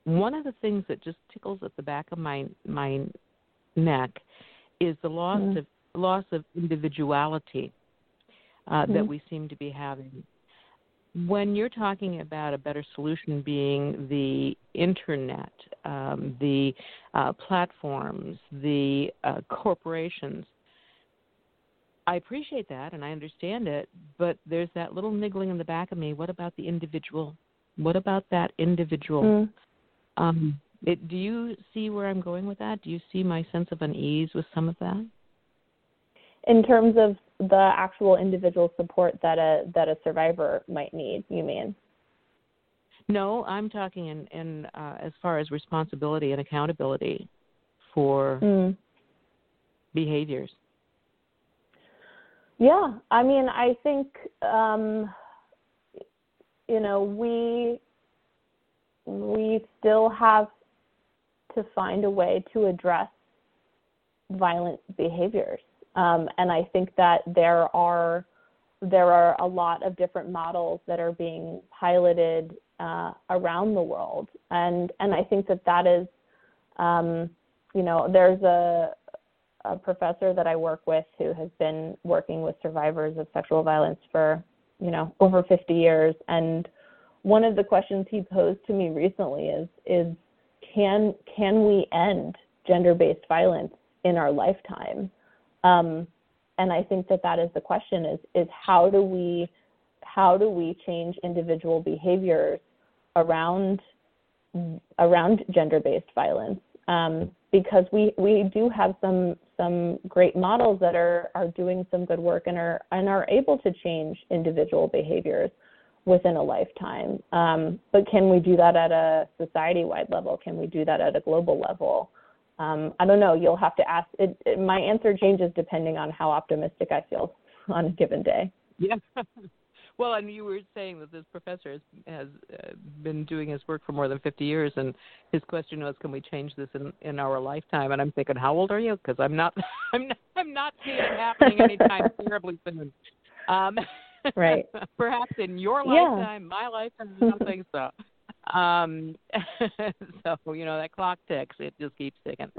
one 0.04 0.34
of 0.34 0.44
the 0.44 0.54
things 0.60 0.84
that 0.88 1.02
just 1.02 1.18
tickles 1.32 1.60
at 1.62 1.74
the 1.76 1.82
back 1.82 2.06
of 2.12 2.18
my 2.18 2.46
my 2.66 3.04
neck 3.76 4.10
is 4.80 4.96
the 5.02 5.08
loss 5.08 5.40
mm-hmm. 5.40 5.58
of 5.58 5.66
loss 5.94 6.24
of 6.32 6.44
individuality 6.56 7.72
uh, 8.68 8.82
mm-hmm. 8.82 8.94
that 8.94 9.06
we 9.06 9.22
seem 9.28 9.48
to 9.48 9.56
be 9.56 9.70
having. 9.70 10.22
When 11.26 11.56
you're 11.56 11.68
talking 11.68 12.20
about 12.20 12.54
a 12.54 12.58
better 12.58 12.84
solution 12.94 13.42
being 13.42 14.06
the 14.08 14.56
internet, 14.74 15.52
um, 15.84 16.36
the 16.40 16.72
uh, 17.14 17.32
platforms, 17.32 18.38
the 18.62 19.10
uh, 19.24 19.40
corporations, 19.48 20.44
I 22.10 22.16
appreciate 22.16 22.68
that 22.68 22.92
and 22.92 23.04
I 23.04 23.12
understand 23.12 23.68
it, 23.68 23.88
but 24.18 24.36
there's 24.44 24.68
that 24.74 24.94
little 24.94 25.12
niggling 25.12 25.48
in 25.48 25.58
the 25.58 25.64
back 25.64 25.92
of 25.92 25.98
me. 25.98 26.12
What 26.12 26.28
about 26.28 26.52
the 26.56 26.66
individual? 26.66 27.36
What 27.76 27.94
about 27.94 28.24
that 28.32 28.50
individual? 28.58 29.22
Mm. 29.22 29.48
Um, 30.16 30.60
it, 30.84 31.06
do 31.06 31.16
you 31.16 31.54
see 31.72 31.88
where 31.88 32.08
I'm 32.08 32.20
going 32.20 32.46
with 32.46 32.58
that? 32.58 32.82
Do 32.82 32.90
you 32.90 32.98
see 33.12 33.22
my 33.22 33.46
sense 33.52 33.68
of 33.70 33.80
unease 33.82 34.28
with 34.34 34.44
some 34.52 34.68
of 34.68 34.74
that? 34.80 35.06
In 36.48 36.64
terms 36.64 36.96
of 36.98 37.14
the 37.48 37.70
actual 37.76 38.16
individual 38.16 38.72
support 38.76 39.16
that 39.22 39.38
a 39.38 39.70
that 39.76 39.86
a 39.86 39.96
survivor 40.02 40.64
might 40.66 40.92
need, 40.92 41.22
you 41.28 41.44
mean? 41.44 41.76
No, 43.08 43.44
I'm 43.44 43.70
talking 43.70 44.08
in, 44.08 44.26
in 44.32 44.66
uh, 44.74 44.96
as 45.00 45.12
far 45.22 45.38
as 45.38 45.52
responsibility 45.52 46.32
and 46.32 46.40
accountability 46.40 47.28
for 47.94 48.40
mm. 48.42 48.76
behaviors. 49.94 50.50
Yeah, 52.60 52.92
I 53.10 53.22
mean, 53.22 53.48
I 53.48 53.74
think 53.82 54.06
um, 54.42 55.12
you 56.68 56.78
know 56.78 57.02
we 57.02 57.80
we 59.06 59.64
still 59.78 60.10
have 60.10 60.48
to 61.54 61.64
find 61.74 62.04
a 62.04 62.10
way 62.10 62.44
to 62.52 62.66
address 62.66 63.08
violent 64.32 64.78
behaviors, 64.98 65.60
um, 65.96 66.28
and 66.36 66.52
I 66.52 66.64
think 66.74 66.94
that 66.96 67.22
there 67.34 67.74
are 67.74 68.26
there 68.82 69.10
are 69.10 69.40
a 69.40 69.46
lot 69.46 69.82
of 69.82 69.96
different 69.96 70.30
models 70.30 70.80
that 70.86 71.00
are 71.00 71.12
being 71.12 71.62
piloted 71.70 72.54
uh, 72.78 73.12
around 73.30 73.74
the 73.74 73.82
world, 73.82 74.28
and 74.50 74.92
and 75.00 75.14
I 75.14 75.24
think 75.24 75.46
that 75.46 75.64
that 75.64 75.86
is, 75.86 76.06
um, 76.76 77.30
you 77.74 77.82
know, 77.82 78.06
there's 78.12 78.42
a 78.42 78.90
a 79.64 79.76
professor 79.76 80.32
that 80.32 80.46
I 80.46 80.56
work 80.56 80.82
with 80.86 81.04
who 81.18 81.32
has 81.34 81.48
been 81.58 81.96
working 82.02 82.42
with 82.42 82.56
survivors 82.62 83.16
of 83.18 83.26
sexual 83.32 83.62
violence 83.62 84.00
for, 84.10 84.42
you 84.80 84.90
know, 84.90 85.14
over 85.20 85.42
50 85.42 85.74
years. 85.74 86.14
And 86.28 86.68
one 87.22 87.44
of 87.44 87.56
the 87.56 87.64
questions 87.64 88.06
he 88.10 88.22
posed 88.22 88.64
to 88.66 88.72
me 88.72 88.88
recently 88.90 89.48
is, 89.48 89.68
is 89.86 90.14
can 90.74 91.14
can 91.36 91.66
we 91.66 91.86
end 91.92 92.36
gender-based 92.66 93.26
violence 93.28 93.72
in 94.04 94.16
our 94.16 94.30
lifetime? 94.30 95.10
Um, 95.64 96.06
and 96.58 96.72
I 96.72 96.82
think 96.82 97.08
that 97.08 97.22
that 97.22 97.38
is 97.38 97.50
the 97.54 97.60
question: 97.60 98.04
is 98.04 98.18
is 98.34 98.48
how 98.50 98.88
do 98.88 99.02
we 99.02 99.48
how 100.02 100.36
do 100.36 100.48
we 100.48 100.76
change 100.86 101.16
individual 101.22 101.80
behaviors 101.80 102.60
around 103.16 103.80
around 104.98 105.44
gender-based 105.50 106.10
violence? 106.14 106.60
Um, 106.88 107.30
because 107.52 107.84
we 107.92 108.12
we 108.16 108.50
do 108.54 108.68
have 108.68 108.94
some 109.00 109.36
some 109.56 109.98
great 110.08 110.36
models 110.36 110.78
that 110.80 110.94
are 110.94 111.30
are 111.34 111.48
doing 111.48 111.86
some 111.90 112.04
good 112.04 112.18
work 112.18 112.44
and 112.46 112.56
are 112.56 112.80
and 112.92 113.08
are 113.08 113.26
able 113.28 113.58
to 113.58 113.72
change 113.84 114.18
individual 114.30 114.88
behaviors 114.88 115.50
within 116.04 116.36
a 116.36 116.42
lifetime. 116.42 117.22
Um, 117.32 117.78
but 117.92 118.08
can 118.10 118.30
we 118.30 118.38
do 118.38 118.56
that 118.56 118.74
at 118.74 118.90
a 118.90 119.28
society-wide 119.38 120.06
level? 120.08 120.38
Can 120.42 120.56
we 120.56 120.66
do 120.66 120.84
that 120.84 121.00
at 121.00 121.14
a 121.14 121.20
global 121.20 121.60
level? 121.60 122.10
Um, 122.58 122.94
I 122.98 123.06
don't 123.06 123.20
know. 123.20 123.34
You'll 123.34 123.56
have 123.56 123.76
to 123.76 123.88
ask. 123.88 124.08
It, 124.18 124.36
it, 124.46 124.58
my 124.58 124.78
answer 124.78 125.16
changes 125.16 125.50
depending 125.54 125.96
on 125.98 126.10
how 126.10 126.30
optimistic 126.30 126.88
I 126.90 127.04
feel 127.08 127.34
on 127.68 127.86
a 127.86 127.90
given 127.90 128.22
day. 128.22 128.50
Yeah. 128.78 128.96
Well, 129.98 130.14
and 130.14 130.32
you 130.32 130.44
were 130.44 130.60
saying 130.74 131.00
that 131.00 131.12
this 131.12 131.24
professor 131.30 131.72
has, 131.72 131.80
has 132.06 132.28
uh, 132.52 132.72
been 133.02 133.24
doing 133.24 133.48
his 133.48 133.60
work 133.68 133.82
for 133.84 133.92
more 133.92 134.08
than 134.08 134.18
50 134.20 134.44
years, 134.44 134.72
and 134.76 134.94
his 135.32 135.42
question 135.48 135.82
was, 135.82 135.94
"Can 136.00 136.10
we 136.10 136.20
change 136.20 136.54
this 136.56 136.68
in 136.74 136.92
in 137.02 137.18
our 137.18 137.38
lifetime?" 137.38 137.92
And 137.92 138.00
I'm 138.00 138.12
thinking, 138.12 138.36
how 138.36 138.54
old 138.54 138.70
are 138.70 138.80
you? 138.80 138.96
Because 138.96 139.16
I'm 139.18 139.36
not, 139.36 139.54
I'm 139.92 140.08
not, 140.08 140.18
I'm 140.36 140.52
not 140.52 140.74
seeing 140.84 140.96
it 140.96 141.18
happening 141.18 141.60
anytime 141.60 142.08
terribly 142.26 142.58
soon. 142.66 142.92
Um, 143.48 143.78
right. 144.36 144.64
perhaps 144.96 145.32
in 145.38 145.58
your 145.58 145.82
yeah. 145.84 146.02
lifetime, 146.02 146.46
my 146.46 146.68
lifetime, 146.68 147.16
I 147.16 147.30
don't 147.30 147.44
think 147.44 147.66
so. 147.72 147.90
Um, 148.58 149.16
so 150.24 150.52
you 150.52 150.64
know 150.64 150.78
that 150.78 150.92
clock 150.92 151.18
ticks; 151.28 151.56
it 151.58 151.74
just 151.80 151.96
keeps 151.96 152.16
ticking. 152.26 152.50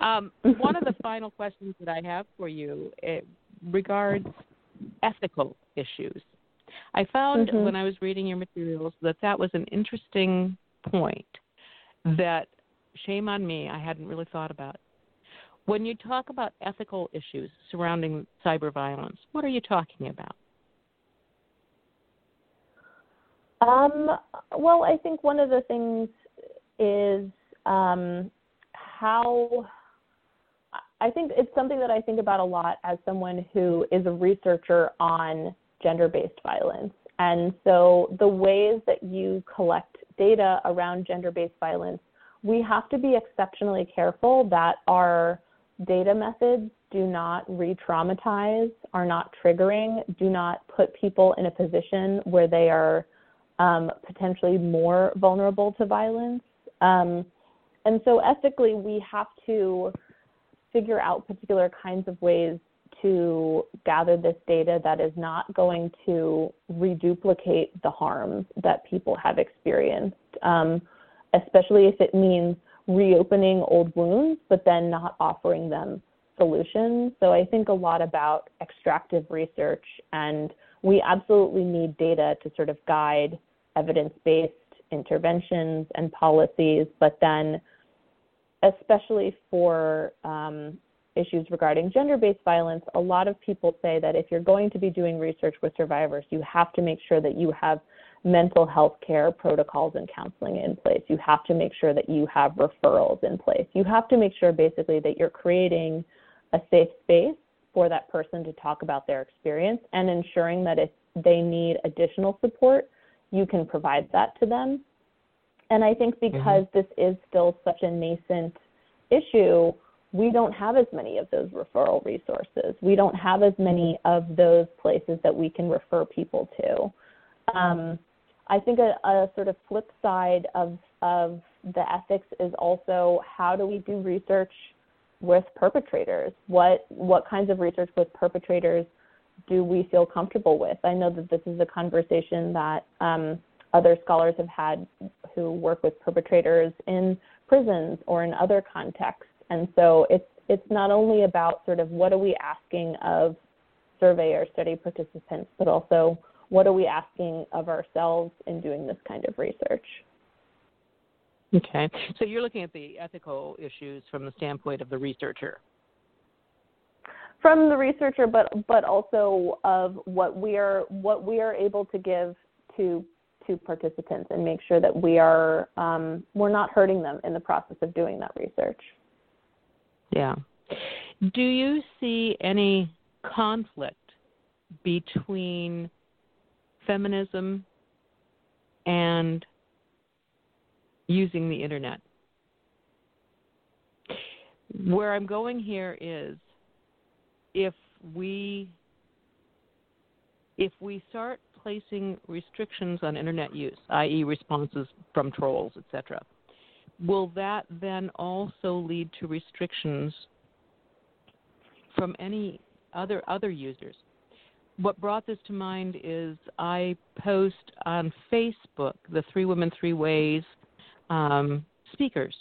Um, 0.00 0.32
one 0.58 0.74
of 0.74 0.84
the 0.84 0.94
final 1.02 1.30
questions 1.30 1.74
that 1.78 1.88
I 1.88 2.00
have 2.04 2.26
for 2.36 2.48
you 2.48 2.90
it 3.02 3.26
regards 3.70 4.26
ethical 5.02 5.56
issues. 5.76 6.22
I 6.94 7.04
found 7.12 7.48
mm-hmm. 7.48 7.64
when 7.64 7.76
I 7.76 7.84
was 7.84 7.94
reading 8.00 8.26
your 8.26 8.36
materials 8.36 8.92
that 9.02 9.16
that 9.22 9.38
was 9.38 9.50
an 9.54 9.64
interesting 9.64 10.56
point 10.90 11.26
that 12.04 12.48
shame 13.06 13.28
on 13.28 13.46
me, 13.46 13.68
I 13.68 13.78
hadn't 13.78 14.06
really 14.06 14.26
thought 14.32 14.50
about. 14.50 14.76
When 15.66 15.86
you 15.86 15.94
talk 15.94 16.28
about 16.28 16.52
ethical 16.60 17.08
issues 17.12 17.50
surrounding 17.70 18.26
cyber 18.44 18.72
violence, 18.72 19.16
what 19.30 19.44
are 19.44 19.48
you 19.48 19.60
talking 19.60 20.08
about? 20.08 20.34
Um, 23.60 24.08
well, 24.58 24.82
I 24.82 24.96
think 24.96 25.22
one 25.22 25.38
of 25.38 25.50
the 25.50 25.62
things 25.68 26.08
is 26.80 27.30
um, 27.64 28.28
how 28.72 29.68
I 31.00 31.10
think 31.10 31.32
it's 31.36 31.52
something 31.54 31.78
that 31.78 31.90
I 31.90 32.00
think 32.00 32.18
about 32.18 32.40
a 32.40 32.44
lot 32.44 32.78
as 32.84 32.98
someone 33.04 33.44
who 33.52 33.86
is 33.92 34.06
a 34.06 34.10
researcher 34.10 34.90
on 34.98 35.54
gender 35.82 36.08
based 36.08 36.40
violence. 36.42 36.92
And 37.18 37.52
so 37.64 38.14
the 38.18 38.28
ways 38.28 38.80
that 38.86 39.02
you 39.02 39.42
collect 39.54 39.96
data 40.18 40.60
around 40.64 41.06
gender 41.06 41.30
based 41.30 41.54
violence, 41.60 42.00
we 42.42 42.62
have 42.62 42.88
to 42.90 42.98
be 42.98 43.16
exceptionally 43.16 43.86
careful 43.94 44.44
that 44.50 44.76
our 44.88 45.40
data 45.86 46.14
methods 46.14 46.70
do 46.90 47.06
not 47.06 47.44
re 47.48 47.76
traumatize, 47.86 48.70
are 48.92 49.06
not 49.06 49.32
triggering, 49.42 50.02
do 50.18 50.28
not 50.28 50.66
put 50.68 50.94
people 50.94 51.34
in 51.38 51.46
a 51.46 51.50
position 51.50 52.20
where 52.24 52.46
they 52.46 52.68
are 52.68 53.06
um, 53.58 53.90
potentially 54.06 54.58
more 54.58 55.12
vulnerable 55.16 55.72
to 55.72 55.86
violence. 55.86 56.42
Um, 56.80 57.24
and 57.84 58.00
so 58.04 58.18
ethically, 58.18 58.74
we 58.74 59.04
have 59.10 59.28
to 59.46 59.92
figure 60.72 61.00
out 61.00 61.26
particular 61.26 61.70
kinds 61.82 62.08
of 62.08 62.20
ways 62.20 62.58
to 63.02 63.64
gather 63.84 64.16
this 64.16 64.36
data 64.46 64.80
that 64.82 65.00
is 65.00 65.12
not 65.16 65.52
going 65.52 65.90
to 66.06 66.52
reduplicate 66.68 67.70
the 67.82 67.90
harms 67.90 68.46
that 68.62 68.88
people 68.88 69.16
have 69.16 69.38
experienced, 69.38 70.16
um, 70.42 70.80
especially 71.34 71.86
if 71.86 72.00
it 72.00 72.14
means 72.14 72.56
reopening 72.86 73.62
old 73.68 73.94
wounds, 73.94 74.40
but 74.48 74.64
then 74.64 74.90
not 74.90 75.16
offering 75.20 75.68
them 75.68 76.02
solutions. 76.38 77.12
So 77.20 77.32
I 77.32 77.44
think 77.44 77.68
a 77.68 77.72
lot 77.72 78.02
about 78.02 78.50
extractive 78.60 79.24
research, 79.30 79.84
and 80.12 80.52
we 80.82 81.02
absolutely 81.02 81.64
need 81.64 81.96
data 81.96 82.36
to 82.42 82.50
sort 82.56 82.68
of 82.68 82.76
guide 82.86 83.38
evidence 83.76 84.12
based 84.24 84.52
interventions 84.90 85.86
and 85.94 86.12
policies, 86.12 86.86
but 87.00 87.18
then 87.20 87.60
especially 88.62 89.36
for 89.50 90.12
um, 90.24 90.78
issues 91.16 91.46
regarding 91.50 91.90
gender 91.92 92.16
based 92.16 92.40
violence, 92.44 92.84
a 92.94 93.00
lot 93.00 93.28
of 93.28 93.40
people 93.40 93.76
say 93.82 93.98
that 94.00 94.16
if 94.16 94.26
you're 94.30 94.40
going 94.40 94.70
to 94.70 94.78
be 94.78 94.90
doing 94.90 95.18
research 95.18 95.54
with 95.62 95.72
survivors, 95.76 96.24
you 96.30 96.42
have 96.42 96.72
to 96.74 96.82
make 96.82 96.98
sure 97.08 97.20
that 97.20 97.36
you 97.36 97.52
have 97.58 97.80
mental 98.24 98.66
health 98.66 98.96
care 99.04 99.30
protocols 99.30 99.94
and 99.96 100.08
counseling 100.14 100.56
in 100.56 100.76
place. 100.76 101.02
You 101.08 101.18
have 101.24 101.44
to 101.44 101.54
make 101.54 101.72
sure 101.80 101.92
that 101.92 102.08
you 102.08 102.26
have 102.32 102.52
referrals 102.52 103.22
in 103.24 103.36
place. 103.36 103.66
You 103.72 103.84
have 103.84 104.08
to 104.08 104.16
make 104.16 104.32
sure 104.38 104.52
basically 104.52 105.00
that 105.00 105.16
you're 105.18 105.30
creating 105.30 106.04
a 106.52 106.60
safe 106.70 106.88
space 107.02 107.34
for 107.74 107.88
that 107.88 108.08
person 108.10 108.44
to 108.44 108.52
talk 108.54 108.82
about 108.82 109.06
their 109.06 109.22
experience 109.22 109.80
and 109.92 110.08
ensuring 110.08 110.62
that 110.64 110.78
if 110.78 110.90
they 111.16 111.40
need 111.40 111.78
additional 111.84 112.38
support, 112.40 112.88
you 113.30 113.46
can 113.46 113.66
provide 113.66 114.08
that 114.12 114.38
to 114.40 114.46
them. 114.46 114.80
And 115.70 115.82
I 115.82 115.94
think 115.94 116.20
because 116.20 116.66
mm-hmm. 116.66 116.78
this 116.78 116.86
is 116.98 117.16
still 117.28 117.58
such 117.64 117.82
a 117.82 117.90
nascent 117.90 118.54
issue, 119.10 119.72
we 120.12 120.30
don't 120.30 120.52
have 120.52 120.76
as 120.76 120.86
many 120.92 121.18
of 121.18 121.26
those 121.30 121.48
referral 121.50 122.04
resources. 122.04 122.74
We 122.82 122.94
don't 122.94 123.14
have 123.14 123.42
as 123.42 123.54
many 123.58 123.98
of 124.04 124.36
those 124.36 124.66
places 124.80 125.18
that 125.22 125.34
we 125.34 125.48
can 125.48 125.68
refer 125.68 126.04
people 126.04 126.50
to. 126.60 127.58
Um, 127.58 127.98
I 128.48 128.60
think 128.60 128.78
a, 128.78 128.94
a, 129.08 129.30
sort 129.34 129.48
of 129.48 129.56
flip 129.68 129.90
side 130.02 130.46
of, 130.54 130.78
of 131.00 131.40
the 131.74 131.84
ethics 131.90 132.26
is 132.38 132.52
also 132.58 133.20
how 133.36 133.56
do 133.56 133.66
we 133.66 133.78
do 133.78 134.00
research 134.00 134.52
with 135.20 135.44
perpetrators? 135.56 136.32
What, 136.46 136.84
what 136.88 137.26
kinds 137.26 137.50
of 137.50 137.60
research 137.60 137.90
with 137.96 138.12
perpetrators 138.12 138.84
do 139.48 139.64
we 139.64 139.88
feel 139.90 140.04
comfortable 140.04 140.58
with? 140.58 140.76
I 140.84 140.92
know 140.92 141.10
that 141.10 141.30
this 141.30 141.40
is 141.46 141.58
a 141.60 141.66
conversation 141.66 142.52
that 142.52 142.84
um, 143.00 143.38
other 143.72 143.96
scholars 144.04 144.34
have 144.36 144.48
had 144.48 144.86
who 145.34 145.52
work 145.52 145.82
with 145.82 145.98
perpetrators 146.00 146.72
in 146.86 147.16
prisons 147.48 147.98
or 148.06 148.24
in 148.24 148.34
other 148.34 148.62
contexts 148.72 149.31
and 149.52 149.68
so 149.76 150.06
it's 150.08 150.24
it's 150.48 150.66
not 150.70 150.90
only 150.90 151.22
about 151.24 151.64
sort 151.66 151.78
of 151.78 151.90
what 151.90 152.12
are 152.12 152.18
we 152.18 152.34
asking 152.42 152.96
of 153.02 153.36
survey 154.00 154.32
or 154.32 154.46
study 154.52 154.74
participants, 154.74 155.50
but 155.58 155.68
also 155.68 156.18
what 156.48 156.66
are 156.66 156.72
we 156.72 156.86
asking 156.86 157.46
of 157.52 157.68
ourselves 157.68 158.32
in 158.46 158.60
doing 158.60 158.86
this 158.86 158.96
kind 159.06 159.24
of 159.26 159.38
research. 159.38 159.84
Okay, 161.54 161.88
so 162.18 162.24
you're 162.24 162.42
looking 162.42 162.62
at 162.62 162.72
the 162.72 162.98
ethical 162.98 163.56
issues 163.58 164.02
from 164.10 164.24
the 164.24 164.32
standpoint 164.38 164.80
of 164.80 164.88
the 164.88 164.98
researcher. 164.98 165.60
From 167.40 167.68
the 167.68 167.76
researcher, 167.76 168.26
but 168.26 168.48
but 168.66 168.84
also 168.84 169.58
of 169.64 169.98
what 170.06 170.36
we 170.36 170.56
are 170.56 170.84
what 170.88 171.24
we 171.24 171.40
are 171.40 171.54
able 171.54 171.84
to 171.86 171.98
give 171.98 172.34
to 172.78 173.04
to 173.46 173.56
participants 173.58 174.28
and 174.30 174.42
make 174.44 174.60
sure 174.66 174.80
that 174.80 174.94
we 174.94 175.18
are 175.18 175.68
um, 175.76 176.22
we're 176.32 176.48
not 176.48 176.70
hurting 176.70 177.02
them 177.02 177.20
in 177.24 177.34
the 177.34 177.40
process 177.40 177.76
of 177.82 177.92
doing 177.92 178.18
that 178.20 178.32
research. 178.36 178.80
Yeah. 180.12 180.34
Do 181.34 181.42
you 181.42 181.80
see 182.00 182.36
any 182.40 182.92
conflict 183.22 183.96
between 184.82 185.90
feminism 186.86 187.64
and 188.86 189.44
using 191.06 191.48
the 191.48 191.62
internet? 191.62 192.00
Where 194.84 195.14
I'm 195.14 195.26
going 195.26 195.60
here 195.60 195.96
is 196.00 196.36
if 197.54 197.74
we 198.14 198.68
if 200.58 200.72
we 200.80 201.02
start 201.10 201.40
placing 201.62 202.18
restrictions 202.28 203.00
on 203.02 203.16
internet 203.16 203.54
use, 203.54 203.78
i.e., 203.90 204.24
responses 204.24 204.86
from 205.14 205.30
trolls, 205.32 205.72
etc., 205.76 206.20
will 207.04 207.28
that 207.34 207.66
then 207.80 208.10
also 208.16 208.74
lead 208.74 209.10
to 209.20 209.26
restrictions 209.26 210.12
from 211.96 212.14
any 212.18 212.60
other 212.94 213.22
other 213.28 213.50
users? 213.50 213.94
What 214.78 215.00
brought 215.00 215.26
this 215.26 215.38
to 215.46 215.52
mind 215.52 215.96
is 216.02 216.36
I 216.58 216.96
post 217.18 217.72
on 217.84 218.12
Facebook 218.32 218.94
the 219.10 219.22
Three 219.32 219.44
Women 219.44 219.70
Three 219.78 219.92
Ways 219.92 220.42
um, 221.10 221.64
speakers. 221.92 222.34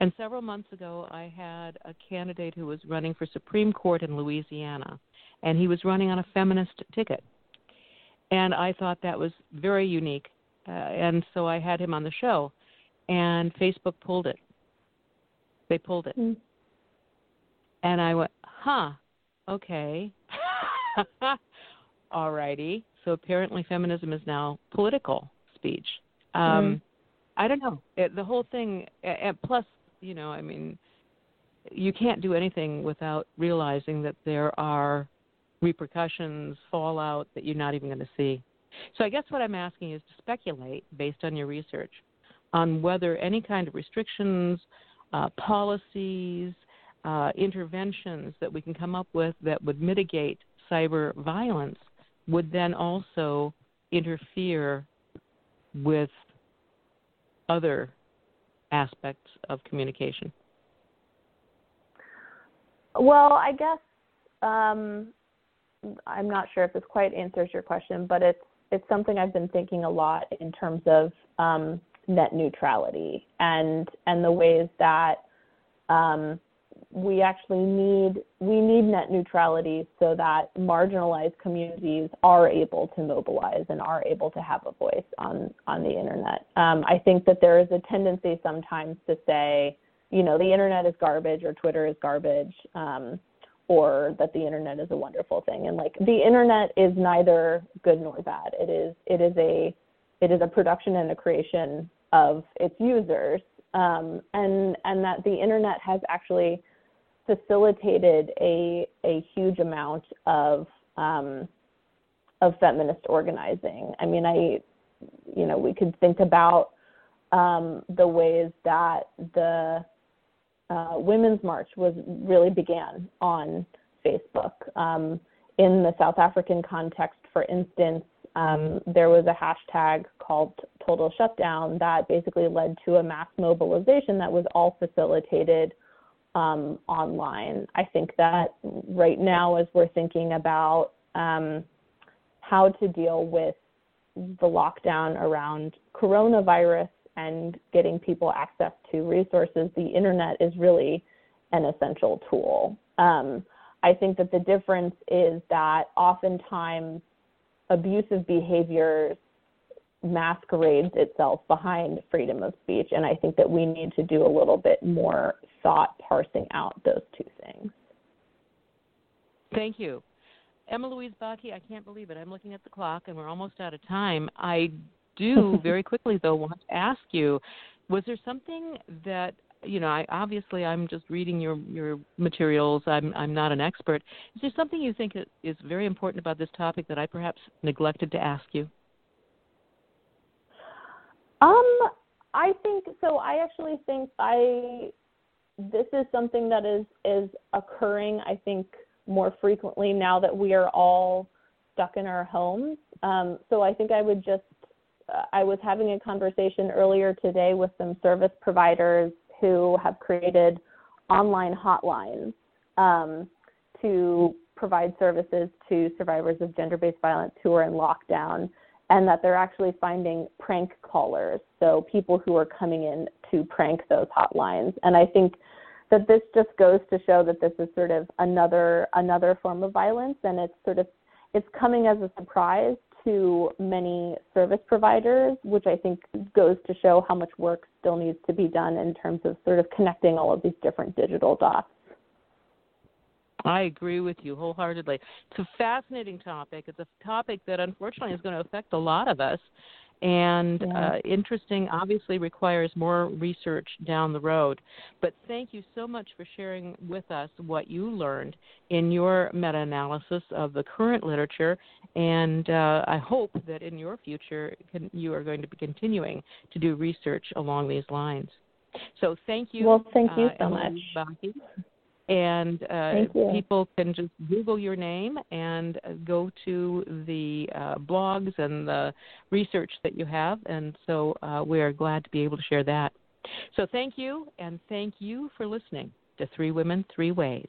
And 0.00 0.12
several 0.16 0.42
months 0.42 0.72
ago, 0.72 1.06
I 1.10 1.32
had 1.36 1.78
a 1.84 1.94
candidate 2.08 2.54
who 2.56 2.66
was 2.66 2.80
running 2.88 3.14
for 3.14 3.26
Supreme 3.32 3.72
Court 3.72 4.02
in 4.02 4.16
Louisiana, 4.16 4.98
and 5.44 5.56
he 5.56 5.68
was 5.68 5.84
running 5.84 6.10
on 6.10 6.18
a 6.18 6.26
feminist 6.34 6.82
ticket. 6.92 7.22
And 8.32 8.54
I 8.54 8.72
thought 8.72 8.98
that 9.02 9.18
was 9.18 9.30
very 9.54 9.86
unique. 9.86 10.26
Uh, 10.66 10.70
and 10.70 11.24
so 11.34 11.46
I 11.46 11.58
had 11.58 11.80
him 11.80 11.92
on 11.92 12.02
the 12.02 12.12
show, 12.20 12.50
and 13.12 13.54
Facebook 13.56 13.92
pulled 14.00 14.26
it. 14.26 14.38
They 15.68 15.76
pulled 15.76 16.06
it. 16.06 16.18
Mm. 16.18 16.36
And 17.82 18.00
I 18.00 18.14
went, 18.14 18.30
huh, 18.42 18.92
okay. 19.48 20.10
All 22.10 22.32
righty. 22.32 22.84
So 23.04 23.10
apparently 23.10 23.66
feminism 23.68 24.14
is 24.14 24.22
now 24.26 24.58
political 24.70 25.30
speech. 25.54 25.86
Um, 26.34 26.40
mm. 26.42 26.80
I 27.36 27.48
don't 27.48 27.58
know. 27.62 27.82
It, 27.98 28.16
the 28.16 28.24
whole 28.24 28.46
thing, 28.50 28.86
and 29.02 29.40
plus, 29.42 29.64
you 30.00 30.14
know, 30.14 30.30
I 30.30 30.40
mean, 30.40 30.78
you 31.70 31.92
can't 31.92 32.22
do 32.22 32.32
anything 32.32 32.82
without 32.82 33.26
realizing 33.36 34.02
that 34.02 34.16
there 34.24 34.58
are 34.58 35.06
repercussions, 35.60 36.56
fallout 36.70 37.28
that 37.34 37.44
you're 37.44 37.54
not 37.56 37.74
even 37.74 37.88
going 37.88 37.98
to 37.98 38.08
see. 38.16 38.42
So 38.96 39.04
I 39.04 39.10
guess 39.10 39.24
what 39.28 39.42
I'm 39.42 39.54
asking 39.54 39.92
is 39.92 40.00
to 40.08 40.22
speculate 40.22 40.84
based 40.96 41.24
on 41.24 41.36
your 41.36 41.46
research 41.46 41.92
on 42.52 42.82
whether 42.82 43.16
any 43.16 43.40
kind 43.40 43.68
of 43.68 43.74
restrictions, 43.74 44.60
uh, 45.12 45.28
policies, 45.38 46.52
uh, 47.04 47.30
interventions 47.36 48.34
that 48.40 48.52
we 48.52 48.60
can 48.60 48.74
come 48.74 48.94
up 48.94 49.08
with 49.12 49.34
that 49.42 49.62
would 49.64 49.80
mitigate 49.80 50.38
cyber 50.70 51.14
violence 51.16 51.78
would 52.28 52.52
then 52.52 52.72
also 52.72 53.52
interfere 53.90 54.86
with 55.74 56.10
other 57.48 57.90
aspects 58.70 59.28
of 59.48 59.62
communication? 59.64 60.32
Well, 62.98 63.32
I 63.32 63.52
guess 63.52 63.78
um, 64.42 65.08
I'm 66.06 66.28
not 66.28 66.46
sure 66.54 66.64
if 66.64 66.72
this 66.72 66.82
quite 66.88 67.12
answers 67.14 67.50
your 67.52 67.62
question, 67.62 68.06
but 68.06 68.22
it's 68.22 68.38
it's 68.70 68.84
something 68.88 69.18
I've 69.18 69.34
been 69.34 69.48
thinking 69.48 69.84
a 69.84 69.90
lot 69.90 70.24
in 70.40 70.50
terms 70.52 70.80
of 70.86 71.12
um, 71.38 71.78
net 72.08 72.32
neutrality 72.32 73.26
and 73.40 73.88
and 74.06 74.24
the 74.24 74.32
ways 74.32 74.68
that 74.78 75.24
um, 75.88 76.40
we 76.92 77.22
actually 77.22 77.64
need 77.64 78.22
we 78.38 78.60
need 78.60 78.82
net 78.82 79.10
neutrality 79.10 79.86
so 79.98 80.14
that 80.14 80.54
marginalized 80.58 81.38
communities 81.40 82.10
are 82.22 82.48
able 82.48 82.88
to 82.88 83.02
mobilize 83.02 83.64
and 83.70 83.80
are 83.80 84.02
able 84.04 84.30
to 84.30 84.40
have 84.40 84.60
a 84.66 84.72
voice 84.72 85.04
on 85.18 85.52
on 85.66 85.82
the 85.82 85.90
internet. 85.90 86.46
Um, 86.56 86.84
I 86.86 87.00
think 87.02 87.24
that 87.24 87.40
there 87.40 87.58
is 87.60 87.68
a 87.70 87.80
tendency 87.90 88.38
sometimes 88.42 88.96
to 89.06 89.16
say, 89.26 89.78
you 90.10 90.22
know, 90.22 90.36
the 90.36 90.52
internet 90.52 90.84
is 90.84 90.94
garbage 91.00 91.44
or 91.44 91.54
Twitter 91.54 91.86
is 91.86 91.96
garbage, 92.02 92.54
um, 92.74 93.18
or 93.68 94.14
that 94.18 94.34
the 94.34 94.44
internet 94.44 94.78
is 94.78 94.88
a 94.90 94.96
wonderful 94.96 95.40
thing. 95.42 95.68
And 95.68 95.78
like 95.78 95.94
the 95.98 96.22
internet 96.24 96.72
is 96.76 96.92
neither 96.96 97.64
good 97.82 98.02
nor 98.02 98.20
bad. 98.20 98.52
It 98.60 98.68
is 98.68 98.94
it 99.06 99.22
is 99.22 99.32
a 99.38 99.74
it 100.22 100.30
is 100.30 100.40
a 100.40 100.46
production 100.46 100.96
and 100.96 101.10
a 101.10 101.16
creation 101.16 101.90
of 102.12 102.44
its 102.60 102.74
users, 102.78 103.40
um, 103.74 104.22
and 104.32 104.76
and 104.84 105.04
that 105.04 105.22
the 105.24 105.34
internet 105.34 105.78
has 105.84 106.00
actually 106.08 106.62
facilitated 107.26 108.30
a 108.40 108.86
a 109.04 109.26
huge 109.34 109.58
amount 109.58 110.04
of 110.26 110.66
um, 110.96 111.48
of 112.40 112.54
feminist 112.60 113.00
organizing. 113.08 113.92
I 113.98 114.06
mean, 114.06 114.24
I 114.24 114.60
you 115.36 115.46
know 115.46 115.58
we 115.58 115.74
could 115.74 115.98
think 115.98 116.20
about 116.20 116.70
um, 117.32 117.82
the 117.96 118.06
ways 118.06 118.52
that 118.64 119.08
the 119.34 119.84
uh, 120.70 120.94
Women's 120.98 121.42
March 121.42 121.68
was 121.76 121.94
really 122.06 122.50
began 122.50 123.08
on 123.20 123.66
Facebook. 124.06 124.52
Um, 124.76 125.20
in 125.58 125.82
the 125.82 125.94
South 125.98 126.18
African 126.18 126.62
context, 126.62 127.18
for 127.32 127.42
instance, 127.44 128.04
um, 128.36 128.80
there 128.86 129.10
was 129.10 129.26
a 129.26 129.34
hashtag 129.34 130.04
called 130.18 130.54
Total 130.86 131.12
Shutdown 131.16 131.78
that 131.78 132.08
basically 132.08 132.48
led 132.48 132.76
to 132.84 132.96
a 132.96 133.02
mass 133.02 133.28
mobilization 133.38 134.18
that 134.18 134.32
was 134.32 134.44
all 134.54 134.76
facilitated 134.78 135.74
um, 136.34 136.78
online. 136.88 137.66
I 137.74 137.84
think 137.84 138.10
that 138.16 138.54
right 138.62 139.18
now, 139.18 139.56
as 139.56 139.66
we're 139.74 139.88
thinking 139.88 140.32
about 140.32 140.92
um, 141.14 141.64
how 142.40 142.70
to 142.70 142.88
deal 142.88 143.26
with 143.26 143.54
the 144.16 144.46
lockdown 144.46 145.20
around 145.20 145.74
coronavirus 145.94 146.88
and 147.16 147.58
getting 147.72 147.98
people 147.98 148.32
access 148.34 148.72
to 148.90 149.02
resources, 149.02 149.70
the 149.76 149.86
internet 149.86 150.36
is 150.40 150.52
really 150.56 151.04
an 151.52 151.66
essential 151.66 152.20
tool. 152.30 152.78
Um, 152.96 153.44
I 153.82 153.92
think 153.92 154.16
that 154.16 154.30
the 154.30 154.38
difference 154.38 154.94
is 155.10 155.42
that 155.50 155.84
oftentimes 155.96 157.02
abusive 157.72 158.26
behaviors 158.26 159.16
masquerades 160.02 160.90
itself 160.94 161.40
behind 161.48 162.00
freedom 162.10 162.42
of 162.42 162.52
speech. 162.62 162.88
And 162.90 163.06
I 163.06 163.14
think 163.14 163.36
that 163.36 163.48
we 163.48 163.64
need 163.64 163.92
to 163.94 164.02
do 164.02 164.26
a 164.26 164.28
little 164.28 164.56
bit 164.56 164.82
more 164.82 165.34
thought 165.62 165.96
parsing 165.98 166.46
out 166.52 166.80
those 166.84 167.02
two 167.16 167.24
things. 167.40 167.70
Thank 169.54 169.78
you. 169.78 170.02
Emma 170.68 170.88
Louise 170.88 171.12
Backe, 171.20 171.52
I 171.54 171.60
can't 171.68 171.84
believe 171.84 172.10
it. 172.10 172.16
I'm 172.16 172.30
looking 172.30 172.54
at 172.54 172.64
the 172.64 172.70
clock 172.70 173.04
and 173.06 173.16
we're 173.16 173.28
almost 173.28 173.60
out 173.60 173.74
of 173.74 173.86
time. 173.86 174.28
I 174.36 174.70
do 175.16 175.60
very 175.62 175.82
quickly, 175.82 176.18
though, 176.22 176.34
want 176.34 176.60
to 176.68 176.74
ask 176.74 177.00
you 177.10 177.40
was 177.88 178.02
there 178.06 178.16
something 178.24 178.78
that 179.04 179.34
you 179.64 179.80
know, 179.80 179.88
I 179.88 180.04
obviously 180.08 180.64
I'm 180.64 180.88
just 180.88 181.04
reading 181.08 181.40
your 181.40 181.56
your 181.68 181.98
materials. 182.18 182.82
I'm 182.86 183.12
I'm 183.14 183.34
not 183.34 183.52
an 183.52 183.60
expert. 183.60 184.02
Is 184.34 184.42
there 184.42 184.50
something 184.56 184.80
you 184.80 184.92
think 184.92 185.12
is 185.42 185.56
very 185.64 185.86
important 185.86 186.20
about 186.20 186.38
this 186.38 186.48
topic 186.56 186.86
that 186.88 186.98
I 186.98 187.06
perhaps 187.06 187.40
neglected 187.62 188.10
to 188.12 188.18
ask 188.18 188.44
you? 188.52 188.68
Um, 191.40 191.78
I 192.34 192.52
think 192.62 192.84
so. 193.00 193.18
I 193.18 193.42
actually 193.42 193.78
think 193.86 194.10
I 194.18 194.90
this 195.58 195.86
is 195.92 196.06
something 196.12 196.48
that 196.48 196.64
is 196.64 196.86
is 197.04 197.30
occurring. 197.52 198.20
I 198.26 198.40
think 198.44 198.66
more 199.06 199.34
frequently 199.40 199.92
now 199.92 200.20
that 200.20 200.36
we 200.36 200.54
are 200.54 200.68
all 200.68 201.28
stuck 201.74 201.96
in 201.96 202.06
our 202.06 202.24
homes. 202.24 202.78
Um, 203.02 203.38
so 203.50 203.62
I 203.62 203.74
think 203.74 203.90
I 203.90 204.02
would 204.02 204.24
just 204.24 204.42
uh, 205.12 205.22
I 205.32 205.42
was 205.42 205.58
having 205.62 205.92
a 205.92 206.00
conversation 206.00 206.70
earlier 206.70 207.14
today 207.14 207.54
with 207.54 207.70
some 207.78 207.96
service 208.02 208.30
providers 208.40 209.12
who 209.42 209.76
have 209.82 209.98
created 209.98 210.58
online 211.10 211.54
hotlines 211.54 212.32
um, 212.78 213.28
to 213.82 214.34
provide 214.56 214.94
services 214.98 215.50
to 215.68 215.90
survivors 215.98 216.36
of 216.40 216.56
gender 216.56 216.78
based 216.78 216.96
violence 217.02 217.34
who 217.42 217.52
are 217.52 217.64
in 217.64 217.72
lockdown 217.72 218.48
and 218.88 219.06
that 219.08 219.20
they're 219.20 219.36
actually 219.36 219.74
finding 219.80 220.26
prank 220.38 220.70
callers, 220.82 221.40
so 221.58 221.86
people 221.90 222.22
who 222.24 222.36
are 222.36 222.44
coming 222.44 222.84
in 222.84 223.08
to 223.30 223.44
prank 223.44 223.80
those 223.88 224.06
hotlines. 224.16 224.74
And 224.82 224.96
I 224.96 225.06
think 225.06 225.34
that 225.90 226.06
this 226.06 226.20
just 226.34 226.50
goes 226.58 226.78
to 226.90 226.98
show 227.06 227.24
that 227.24 227.40
this 227.40 227.52
is 227.58 227.68
sort 227.74 227.90
of 227.90 228.08
another 228.18 228.86
another 228.94 229.38
form 229.42 229.62
of 229.62 229.72
violence, 229.72 230.18
and 230.24 230.38
it's 230.38 230.54
sort 230.64 230.78
of 230.78 230.86
it's 231.34 231.48
coming 231.58 231.86
as 231.86 231.98
a 231.98 232.10
surprise 232.18 232.76
to 233.04 233.50
many 233.58 234.16
service 234.34 234.60
providers, 234.66 235.36
which 235.44 235.66
I 235.66 235.76
think 235.76 236.00
goes 236.34 236.56
to 236.66 236.74
show 236.80 237.04
how 237.08 237.14
much 237.14 237.30
work 237.38 237.68
still 237.80 237.96
needs 237.96 238.18
to 238.26 238.32
be 238.32 238.48
done 238.48 238.76
in 238.76 238.94
terms 238.94 239.20
of 239.24 239.36
sort 239.44 239.58
of 239.58 239.66
connecting 239.74 240.18
all 240.18 240.32
of 240.32 240.42
these 240.42 240.52
different 240.62 240.94
digital 240.96 241.36
dots. 241.36 241.68
I 243.44 243.62
agree 243.62 244.00
with 244.00 244.16
you 244.22 244.36
wholeheartedly. 244.36 245.00
It's 245.30 245.40
a 245.40 245.48
fascinating 245.58 246.18
topic. 246.20 246.64
It's 246.68 246.78
a 246.78 246.86
topic 247.04 247.40
that 247.46 247.58
unfortunately 247.58 248.14
is 248.14 248.20
going 248.20 248.34
to 248.34 248.40
affect 248.40 248.72
a 248.72 248.78
lot 248.78 249.08
of 249.08 249.20
us. 249.20 249.40
And 250.02 250.64
yeah. 250.66 250.88
uh, 250.88 250.98
interesting, 251.04 251.68
obviously, 251.68 252.18
requires 252.18 252.72
more 252.74 253.06
research 253.06 253.68
down 253.86 254.12
the 254.12 254.20
road. 254.20 254.60
But 255.00 255.14
thank 255.28 255.50
you 255.52 255.62
so 255.76 255.86
much 255.86 256.08
for 256.16 256.26
sharing 256.36 256.76
with 256.88 257.08
us 257.10 257.30
what 257.38 257.70
you 257.70 257.88
learned 257.88 258.36
in 258.70 258.90
your 258.90 259.30
meta 259.32 259.58
analysis 259.58 260.22
of 260.32 260.52
the 260.52 260.64
current 260.64 261.04
literature. 261.04 261.56
And 261.94 262.50
uh, 262.50 262.84
I 262.88 262.98
hope 262.98 263.30
that 263.46 263.62
in 263.62 263.78
your 263.78 263.96
future, 263.98 264.56
can, 264.72 264.90
you 264.92 265.14
are 265.14 265.22
going 265.22 265.40
to 265.40 265.48
be 265.48 265.56
continuing 265.56 266.22
to 266.52 266.58
do 266.58 266.74
research 266.74 267.24
along 267.36 267.68
these 267.68 267.84
lines. 267.88 268.28
So 269.00 269.14
thank 269.26 269.50
you. 269.52 269.66
Well, 269.66 269.84
thank 269.92 270.10
you 270.16 270.26
uh, 270.26 270.36
so 270.38 270.48
much. 270.48 270.72
And 272.08 272.62
uh, 272.64 273.04
people 273.32 273.68
can 273.76 273.94
just 273.94 274.10
Google 274.28 274.58
your 274.58 274.76
name 274.76 275.18
and 275.30 275.78
uh, 275.78 275.92
go 276.04 276.30
to 276.44 276.84
the 277.06 277.48
uh, 277.54 277.76
blogs 277.76 278.36
and 278.38 278.66
the 278.66 278.92
research 279.30 279.70
that 279.82 279.96
you 279.96 280.04
have. 280.04 280.40
And 280.46 280.76
so 280.86 281.14
uh, 281.22 281.42
we 281.46 281.60
are 281.60 281.72
glad 281.72 282.04
to 282.04 282.10
be 282.10 282.22
able 282.22 282.36
to 282.36 282.42
share 282.42 282.64
that. 282.64 282.92
So 283.54 283.66
thank 283.70 283.94
you, 283.96 284.26
and 284.38 284.58
thank 284.68 284.94
you 284.98 285.30
for 285.36 285.46
listening 285.46 285.92
to 286.18 286.28
Three 286.34 286.50
Women, 286.50 286.84
Three 286.94 287.12
Ways. 287.12 287.48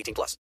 18 0.01 0.13
plus. 0.13 0.37